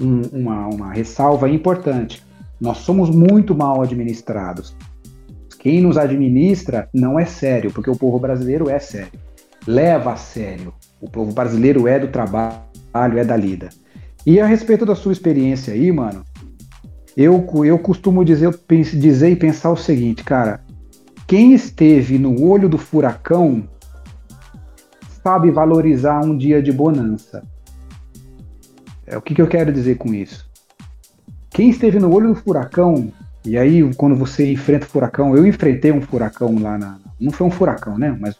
[0.00, 2.22] um, uma, uma ressalva importante.
[2.60, 4.76] Nós somos muito mal administrados.
[5.58, 9.18] Quem nos administra não é sério, porque o povo brasileiro é sério.
[9.66, 10.74] Leva a sério.
[11.00, 12.62] O povo brasileiro é do trabalho,
[13.16, 13.68] é da lida.
[14.26, 16.24] E a respeito da sua experiência aí, mano,
[17.16, 18.50] eu, eu costumo dizer,
[18.94, 20.60] dizer e pensar o seguinte, cara.
[21.26, 23.66] Quem esteve no olho do furacão
[25.22, 27.42] sabe valorizar um dia de bonança.
[29.06, 30.50] É, o que, que eu quero dizer com isso?
[31.50, 33.12] Quem esteve no olho do furacão
[33.44, 36.98] e aí, quando você enfrenta o furacão, eu enfrentei um furacão lá na.
[37.18, 38.16] Não foi um furacão, né?
[38.18, 38.36] Mas.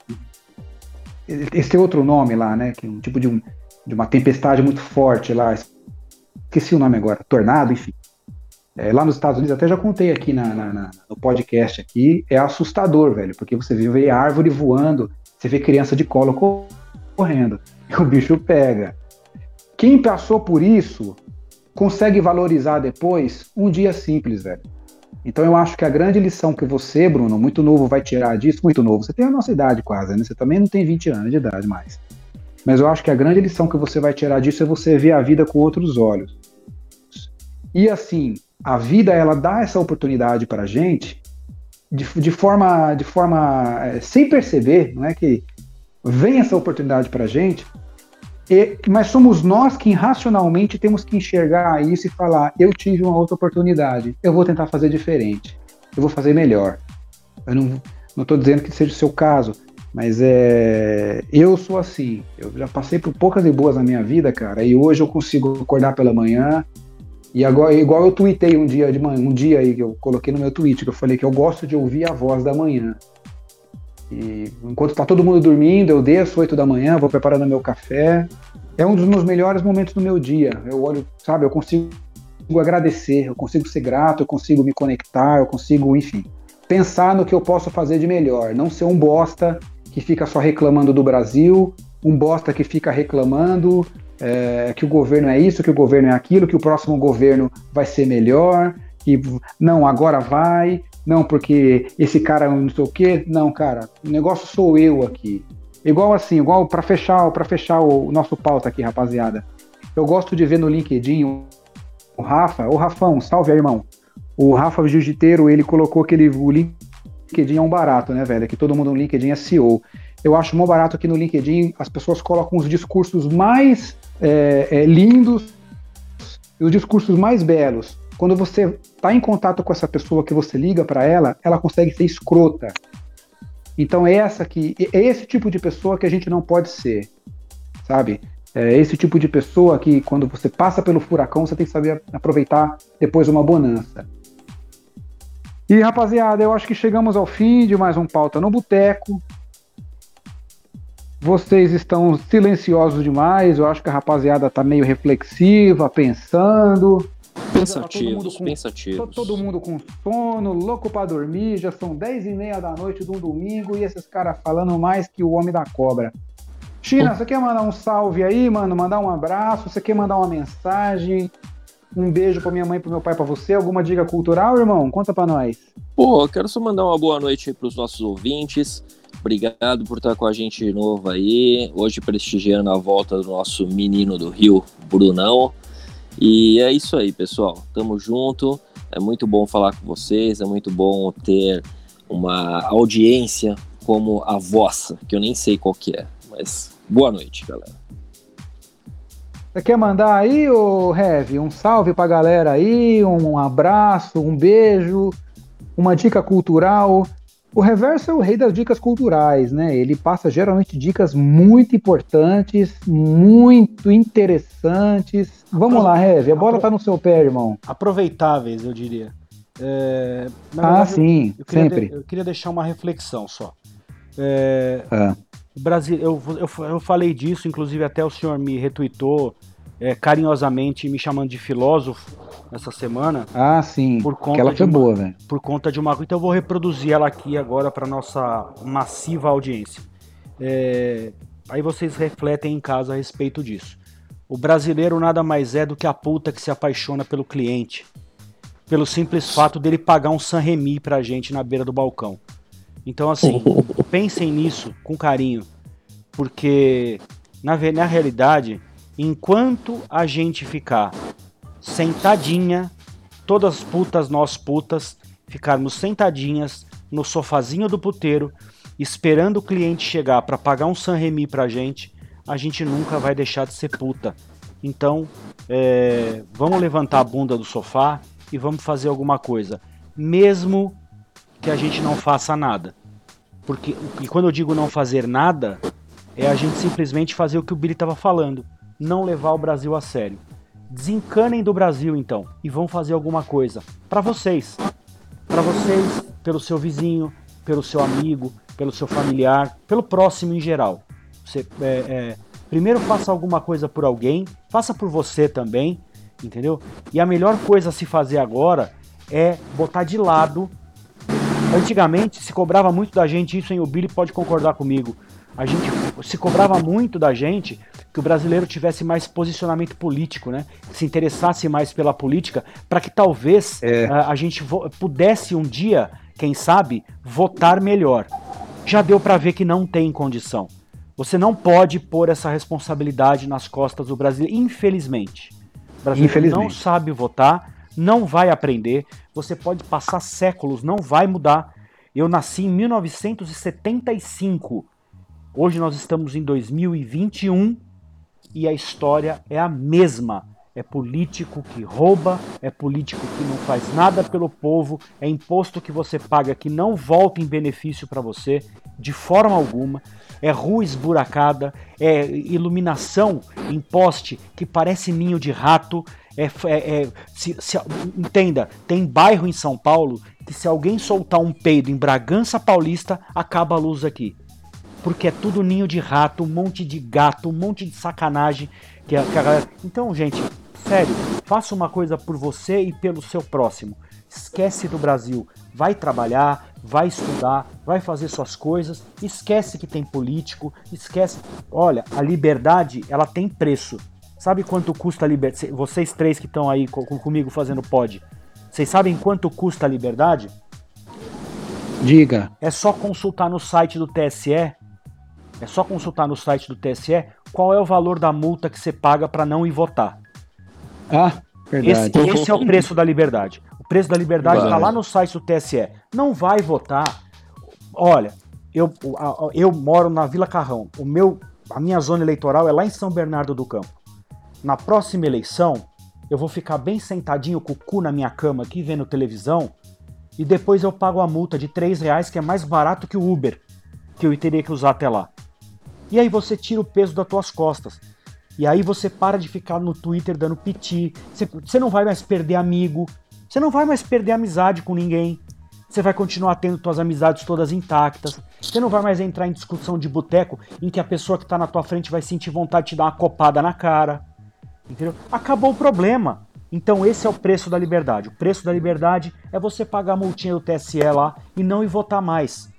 [1.26, 2.72] Esse tem outro nome lá, né?
[2.72, 3.40] Que é um tipo de, um,
[3.86, 5.54] de uma tempestade muito forte lá.
[5.54, 7.24] Esqueci o nome agora.
[7.28, 7.92] Tornado, enfim.
[8.76, 12.24] É, lá nos Estados Unidos, até já contei aqui na, na, na, no podcast aqui,
[12.30, 15.10] é assustador, velho, porque você vê árvore voando,
[15.42, 16.68] você vê criança de colo
[17.16, 17.58] correndo,
[17.90, 18.96] e o bicho pega.
[19.76, 21.16] Quem passou por isso
[21.74, 24.60] consegue valorizar depois um dia simples, velho.
[25.24, 28.60] Então eu acho que a grande lição que você, Bruno, muito novo, vai tirar disso,
[28.62, 30.22] muito novo, você tem a nossa idade quase, né?
[30.22, 31.98] Você também não tem 20 anos de idade mais.
[32.64, 35.10] Mas eu acho que a grande lição que você vai tirar disso é você ver
[35.10, 36.38] a vida com outros olhos.
[37.74, 41.20] E assim, a vida ela dá essa oportunidade para gente
[41.92, 45.44] de, de, forma, de forma é, sem perceber, não é que
[46.02, 47.66] vem essa oportunidade para a gente,
[48.50, 53.16] e, mas somos nós que racionalmente temos que enxergar isso e falar: eu tive uma
[53.16, 55.56] outra oportunidade, eu vou tentar fazer diferente,
[55.94, 56.78] eu vou fazer melhor.
[57.46, 57.80] Eu não
[58.16, 59.52] estou dizendo que seja o seu caso,
[59.92, 62.22] mas é, eu sou assim.
[62.38, 65.60] Eu já passei por poucas e boas na minha vida, cara, e hoje eu consigo
[65.60, 66.64] acordar pela manhã
[67.34, 70.32] e agora, igual eu tuitei um dia de manhã, um dia aí que eu coloquei
[70.32, 72.94] no meu tweet, que eu falei que eu gosto de ouvir a voz da manhã.
[74.10, 78.28] E enquanto tá todo mundo dormindo, eu desço 8 da manhã, vou preparando meu café.
[78.76, 80.50] É um dos meus melhores momentos do meu dia.
[80.66, 81.88] Eu olho, sabe, eu consigo
[82.58, 86.24] agradecer, eu consigo ser grato, eu consigo me conectar, eu consigo, enfim,
[86.68, 89.58] pensar no que eu posso fazer de melhor, não ser um bosta
[89.90, 93.86] que fica só reclamando do Brasil, um bosta que fica reclamando
[94.22, 97.50] é, que o governo é isso, que o governo é aquilo, que o próximo governo
[97.72, 99.20] vai ser melhor, que
[99.58, 103.24] não, agora vai, não, porque esse cara não sei o quê.
[103.26, 105.44] Não, cara, o negócio sou eu aqui.
[105.84, 109.44] Igual assim, igual para fechar, para fechar o nosso pauta aqui, rapaziada.
[109.96, 113.84] Eu gosto de ver no LinkedIn o Rafa, o Rafão, salve aí, irmão.
[114.36, 118.46] O Rafa Jiu-Jiteiro, ele colocou que ele, o LinkedIn é um barato, né, velho?
[118.46, 119.82] Que todo mundo no LinkedIn é CEO.
[120.22, 124.86] Eu acho mó barato que no LinkedIn as pessoas colocam os discursos mais é, é,
[124.86, 125.52] lindos
[126.60, 127.98] e os discursos mais belos.
[128.16, 131.90] Quando você está em contato com essa pessoa que você liga para ela, ela consegue
[131.90, 132.72] ser escrota.
[133.76, 137.08] Então essa que é esse tipo de pessoa que a gente não pode ser,
[137.84, 138.20] sabe?
[138.54, 142.02] É esse tipo de pessoa que quando você passa pelo furacão você tem que saber
[142.12, 144.06] aproveitar depois uma bonança.
[145.68, 149.20] E rapaziada, eu acho que chegamos ao fim de mais um pauta no boteco.
[151.22, 153.56] Vocês estão silenciosos demais.
[153.56, 157.08] Eu acho que a rapaziada tá meio reflexiva, pensando.
[157.52, 159.14] Pensativos, com, pensativos.
[159.14, 161.58] Todo mundo com sono, louco para dormir.
[161.58, 165.06] Já são 10 e meia da noite de um domingo e esses caras falando mais
[165.06, 166.12] que o homem da cobra.
[166.82, 168.74] China, você quer mandar um salve aí, mano?
[168.74, 169.70] Mandar um abraço?
[169.70, 171.30] Você quer mandar uma mensagem?
[171.96, 173.54] Um beijo pra minha mãe, pro meu pai, pra você?
[173.54, 174.90] Alguma dica cultural, irmão?
[174.90, 175.56] Conta pra nós.
[175.94, 178.82] Pô, eu quero só mandar uma boa noite aí pros nossos ouvintes.
[179.22, 181.70] Obrigado por estar com a gente de novo aí.
[181.76, 185.52] Hoje prestigiando a volta do nosso menino do Rio, Brunão.
[186.20, 187.64] E é isso aí, pessoal.
[187.72, 188.58] Tamo junto.
[188.90, 191.62] É muito bom falar com vocês, é muito bom ter
[192.08, 193.54] uma audiência
[193.86, 196.04] como a vossa, que eu nem sei qual que é.
[196.28, 197.72] Mas boa noite, galera.
[199.52, 205.10] Você quer mandar aí, ô Heavy, um salve pra galera aí, um abraço, um beijo,
[205.76, 207.06] uma dica cultural?
[207.54, 209.76] O Reverso é o rei das dicas culturais, né?
[209.76, 215.44] Ele passa geralmente dicas muito importantes, muito interessantes.
[215.52, 217.58] Vamos lá, Rev, a bola tá no seu pé, irmão.
[217.66, 219.12] Aproveitáveis, eu diria.
[219.60, 221.88] É, ah, verdade, sim, eu, eu sempre.
[221.88, 223.52] De, eu queria deixar uma reflexão só.
[224.16, 225.14] É, ah.
[225.54, 229.36] Brasil, eu, eu, eu falei disso, inclusive até o senhor me retweetou
[229.82, 232.08] é, carinhosamente me chamando de filósofo
[232.52, 233.26] essa semana.
[233.34, 234.00] Ah, sim.
[234.00, 235.14] Por conta Aquela foi uma, boa, velho.
[235.26, 235.92] Por conta de uma.
[236.00, 239.82] Então eu vou reproduzir ela aqui agora para nossa massiva audiência.
[240.40, 241.12] É,
[241.48, 243.76] aí vocês refletem em casa a respeito disso.
[244.28, 247.84] O brasileiro nada mais é do que a puta que se apaixona pelo cliente.
[248.68, 252.20] Pelo simples fato dele pagar um San Remi pra gente na beira do balcão.
[252.86, 253.42] Então, assim,
[253.90, 255.42] pensem nisso com carinho.
[256.12, 257.00] Porque,
[257.42, 258.60] na, na realidade,
[258.96, 260.92] enquanto a gente ficar
[261.60, 262.70] sentadinha,
[263.26, 264.96] todas as putas nós putas,
[265.26, 268.32] ficarmos sentadinhas no sofazinho do puteiro,
[268.78, 271.94] esperando o cliente chegar para pagar um San Remi pra gente,
[272.26, 274.14] a gente nunca vai deixar de ser puta.
[274.62, 275.08] Então,
[275.48, 278.00] é, vamos levantar a bunda do sofá
[278.32, 279.60] e vamos fazer alguma coisa,
[279.96, 280.76] mesmo
[281.40, 282.74] que a gente não faça nada.
[283.44, 285.58] Porque e quando eu digo não fazer nada,
[286.16, 288.44] é a gente simplesmente fazer o que o Billy estava falando
[288.78, 290.18] não levar o Brasil a sério.
[290.70, 294.56] Desencanem do Brasil então e vão fazer alguma coisa para vocês.
[295.26, 297.12] Para vocês, pelo seu vizinho,
[297.44, 300.82] pelo seu amigo, pelo seu familiar, pelo próximo em geral.
[301.24, 302.16] Você, é, é,
[302.48, 305.80] primeiro faça alguma coisa por alguém, faça por você também,
[306.22, 306.60] entendeu?
[306.92, 308.72] E a melhor coisa a se fazer agora
[309.10, 310.48] é botar de lado.
[311.54, 314.96] Antigamente se cobrava muito da gente, isso em o Billy pode concordar comigo.
[315.36, 315.70] A gente
[316.02, 317.60] se cobrava muito da gente
[317.92, 320.46] que o brasileiro tivesse mais posicionamento político, né?
[320.72, 323.86] Se interessasse mais pela política, para que talvez É.
[323.86, 324.42] a, a gente
[324.78, 328.06] pudesse um dia, quem sabe, votar melhor.
[328.64, 330.46] Já deu para ver que não tem condição.
[330.96, 335.30] Você não pode pôr essa responsabilidade nas costas do brasileiro, infelizmente.
[335.80, 336.14] O brasileiro não
[336.44, 336.54] Infelizmente.
[336.62, 338.86] sabe votar, não vai aprender.
[339.14, 341.52] Você pode passar séculos, não vai mudar.
[341.94, 344.64] Eu nasci em 1975.
[345.34, 347.56] Hoje nós estamos em 2021
[348.34, 350.26] e a história é a mesma.
[350.54, 355.72] É político que rouba, é político que não faz nada pelo povo, é imposto que
[355.72, 358.40] você paga que não volta em benefício para você,
[358.78, 359.82] de forma alguma.
[360.20, 365.82] É rua esburacada, é iluminação em poste que parece ninho de rato.
[366.14, 367.58] É, é- é- se- se-
[367.96, 373.00] entenda, tem bairro em São Paulo que se alguém soltar um peido em Bragança Paulista,
[373.14, 374.14] acaba a luz aqui
[374.82, 378.48] porque é tudo ninho de rato, um monte de gato, um monte de sacanagem
[378.86, 379.48] que a, que a galera...
[379.64, 380.22] Então, gente,
[380.66, 380.94] sério,
[381.24, 383.76] faça uma coisa por você e pelo seu próximo.
[384.08, 390.52] Esquece do Brasil, vai trabalhar, vai estudar, vai fazer suas coisas, esquece que tem político,
[390.70, 391.18] esquece.
[391.50, 393.78] Olha, a liberdade, ela tem preço.
[394.18, 395.50] Sabe quanto custa a liberdade?
[395.50, 398.02] Vocês três que estão aí co- comigo fazendo pod,
[398.50, 400.28] vocês sabem quanto custa a liberdade?
[401.82, 402.30] Diga.
[402.40, 404.52] É só consultar no site do TSE.
[405.42, 408.72] É só consultar no site do TSE qual é o valor da multa que você
[408.72, 409.98] paga para não ir votar.
[410.88, 411.20] Ah,
[411.52, 412.10] Esse, verdade.
[412.10, 413.42] esse é o preço da liberdade.
[413.58, 415.68] O preço da liberdade está lá no site do TSE.
[415.92, 417.02] Não vai votar.
[417.74, 418.14] Olha,
[418.54, 418.72] eu,
[419.34, 420.68] eu moro na Vila Carrão.
[420.78, 421.18] O meu,
[421.50, 423.66] a minha zona eleitoral é lá em São Bernardo do Campo.
[424.44, 425.54] Na próxima eleição,
[426.08, 429.50] eu vou ficar bem sentadinho com o cu na minha cama aqui vendo televisão
[430.16, 433.10] e depois eu pago a multa de 3 reais, que é mais barato que o
[433.10, 433.40] Uber,
[433.98, 435.08] que eu teria que usar até lá.
[435.92, 437.78] E aí você tira o peso das tuas costas.
[438.38, 440.94] E aí você para de ficar no Twitter dando piti.
[441.14, 442.86] Você, não vai mais perder amigo.
[443.28, 445.20] Você não vai mais perder amizade com ninguém.
[445.68, 448.18] Você vai continuar tendo suas amizades todas intactas.
[448.40, 451.36] Você não vai mais entrar em discussão de boteco em que a pessoa que tá
[451.36, 454.02] na tua frente vai sentir vontade de te dar uma copada na cara.
[454.68, 454.94] Entendeu?
[455.10, 456.26] Acabou o problema.
[456.50, 458.08] Então esse é o preço da liberdade.
[458.08, 461.68] O preço da liberdade é você pagar a multinha do TSE lá e não ir
[461.68, 462.51] votar mais.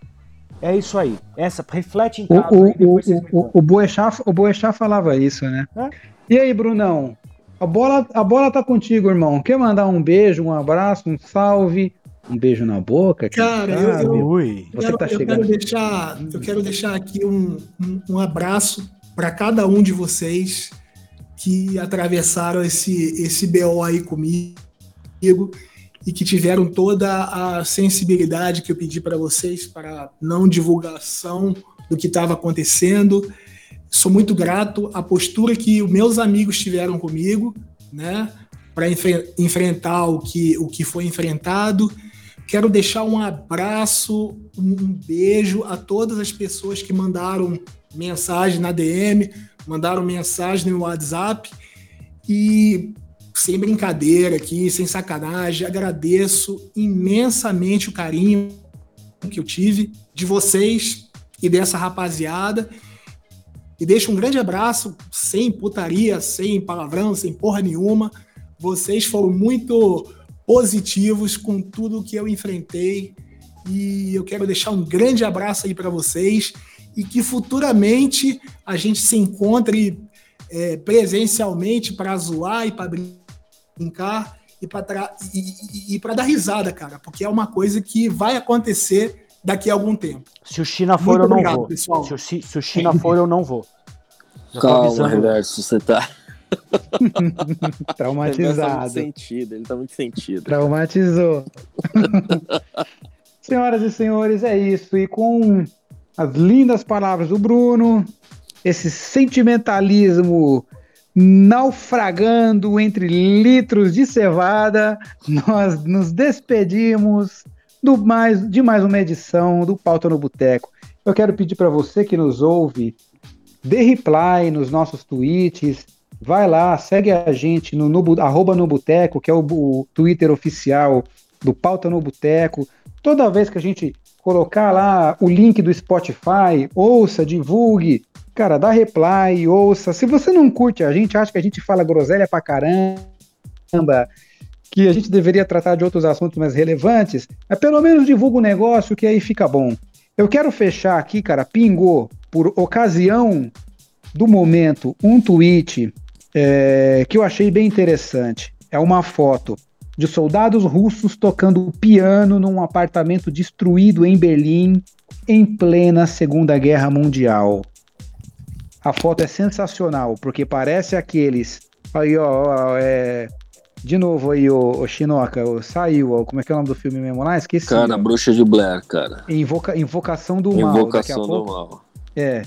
[0.62, 1.18] É isso aí.
[1.36, 3.00] Essa reflete em O, casa o, o,
[3.32, 5.68] o, o, Boechat, o Boechat falava isso, né?
[5.76, 5.90] É.
[6.30, 7.18] E aí, Brunão?
[7.60, 9.42] A bola, a bola tá contigo, irmão.
[9.42, 11.94] Quer mandar um beijo, um abraço, um salve?
[12.30, 13.30] Um beijo na boca?
[13.30, 14.66] Cara, eu- eu-.
[14.74, 15.38] Você quero- tá eu, chegando.
[15.46, 20.72] quero deixar, eu quero deixar aqui um, um, um abraço para cada um de vocês
[21.36, 24.56] que atravessaram esse, esse BO aí comigo
[26.06, 31.56] e que tiveram toda a sensibilidade que eu pedi para vocês para não divulgação
[31.90, 33.32] do que estava acontecendo.
[33.90, 37.56] Sou muito grato à postura que os meus amigos tiveram comigo,
[37.92, 38.32] né,
[38.74, 38.88] para
[39.38, 41.92] enfrentar o que, o que foi enfrentado.
[42.48, 47.58] Quero deixar um abraço, um um beijo a todas as pessoas que mandaram
[47.94, 49.30] mensagem na DM,
[49.66, 51.50] mandaram mensagem no WhatsApp
[52.28, 52.94] e
[53.34, 58.50] sem brincadeira aqui, sem sacanagem, agradeço imensamente o carinho
[59.30, 61.10] que eu tive de vocês
[61.42, 62.70] e dessa rapaziada.
[63.80, 68.12] E deixo um grande abraço, sem putaria, sem palavrão, sem porra nenhuma.
[68.60, 70.14] Vocês foram muito
[70.46, 73.16] positivos com tudo que eu enfrentei.
[73.68, 76.54] E eu quero deixar um grande abraço aí para vocês
[76.96, 80.00] e que futuramente a gente se encontre
[80.50, 83.23] é, presencialmente para zoar e para brincar
[83.80, 88.38] e para e, e, e para dar risada, cara, porque é uma coisa que vai
[88.38, 90.30] acontecer daqui a algum tempo.
[90.44, 91.68] Se o China for, Muito eu não obrigado, vou.
[91.68, 92.04] pessoal.
[92.04, 93.66] Se o, se o China for, eu não vou.
[94.54, 95.08] Já Calma.
[95.08, 96.00] Reverso, você tá.
[97.00, 98.90] Reverso tá muito Traumatizado.
[98.92, 100.44] sentido, ele tá muito sentido.
[100.44, 101.46] Traumatizou.
[103.42, 104.98] Senhoras e senhores, é isso.
[104.98, 105.66] E com
[106.16, 108.06] as lindas palavras do Bruno,
[108.64, 110.66] esse sentimentalismo
[111.16, 117.44] naufragando entre litros de cevada, nós nos despedimos
[117.82, 120.70] do mais, de mais uma edição do Pauta no Boteco.
[121.06, 122.96] Eu quero pedir para você que nos ouve,
[123.64, 125.86] dê reply nos nossos tweets,
[126.22, 130.32] vai lá, segue a gente no, no arroba no Boteco, que é o, o Twitter
[130.32, 131.04] oficial
[131.44, 132.68] do Pauta no Boteco.
[133.04, 138.04] Toda vez que a gente colocar lá o link do Spotify, ouça, divulgue,
[138.34, 139.94] cara, dá reply, ouça.
[139.94, 142.98] Se você não curte a gente, acha que a gente fala groselha pra caramba,
[144.72, 148.42] que a gente deveria tratar de outros assuntos mais relevantes, mas pelo menos divulga o
[148.42, 149.76] negócio que aí fica bom.
[150.18, 153.52] Eu quero fechar aqui, cara, pingou, por ocasião
[154.14, 155.94] do momento um tweet
[156.34, 158.54] é, que eu achei bem interessante.
[158.72, 159.56] É uma foto
[159.98, 164.82] de soldados russos tocando piano num apartamento destruído em Berlim
[165.28, 167.62] em plena Segunda Guerra Mundial.
[168.84, 171.62] A foto é sensacional, porque parece aqueles.
[171.94, 173.28] Aí, ó, é,
[173.84, 176.68] de novo aí, o, o Shinoka, o, saiu, ó, como é que é o nome
[176.68, 177.38] do filme mesmo lá?
[177.38, 177.68] Esqueci.
[177.68, 177.98] Cara, ó.
[177.98, 179.24] Bruxa de Blair, cara.
[179.30, 180.76] Invoca, Invocação do Mal.
[180.76, 181.86] Invocação do pouco, Mal.
[182.16, 182.44] É.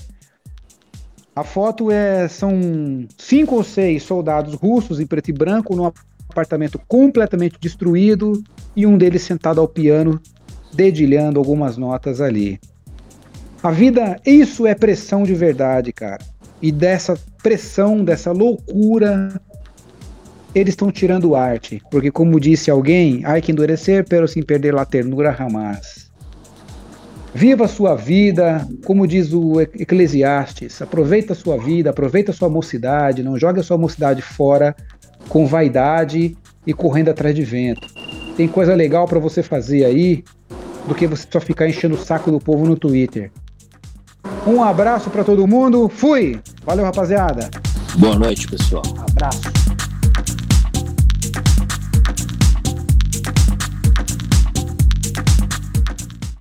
[1.35, 5.91] A foto é são cinco ou seis soldados russos em preto e branco num
[6.27, 8.41] apartamento completamente destruído
[8.75, 10.19] e um deles sentado ao piano
[10.73, 12.59] dedilhando algumas notas ali.
[13.63, 16.23] A vida, isso é pressão de verdade, cara.
[16.61, 19.41] E dessa pressão, dessa loucura,
[20.53, 21.81] eles estão tirando arte.
[21.89, 26.07] Porque, como disse alguém, ai que endurecer, pero sem perder la ternura jamás.
[27.33, 32.49] Viva a sua vida, como diz o Eclesiastes, aproveita a sua vida, aproveita a sua
[32.49, 34.75] mocidade, não jogue a sua mocidade fora
[35.29, 36.35] com vaidade
[36.65, 37.87] e correndo atrás de vento.
[38.35, 40.23] Tem coisa legal para você fazer aí
[40.87, 43.31] do que você só ficar enchendo o saco do povo no Twitter.
[44.45, 45.89] Um abraço para todo mundo.
[45.89, 46.39] Fui.
[46.65, 47.49] Valeu, rapaziada.
[47.95, 48.83] Boa noite, pessoal.
[49.09, 49.66] Abraço.